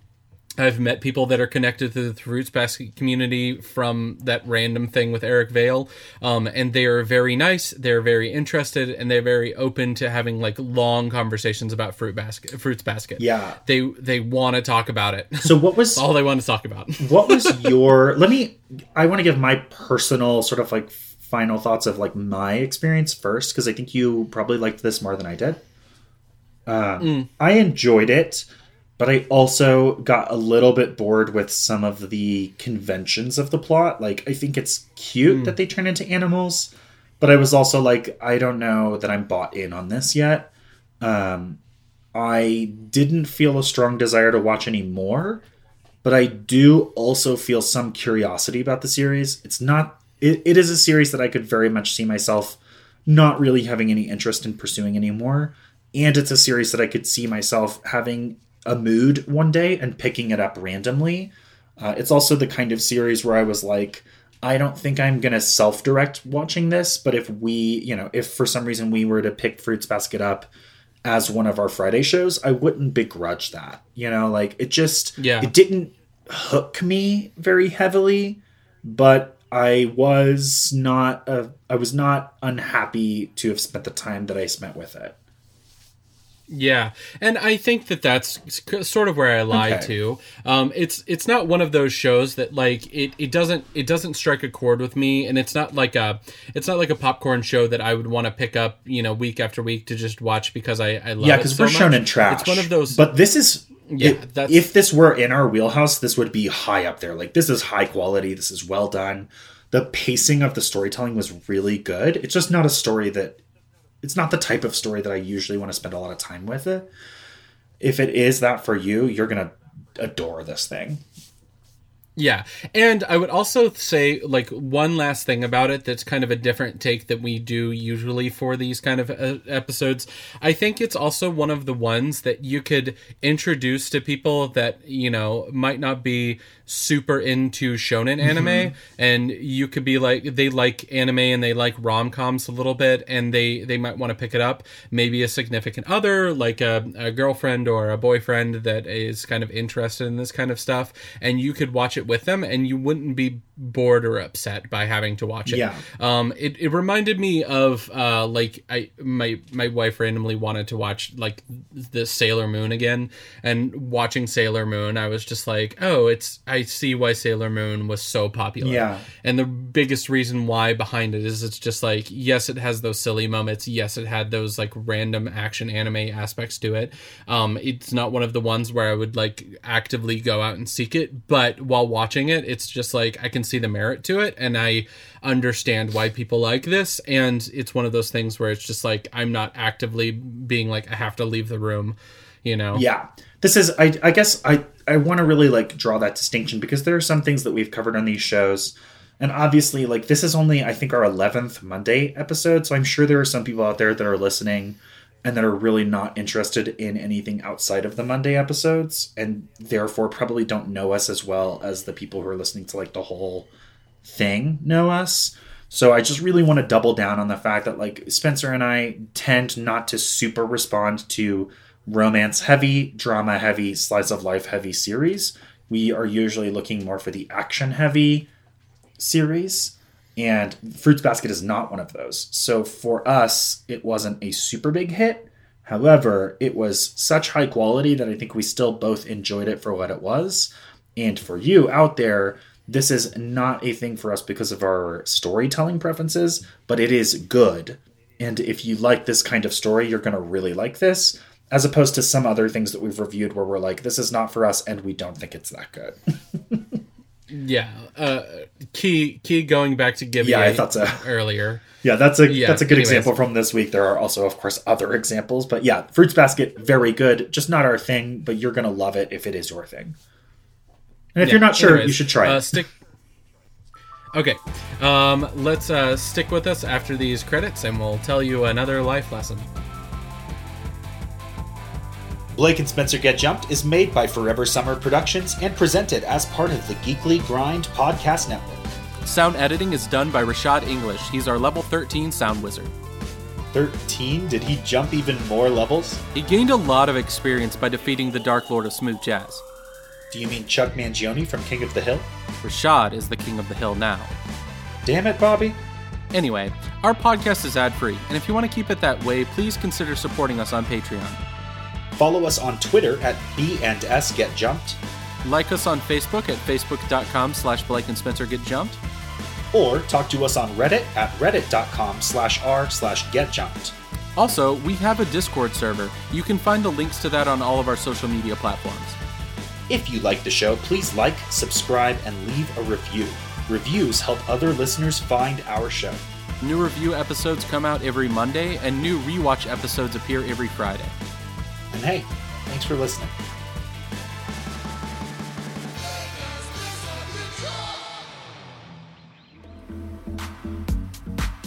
I've 0.58 0.80
met 0.80 1.02
people 1.02 1.26
that 1.28 1.40
are 1.40 1.48
connected 1.48 1.94
to 1.94 2.12
the 2.12 2.22
Fruits 2.22 2.50
Basket 2.50 2.96
community 2.96 3.62
from 3.62 4.18
that 4.24 4.46
random 4.46 4.88
thing 4.88 5.12
with 5.12 5.24
Eric 5.24 5.50
Vale, 5.50 5.90
um, 6.22 6.48
and 6.48 6.74
they 6.74 6.86
are 6.86 7.04
very 7.04 7.36
nice. 7.36 7.72
They're 7.72 8.02
very 8.02 8.32
interested, 8.32 8.90
and 8.90 9.10
they're 9.10 9.22
very 9.22 9.56
open 9.56 9.96
to 9.96 10.10
having 10.10 10.42
like 10.42 10.56
long 10.60 11.10
conversations 11.10 11.74
about 11.74 11.96
Fruit 11.96 12.16
Basket. 12.16 12.60
Fruits 12.60 12.84
Basket. 12.84 13.22
Yeah, 13.22 13.56
they 13.66 13.82
they 13.82 14.20
want 14.20 14.56
to 14.56 14.62
talk 14.62 14.90
about 14.90 15.14
it. 15.14 15.28
So 15.38 15.58
what 15.58 15.78
was 15.78 15.98
all 16.00 16.14
they 16.14 16.24
want 16.24 16.42
to 16.42 16.46
talk 16.46 16.66
about? 16.66 16.94
what 17.10 17.28
was 17.28 17.64
your? 17.64 18.18
let 18.18 18.30
me. 18.30 18.58
I 18.96 19.06
want 19.06 19.20
to 19.20 19.24
give 19.24 19.38
my 19.38 19.56
personal 19.56 20.42
sort 20.42 20.60
of 20.60 20.72
like 20.72 20.90
final 20.90 21.58
thoughts 21.58 21.86
of 21.86 21.98
like 21.98 22.16
my 22.16 22.54
experience 22.56 23.14
first 23.14 23.54
because 23.54 23.68
I 23.68 23.74
think 23.74 23.94
you 23.94 24.28
probably 24.32 24.58
liked 24.58 24.84
this 24.84 25.02
more 25.02 25.16
than 25.16 25.26
I 25.26 25.36
did. 25.36 25.56
Uh, 26.68 27.00
mm. 27.00 27.30
I 27.40 27.54
enjoyed 27.54 28.10
it 28.10 28.46
but 29.02 29.10
I 29.10 29.26
also 29.30 29.96
got 29.96 30.30
a 30.30 30.36
little 30.36 30.74
bit 30.74 30.96
bored 30.96 31.34
with 31.34 31.50
some 31.52 31.84
of 31.84 32.12
the 32.12 32.54
conventions 32.60 33.40
of 33.40 33.50
the 33.50 33.58
plot. 33.58 34.00
Like, 34.00 34.24
I 34.30 34.34
think 34.34 34.60
it's 34.60 34.86
cute 34.96 35.42
mm. 35.42 35.46
that 35.46 35.58
they 35.58 35.66
turn 35.66 35.88
into 35.88 36.08
animals, 36.08 36.76
but 37.20 37.32
I 37.32 37.36
was 37.36 37.52
also 37.52 37.82
like, 37.82 38.16
I 38.22 38.38
don't 38.38 38.60
know 38.60 38.98
that 38.98 39.10
I'm 39.10 39.24
bought 39.24 39.56
in 39.56 39.74
on 39.74 39.88
this 39.88 40.16
yet. 40.16 40.54
Um, 41.02 41.58
I 42.14 42.74
didn't 42.92 43.26
feel 43.26 43.58
a 43.58 43.64
strong 43.64 43.98
desire 43.98 44.32
to 44.32 44.40
watch 44.40 44.68
any 44.68 44.84
more, 44.84 45.42
but 46.04 46.14
I 46.14 46.28
do 46.28 46.94
also 46.96 47.36
feel 47.36 47.64
some 47.64 47.94
curiosity 47.94 48.62
about 48.62 48.84
the 48.84 48.88
series. 48.88 49.44
It's 49.44 49.60
not, 49.60 50.00
it, 50.20 50.44
it 50.46 50.58
is 50.58 50.70
a 50.70 50.78
series 50.78 51.12
that 51.12 51.22
I 51.22 51.28
could 51.28 51.48
very 51.48 51.70
much 51.70 51.96
see 51.96 52.06
myself 52.06 52.56
not 53.08 53.40
really 53.40 53.64
having 53.64 53.90
any 53.90 54.08
interest 54.08 54.46
in 54.46 54.54
pursuing 54.54 54.96
anymore. 54.96 55.56
And 55.96 56.16
it's 56.18 56.30
a 56.30 56.38
series 56.38 56.72
that 56.72 56.80
I 56.80 56.86
could 56.86 57.08
see 57.08 57.26
myself 57.26 57.84
having 57.86 58.38
a 58.66 58.76
mood 58.76 59.28
one 59.28 59.52
day 59.52 59.78
and 59.80 59.98
picking 59.98 60.32
it 60.32 60.40
up 60.40 60.58
randomly. 60.60 61.32
Uh, 61.78 61.96
it's 61.98 62.12
also 62.12 62.36
the 62.36 62.48
kind 62.48 62.72
of 62.72 62.82
series 62.82 63.26
where 63.26 63.36
I 63.36 63.44
was 63.44 63.64
like, 63.64 64.04
I 64.44 64.58
don't 64.58 64.78
think 64.78 65.00
I'm 65.00 65.20
going 65.20 65.34
to 65.34 65.42
self 65.42 65.84
direct 65.84 66.26
watching 66.26 66.70
this, 66.70 66.98
but 66.98 67.16
if 67.16 67.30
we, 67.30 67.52
you 67.52 67.96
know, 67.96 68.10
if 68.14 68.28
for 68.28 68.46
some 68.46 68.66
reason 68.66 68.92
we 68.92 69.06
were 69.06 69.22
to 69.22 69.32
pick 69.32 69.60
Fruits 69.60 69.86
Basket 69.86 70.22
up 70.22 70.46
as 71.06 71.30
one 71.30 71.48
of 71.48 71.60
our 71.60 71.70
Friday 71.70 72.02
shows, 72.02 72.44
I 72.44 72.52
wouldn't 72.52 72.94
begrudge 72.94 73.52
that. 73.52 73.84
You 73.94 74.10
know, 74.10 74.30
like 74.30 74.56
it 74.60 74.70
just, 74.70 75.18
yeah, 75.18 75.42
it 75.42 75.54
didn't 75.54 75.96
hook 76.30 76.82
me 76.82 77.34
very 77.38 77.70
heavily, 77.70 78.42
but 78.84 79.38
I 79.52 79.92
was 79.96 80.72
not, 80.74 81.28
uh, 81.28 81.50
I 81.70 81.76
was 81.76 81.94
not 81.94 82.36
unhappy 82.42 83.28
to 83.28 83.50
have 83.50 83.60
spent 83.60 83.84
the 83.84 83.92
time 83.92 84.28
that 84.28 84.38
I 84.38 84.46
spent 84.46 84.76
with 84.76 84.96
it. 84.96 85.16
Yeah, 86.54 86.92
and 87.22 87.38
I 87.38 87.56
think 87.56 87.88
that 87.88 88.02
that's 88.02 88.42
sort 88.86 89.08
of 89.08 89.16
where 89.16 89.40
I 89.40 89.44
lie 89.44 89.72
okay. 89.74 89.86
to. 89.88 90.20
Um, 90.46 90.74
it's 90.76 91.02
it's 91.08 91.26
not 91.26 91.48
one 91.48 91.62
of 91.62 91.72
those 91.72 91.94
shows 91.94 92.36
that 92.36 92.54
like 92.54 92.94
it, 92.94 93.14
it 93.18 93.32
doesn't 93.32 93.66
it 93.74 93.88
doesn't 93.88 94.16
strike 94.16 94.44
a 94.44 94.50
chord 94.50 94.82
with 94.82 94.98
me, 94.98 95.28
and 95.28 95.40
it's 95.40 95.56
not 95.56 95.74
like 95.74 95.96
a 95.96 96.20
it's 96.54 96.68
not 96.68 96.78
like 96.78 96.90
a 96.90 96.96
popcorn 96.96 97.42
show 97.42 97.68
that 97.68 97.80
I 97.80 97.94
would 97.94 98.08
want 98.08 98.26
to 98.26 98.32
pick 98.32 98.58
up 98.58 98.80
you 98.84 99.02
know 99.02 99.14
week 99.14 99.40
after 99.40 99.64
week 99.64 99.88
to 99.88 99.96
just 99.96 100.20
watch 100.20 100.54
because 100.54 100.82
I 100.82 100.96
I 100.96 101.14
love 101.14 101.28
yeah 101.28 101.38
because 101.38 101.56
so 101.56 101.64
we're 101.64 101.70
shown 101.70 101.94
in 101.94 102.04
trash. 102.04 102.42
It's 102.42 102.50
one 102.50 102.60
of 102.60 102.68
those, 102.68 102.98
but 102.98 103.16
this 103.16 103.38
is 103.38 103.68
yeah. 103.88 104.12
It, 104.12 104.52
if 104.52 104.74
this 104.74 104.94
were 104.94 105.14
in 105.14 105.32
our 105.32 105.48
wheelhouse, 105.48 106.00
this 106.00 106.18
would 106.18 106.32
be 106.32 106.48
high 106.48 106.86
up 106.86 107.00
there. 107.00 107.16
Like 107.16 107.34
this 107.34 107.50
is 107.50 107.62
high 107.62 107.86
quality. 107.86 108.34
This 108.34 108.52
is 108.52 108.66
well 108.66 108.88
done. 108.88 109.30
The 109.72 109.86
pacing 109.86 110.42
of 110.42 110.54
the 110.54 110.62
storytelling 110.62 111.16
was 111.16 111.48
really 111.48 111.78
good. 111.78 112.18
It's 112.18 112.34
just 112.34 112.52
not 112.52 112.66
a 112.66 112.70
story 112.70 113.10
that 113.12 113.40
it's 114.02 114.16
not 114.16 114.32
the 114.32 114.38
type 114.38 114.64
of 114.64 114.76
story 114.76 115.02
that 115.02 115.12
I 115.12 115.18
usually 115.18 115.58
want 115.58 115.72
to 115.72 115.76
spend 115.76 115.94
a 115.94 116.00
lot 116.00 116.12
of 116.12 116.18
time 116.18 116.46
with 116.46 116.68
it. 116.68 116.92
If 117.80 118.00
it 118.00 118.10
is 118.10 118.40
that 118.40 118.66
for 118.66 118.76
you, 118.76 119.06
you're 119.06 119.28
gonna 119.28 119.52
adore 119.98 120.44
this 120.44 120.68
thing. 120.68 121.00
Yeah. 122.16 122.44
And 122.76 123.06
I 123.06 123.16
would 123.16 123.30
also 123.30 123.70
say, 123.72 124.20
like, 124.20 124.50
one 124.50 124.98
last 124.98 125.26
thing 125.26 125.46
about 125.46 125.72
it 125.72 125.86
that's 125.86 126.04
kind 126.04 126.26
of 126.26 126.30
a 126.30 126.36
different 126.36 126.82
take 126.82 127.08
that 127.08 127.22
we 127.22 127.40
do 127.40 127.72
usually 127.72 128.30
for 128.30 128.58
these 128.58 128.82
kind 128.82 129.00
of 129.00 129.10
uh, 129.10 129.40
episodes. 129.48 130.08
I 130.42 130.52
think 130.52 130.82
it's 130.82 130.96
also 130.96 131.30
one 131.30 131.50
of 131.50 131.66
the 131.66 131.74
ones 131.74 132.22
that 132.24 132.44
you 132.44 132.62
could 132.62 132.98
introduce 133.22 133.90
to 133.92 134.02
people 134.02 134.50
that, 134.50 134.86
you 134.86 135.10
know, 135.10 135.48
might 135.54 135.80
not 135.80 136.04
be 136.04 136.42
super 136.72 137.20
into 137.20 137.76
shonen 137.76 138.22
anime 138.22 138.46
mm-hmm. 138.46 138.76
and 138.98 139.32
you 139.32 139.68
could 139.68 139.86
be 139.86 139.98
like 139.98 140.24
they 140.36 140.50
like 140.50 140.92
anime 140.92 141.20
and 141.20 141.42
they 141.42 141.54
like 141.54 141.74
rom-coms 141.80 142.48
a 142.48 142.52
little 142.52 142.76
bit 142.76 143.04
and 143.08 143.34
they 143.34 143.64
they 143.64 143.78
might 143.78 143.98
want 143.98 144.10
to 144.10 144.16
pick 144.16 144.36
it 144.36 144.42
up 144.42 144.64
maybe 144.90 145.24
a 145.24 145.28
significant 145.28 145.90
other 145.90 146.34
like 146.34 146.60
a, 146.60 146.92
a 146.96 147.12
girlfriend 147.12 147.68
or 147.68 147.90
a 147.90 147.98
boyfriend 147.98 148.56
that 148.56 148.86
is 148.86 149.26
kind 149.26 149.44
of 149.44 149.52
interested 149.52 150.06
in 150.06 150.18
this 150.18 150.32
kind 150.32 150.52
of 150.52 150.60
stuff 150.60 150.92
and 151.22 151.40
you 151.40 151.54
could 151.54 151.74
watch 151.74 151.96
it 151.98 152.02
it 152.02 152.08
with 152.08 152.26
them 152.26 152.44
and 152.44 152.68
you 152.68 152.76
wouldn't 152.76 153.16
be 153.16 153.42
bored 153.56 154.06
or 154.06 154.18
upset 154.18 154.70
by 154.70 154.86
having 154.86 155.16
to 155.16 155.26
watch 155.26 155.54
it. 155.54 155.58
Yeah. 155.58 155.76
Um, 156.00 156.34
it, 156.38 156.60
it 156.60 156.70
reminded 156.70 157.20
me 157.20 157.44
of 157.44 157.90
uh, 157.94 158.28
like 158.28 158.66
I 158.70 158.90
my 159.00 159.40
my 159.54 159.68
wife 159.68 160.00
randomly 160.00 160.36
wanted 160.36 160.68
to 160.70 160.78
watch 160.78 161.14
like 161.16 161.44
the 161.72 162.06
Sailor 162.06 162.48
Moon 162.48 162.72
again, 162.72 163.12
and 163.44 163.74
watching 163.92 164.28
Sailor 164.28 164.66
Moon, 164.66 164.98
I 164.98 165.08
was 165.08 165.24
just 165.24 165.48
like, 165.48 165.78
oh, 165.82 166.08
it's 166.08 166.40
I 166.46 166.61
see 166.64 166.96
why 166.96 167.14
Sailor 167.14 167.50
Moon 167.50 167.88
was 167.88 168.02
so 168.02 168.30
popular. 168.30 168.72
Yeah. 168.72 169.00
And 169.24 169.38
the 169.38 169.46
biggest 169.46 170.10
reason 170.10 170.48
why 170.48 170.74
behind 170.74 171.16
it 171.16 171.26
is 171.26 171.44
it's 171.44 171.60
just 171.60 171.84
like 171.84 172.08
yes, 172.10 172.50
it 172.50 172.58
has 172.58 172.82
those 172.82 173.00
silly 173.00 173.28
moments. 173.28 173.68
Yes, 173.68 173.98
it 173.98 174.08
had 174.08 174.32
those 174.32 174.58
like 174.58 174.72
random 174.76 175.28
action 175.28 175.70
anime 175.70 175.98
aspects 175.98 176.58
to 176.60 176.76
it. 176.76 176.94
Um, 177.28 177.58
it's 177.62 177.94
not 177.94 178.12
one 178.12 178.24
of 178.24 178.34
the 178.34 178.42
ones 178.42 178.72
where 178.72 178.92
I 178.92 178.96
would 178.96 179.16
like 179.16 179.46
actively 179.64 180.20
go 180.20 180.42
out 180.42 180.56
and 180.56 180.68
seek 180.68 180.96
it, 180.96 181.28
but 181.28 181.62
while 181.62 181.88
watching 181.88 182.30
it, 182.30 182.46
it's 182.46 182.68
just 182.68 182.94
like 182.94 183.18
I 183.24 183.30
can 183.30 183.44
see 183.44 183.60
the 183.60 183.68
merit 183.68 184.04
to 184.06 184.20
it 184.20 184.36
and 184.38 184.58
I 184.58 184.88
understand 185.24 185.94
why 185.94 186.10
people 186.10 186.40
like 186.40 186.64
this 186.64 187.00
and 187.08 187.50
it's 187.54 187.76
one 187.76 187.86
of 187.86 187.92
those 187.92 188.10
things 188.10 188.40
where 188.40 188.50
it's 188.50 188.64
just 188.64 188.84
like 188.84 189.08
I'm 189.14 189.32
not 189.32 189.52
actively 189.56 190.12
being 190.12 190.70
like 190.70 190.92
I 190.92 190.96
have 190.96 191.16
to 191.18 191.26
leave 191.26 191.48
the 191.48 191.60
room, 191.60 191.96
you 192.44 192.56
know. 192.56 192.78
Yeah. 192.78 193.08
This 193.42 193.56
is 193.56 193.72
I 193.78 193.94
I 194.04 194.12
guess 194.12 194.42
I 194.46 194.66
I 194.92 194.98
want 194.98 195.20
to 195.20 195.24
really 195.24 195.50
like 195.50 195.78
draw 195.78 195.98
that 196.00 196.16
distinction 196.16 196.60
because 196.60 196.84
there 196.84 196.96
are 196.96 197.02
some 197.02 197.22
things 197.22 197.44
that 197.44 197.54
we've 197.54 197.72
covered 197.72 197.96
on 197.96 198.06
these 198.06 198.22
shows 198.22 198.78
and 199.20 199.32
obviously 199.32 199.86
like 199.86 200.08
this 200.08 200.24
is 200.24 200.36
only 200.36 200.64
I 200.64 200.74
think 200.74 200.94
our 200.94 201.04
11th 201.04 201.64
Monday 201.64 202.14
episode 202.16 202.68
so 202.68 202.76
I'm 202.76 202.84
sure 202.84 203.06
there 203.06 203.20
are 203.20 203.26
some 203.26 203.46
people 203.46 203.64
out 203.64 203.78
there 203.78 203.94
that 203.94 204.06
are 204.06 204.18
listening 204.18 204.78
and 205.24 205.38
that 205.38 205.44
are 205.44 205.56
really 205.56 205.86
not 205.86 206.18
interested 206.18 206.68
in 206.68 206.98
anything 206.98 207.42
outside 207.42 207.86
of 207.86 207.96
the 207.96 208.04
Monday 208.04 208.36
episodes 208.36 209.14
and 209.16 209.48
therefore 209.60 210.10
probably 210.10 210.44
don't 210.44 210.68
know 210.68 210.92
us 210.92 211.10
as 211.10 211.24
well 211.24 211.62
as 211.64 211.84
the 211.84 211.94
people 211.94 212.22
who 212.22 212.28
are 212.28 212.36
listening 212.36 212.66
to 212.66 212.78
like 212.78 212.94
the 212.94 213.04
whole 213.04 213.48
thing 214.04 214.60
know 214.64 214.90
us. 214.90 215.38
So 215.70 215.94
I 215.94 216.02
just 216.02 216.20
really 216.20 216.44
want 216.44 216.60
to 216.60 216.68
double 216.68 216.94
down 216.94 217.18
on 217.18 217.30
the 217.30 217.38
fact 217.38 217.64
that 217.64 217.78
like 217.78 218.04
Spencer 218.10 218.52
and 218.52 218.64
I 218.64 218.98
tend 219.14 219.58
not 219.58 219.88
to 219.90 219.98
super 219.98 220.46
respond 220.46 221.08
to 221.10 221.50
romance 221.88 222.42
heavy, 222.42 222.92
drama 222.92 223.40
heavy, 223.40 223.76
slice 223.76 224.12
of 224.12 224.24
life 224.24 224.48
heavy 224.48 224.74
series. 224.74 225.38
We 225.70 225.92
are 225.92 226.06
usually 226.06 226.52
looking 226.52 226.86
more 226.86 227.00
for 227.00 227.12
the 227.12 227.28
action 227.30 227.72
heavy 227.72 228.30
series 228.98 229.78
and 230.18 230.56
Fruits 230.78 231.02
Basket 231.02 231.32
is 231.32 231.42
not 231.42 231.72
one 231.72 231.80
of 231.80 231.94
those. 231.94 232.28
So 232.32 232.64
for 232.64 233.08
us, 233.08 233.64
it 233.68 233.86
wasn't 233.86 234.24
a 234.24 234.32
super 234.32 234.72
big 234.72 234.92
hit. 234.92 235.28
However, 235.64 236.38
it 236.40 236.56
was 236.56 236.92
such 236.96 237.30
high 237.30 237.48
quality 237.48 237.96
that 237.96 238.10
I 238.10 238.16
think 238.16 238.36
we 238.36 238.44
still 238.44 238.74
both 238.74 239.08
enjoyed 239.08 239.48
it 239.48 239.62
for 239.62 239.74
what 239.74 239.92
it 239.92 240.02
was. 240.02 240.54
And 240.98 241.18
for 241.18 241.38
you 241.38 241.70
out 241.72 241.96
there, 241.96 242.38
this 242.68 242.92
is 242.92 243.16
not 243.18 243.66
a 243.66 243.74
thing 243.74 243.96
for 243.96 244.12
us 244.12 244.22
because 244.22 244.52
of 244.52 244.64
our 244.64 245.04
storytelling 245.06 245.80
preferences, 245.80 246.46
but 246.68 246.80
it 246.80 246.92
is 246.92 247.16
good. 247.16 247.78
And 248.20 248.40
if 248.40 248.66
you 248.66 248.76
like 248.76 249.06
this 249.06 249.24
kind 249.24 249.46
of 249.46 249.54
story, 249.54 249.88
you're 249.88 250.00
going 250.00 250.14
to 250.14 250.20
really 250.20 250.54
like 250.54 250.80
this, 250.80 251.20
as 251.52 251.66
opposed 251.66 251.94
to 251.96 252.02
some 252.02 252.26
other 252.26 252.48
things 252.50 252.72
that 252.72 252.82
we've 252.82 253.00
reviewed 253.00 253.34
where 253.34 253.46
we're 253.46 253.60
like, 253.60 253.84
this 253.84 254.00
is 254.00 254.12
not 254.12 254.32
for 254.32 254.46
us 254.46 254.64
and 254.66 254.82
we 254.82 254.94
don't 254.94 255.18
think 255.18 255.36
it's 255.36 255.50
that 255.52 255.72
good. 255.72 255.94
Yeah. 257.34 257.70
Uh 257.96 258.24
key 258.74 259.20
key 259.24 259.44
going 259.44 259.78
back 259.78 259.96
to 259.96 260.06
Gibby 260.06 260.32
Yeah, 260.32 260.42
I 260.42 260.54
thought 260.54 260.74
so. 260.74 260.86
earlier. 261.06 261.62
Yeah, 261.82 261.96
that's 261.96 262.20
a 262.20 262.30
Yeah, 262.30 262.48
that's 262.48 262.62
a 262.62 262.66
good 262.66 262.74
anyways. 262.74 262.90
example 262.92 263.16
from 263.16 263.34
this 263.34 263.54
week. 263.54 263.72
There 263.72 263.86
are 263.88 263.98
also, 263.98 264.26
of 264.26 264.38
course, 264.38 264.62
other 264.68 264.92
examples, 264.94 265.46
but 265.46 265.64
yeah, 265.64 265.84
Fruits 265.94 266.14
Basket, 266.14 266.60
very 266.60 266.92
good. 266.92 267.32
Just 267.32 267.50
not 267.50 267.64
our 267.64 267.78
thing, 267.78 268.20
but 268.20 268.36
you're 268.36 268.52
gonna 268.52 268.70
love 268.70 268.98
it 268.98 269.08
if 269.14 269.26
it 269.26 269.34
is 269.34 269.50
your 269.50 269.66
thing. 269.66 269.96
And 271.16 271.24
if 271.24 271.30
Yeah, 271.30 271.36
you're 271.36 271.40
not 271.40 271.56
sure, 271.56 271.70
anyways, 271.70 271.88
you 271.88 271.94
should 271.94 272.10
try 272.10 272.28
uh, 272.34 272.38
it. 272.40 272.42
Stick. 272.42 272.68
Okay, 274.14 274.36
um, 274.82 275.26
let's 275.36 275.70
uh, 275.70 275.96
stick 275.96 276.32
with 276.32 276.48
us 276.48 276.66
after 276.66 276.98
these 276.98 277.24
credits, 277.24 277.64
and 277.64 277.80
we'll 277.80 277.98
tell 278.00 278.22
you 278.22 278.44
another 278.44 278.82
life 278.82 279.10
lesson. 279.14 279.40
Blake 282.42 282.58
and 282.58 282.68
Spencer 282.68 282.98
Get 282.98 283.20
Jumped 283.20 283.52
is 283.52 283.64
made 283.64 283.94
by 283.94 284.08
Forever 284.08 284.48
Summer 284.48 284.76
Productions 284.76 285.36
and 285.44 285.56
presented 285.56 286.04
as 286.06 286.26
part 286.26 286.50
of 286.50 286.68
the 286.68 286.74
Geekly 286.74 287.24
Grind 287.28 287.66
podcast 287.66 288.30
network. 288.30 288.58
Sound 289.06 289.36
editing 289.36 289.74
is 289.74 289.86
done 289.86 290.10
by 290.10 290.24
Rashad 290.24 290.68
English. 290.68 291.08
He's 291.10 291.28
our 291.28 291.38
level 291.38 291.62
13 291.62 292.12
sound 292.12 292.42
wizard. 292.42 292.68
13? 293.54 294.28
Did 294.28 294.44
he 294.44 294.60
jump 294.64 294.92
even 294.92 295.24
more 295.28 295.52
levels? 295.52 296.02
He 296.16 296.24
gained 296.24 296.50
a 296.50 296.56
lot 296.56 296.90
of 296.90 296.98
experience 296.98 297.56
by 297.56 297.70
defeating 297.70 298.10
the 298.10 298.20
Dark 298.20 298.50
Lord 298.50 298.66
of 298.66 298.74
Smooth 298.74 299.04
Jazz. 299.04 299.40
Do 300.12 300.18
you 300.18 300.28
mean 300.28 300.48
Chuck 300.48 300.74
Mangione 300.74 301.28
from 301.28 301.44
King 301.44 301.62
of 301.62 301.72
the 301.76 301.82
Hill? 301.82 302.00
Rashad 302.42 302.94
is 302.94 303.08
the 303.08 303.18
king 303.18 303.38
of 303.38 303.48
the 303.50 303.54
hill 303.54 303.76
now. 303.76 304.04
Damn 304.86 305.06
it, 305.06 305.20
Bobby. 305.20 305.54
Anyway, 306.12 306.52
our 306.82 306.96
podcast 306.96 307.46
is 307.46 307.56
ad 307.56 307.72
free, 307.74 308.00
and 308.08 308.18
if 308.18 308.28
you 308.28 308.34
want 308.34 308.50
to 308.50 308.52
keep 308.52 308.72
it 308.72 308.82
that 308.82 309.04
way, 309.04 309.26
please 309.26 309.58
consider 309.58 309.96
supporting 309.96 310.40
us 310.40 310.54
on 310.54 310.66
Patreon. 310.66 311.31
Follow 312.02 312.26
us 312.26 312.40
on 312.40 312.58
Twitter 312.58 313.00
at 313.04 313.16
B 313.38 313.60
and 313.62 313.86
S 313.86 314.12
Get 314.12 314.36
Jumped, 314.36 314.76
Like 315.28 315.52
us 315.52 315.68
on 315.68 315.80
Facebook 315.82 316.30
at 316.30 316.38
facebook.com 316.48 317.36
slash 317.36 317.62
Blake 317.62 317.90
and 317.90 317.96
Spencer 317.96 318.26
Get 318.26 318.42
Jumped. 318.42 318.76
or 319.54 319.82
talk 319.82 320.10
to 320.10 320.26
us 320.26 320.36
on 320.36 320.50
Reddit 320.56 320.84
at 320.96 321.12
reddit.com 321.20 322.02
slash 322.02 322.42
r 322.44 322.68
slash 322.72 323.12
get 323.12 323.32
jumped. 323.32 323.76
Also, 324.18 324.56
we 324.62 324.74
have 324.74 325.00
a 325.00 325.06
Discord 325.12 325.54
server. 325.54 325.92
You 326.12 326.24
can 326.24 326.40
find 326.40 326.66
the 326.66 326.72
links 326.72 327.00
to 327.04 327.10
that 327.10 327.28
on 327.28 327.40
all 327.40 327.60
of 327.60 327.68
our 327.68 327.76
social 327.78 328.10
media 328.10 328.36
platforms. 328.36 328.96
If 329.70 329.88
you 329.92 330.00
like 330.00 330.24
the 330.24 330.32
show, 330.32 330.56
please 330.56 330.96
like, 330.96 331.20
subscribe, 331.30 331.98
and 332.06 332.16
leave 332.30 332.58
a 332.58 332.64
review. 332.64 333.06
Reviews 333.48 334.02
help 334.02 334.28
other 334.28 334.54
listeners 334.54 334.98
find 334.98 335.44
our 335.46 335.70
show. 335.70 335.94
New 336.42 336.64
review 336.64 336.96
episodes 336.96 337.46
come 337.46 337.64
out 337.64 337.84
every 337.84 338.08
Monday, 338.08 338.58
and 338.66 338.82
new 338.82 338.98
rewatch 339.02 339.48
episodes 339.48 339.96
appear 339.96 340.26
every 340.26 340.48
Friday. 340.48 340.90
And 341.74 341.84
hey, 341.84 342.04
thanks 342.46 342.66
for 342.66 342.76
listening. 342.76 343.10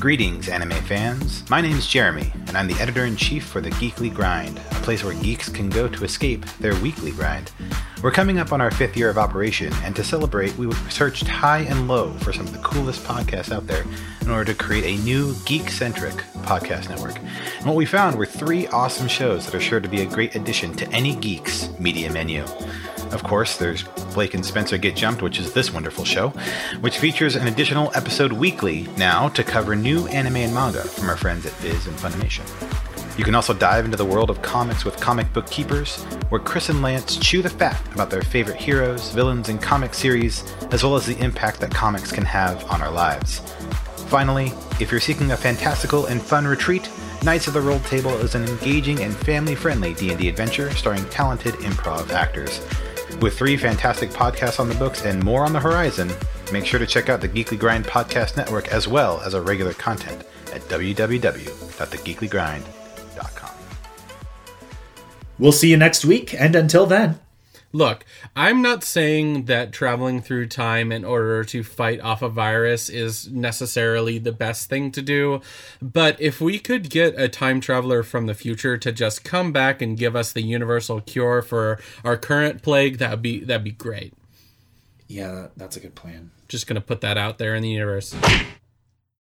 Greetings, 0.05 0.51
anime 0.51 0.71
fans. 0.83 1.49
My 1.49 1.63
name 1.63 1.79
is 1.79 1.87
Jeremy, 1.87 2.31
and 2.47 2.59
I'm 2.59 2.67
the 2.67 2.75
editor 2.75 3.07
in 3.07 3.17
chief 3.17 3.47
for 3.47 3.63
the 3.63 3.71
Geekly 3.71 4.13
Grind, 4.13 4.59
a 4.59 4.75
place 4.83 5.03
where 5.03 5.15
geeks 5.15 5.49
can 5.49 5.71
go 5.71 5.89
to 5.89 6.05
escape 6.05 6.45
their 6.61 6.75
weekly 6.81 7.11
grind. 7.11 7.53
We're 8.05 8.11
coming 8.11 8.39
up 8.39 8.53
on 8.53 8.61
our 8.61 8.71
fifth 8.71 8.99
year 8.99 9.09
of 9.09 9.17
operation, 9.17 9.73
and 9.83 9.97
to 9.97 10.05
celebrate, 10.05 10.55
we 10.59 10.71
searched 10.91 11.27
high 11.27 11.61
and 11.61 11.89
low 11.89 12.13
for 12.19 12.35
some 12.35 12.45
of 12.45 12.53
the 12.53 12.59
coolest 12.59 13.03
podcasts 13.03 13.51
out 13.51 13.67
there 13.67 13.83
in 14.21 14.31
order 14.31 14.53
to 14.53 14.63
create 14.63 14.85
a 14.85 15.03
new 15.05 15.35
geek 15.47 15.71
centric 15.71 16.17
podcast 16.43 16.91
network. 16.91 17.19
And 17.19 17.65
what 17.65 17.77
we 17.77 17.87
found 17.87 18.17
were 18.17 18.27
three 18.27 18.67
awesome 18.67 19.09
shows 19.09 19.47
that 19.47 19.55
are 19.55 19.61
sure 19.61 19.81
to 19.81 19.89
be 19.89 20.03
a 20.03 20.07
great 20.07 20.35
addition 20.35 20.75
to 20.75 20.89
any 20.91 21.17
geek's 21.17 21.71
media 21.79 22.13
menu. 22.13 22.45
Of 23.11 23.23
course, 23.23 23.57
there's 23.57 23.85
Blake 24.13 24.35
and 24.35 24.45
Spencer 24.45 24.77
Get 24.77 24.97
Jumped, 24.97 25.23
which 25.23 25.39
is 25.39 25.55
this 25.55 25.73
wonderful 25.73 26.05
show, 26.05 26.29
which 26.83 26.99
features 26.99 27.37
an 27.37 27.47
additional 27.47 27.91
episode 27.95 28.33
weekly 28.33 28.87
now 28.99 29.31
to 29.31 29.43
cover 29.43 29.75
new 29.75 30.07
anime 30.09 30.37
and 30.37 30.53
manga 30.53 30.83
from 30.83 31.09
our 31.09 31.17
friends 31.17 31.47
at 31.47 31.53
Viz 31.53 31.87
and 31.87 31.97
Funimation. 31.97 32.45
You 33.17 33.23
can 33.23 33.37
also 33.37 33.55
dive 33.55 33.85
into 33.85 33.97
the 33.97 34.05
world 34.05 34.29
of 34.29 34.43
comics 34.43 34.85
with 34.85 34.94
Comic 35.05 35.31
Book 35.35 35.51
Keepers, 35.51 36.03
where 36.31 36.41
Chris 36.41 36.71
and 36.71 36.81
Lance 36.81 37.19
chew 37.19 37.43
the 37.43 37.51
fat 37.51 37.79
about 37.93 38.09
their 38.09 38.23
favorite 38.23 38.57
heroes, 38.57 39.13
villains, 39.13 39.51
and 39.51 39.61
comic 39.61 39.93
series, 39.93 40.51
as 40.71 40.83
well 40.83 40.97
as 40.97 41.05
the 41.05 41.23
impact 41.23 41.61
that 41.61 41.75
comics 41.75 42.11
can 42.11 42.25
have 42.25 42.65
on 42.71 42.81
our 42.81 42.91
lives. 42.91 43.41
Finally, 44.09 44.51
if 44.81 44.91
you're 44.91 44.99
seeking 44.99 45.33
a 45.33 45.37
fantastical 45.37 46.07
and 46.07 46.23
fun 46.23 46.47
retreat, 46.47 46.89
Knights 47.23 47.49
of 47.49 47.53
the 47.53 47.61
Roll 47.61 47.81
Table 47.81 48.13
is 48.13 48.35
an 48.35 48.45
engaging 48.45 49.03
and 49.03 49.15
family-friendly 49.15 49.93
D&D 49.93 50.27
adventure 50.27 50.71
starring 50.71 51.05
talented 51.11 51.53
improv 51.57 52.09
actors. 52.09 52.67
With 53.21 53.37
three 53.37 53.59
fantastic 53.59 54.09
podcasts 54.09 54.59
on 54.59 54.71
the 54.71 54.75
books 54.77 55.05
and 55.05 55.23
more 55.23 55.45
on 55.45 55.53
the 55.53 55.61
horizon, 55.61 56.11
make 56.51 56.65
sure 56.65 56.81
to 56.81 56.87
check 56.87 57.11
out 57.11 57.21
the 57.21 57.29
Geekly 57.29 57.59
Grind 57.59 57.85
Podcast 57.85 58.39
Network 58.39 58.69
as 58.69 58.89
well 58.89 59.21
as 59.21 59.35
our 59.35 59.43
regular 59.43 59.75
content 59.75 60.25
at 60.55 60.63
www.thegeeklygrind.com. 60.63 62.84
We'll 65.39 65.53
see 65.53 65.71
you 65.71 65.77
next 65.77 66.05
week, 66.05 66.35
and 66.39 66.55
until 66.55 66.87
then, 66.87 67.19
Look, 67.75 68.05
I'm 68.37 68.63
not 68.63 68.85
saying 68.85 69.47
that 69.47 69.73
traveling 69.73 70.23
through 70.23 70.47
time 70.47 70.93
in 70.93 71.05
order 71.05 71.43
to 71.43 71.65
fight 71.65 72.01
off 72.01 72.23
a 72.23 72.29
virus 72.29 72.89
is 72.89 73.29
necessarily 73.33 74.19
the 74.19 74.31
best 74.31 74.71
thing 74.71 74.93
to 74.93 75.03
do, 75.03 75.41
but 75.83 76.21
if 76.21 76.41
we 76.41 76.61
could 76.61 76.89
get 76.89 77.19
a 77.21 77.29
time 77.29 77.61
traveler 77.61 78.05
from 78.05 78.27
the 78.27 78.35
future 78.35 78.79
to 78.79 78.93
just 78.93 79.25
come 79.25 79.51
back 79.51 79.83
and 79.83 79.99
give 79.99 80.15
us 80.15 80.33
the 80.33 80.43
universal 80.43 81.01
cure 81.01 81.43
for 81.43 81.81
our 82.05 82.17
current 82.17 82.63
plague, 82.63 82.99
that'd 82.99 83.21
be 83.21 83.41
that'd 83.41 83.65
be 83.65 83.73
great. 83.73 84.15
yeah, 85.09 85.49
that's 85.57 85.77
a 85.77 85.81
good 85.81 85.97
plan. 85.97 86.31
Just 86.47 86.69
gonna 86.69 86.81
put 86.81 87.01
that 87.01 87.19
out 87.19 87.39
there 87.39 87.57
in 87.57 87.63
the 87.65 87.71
universe. 87.71 88.15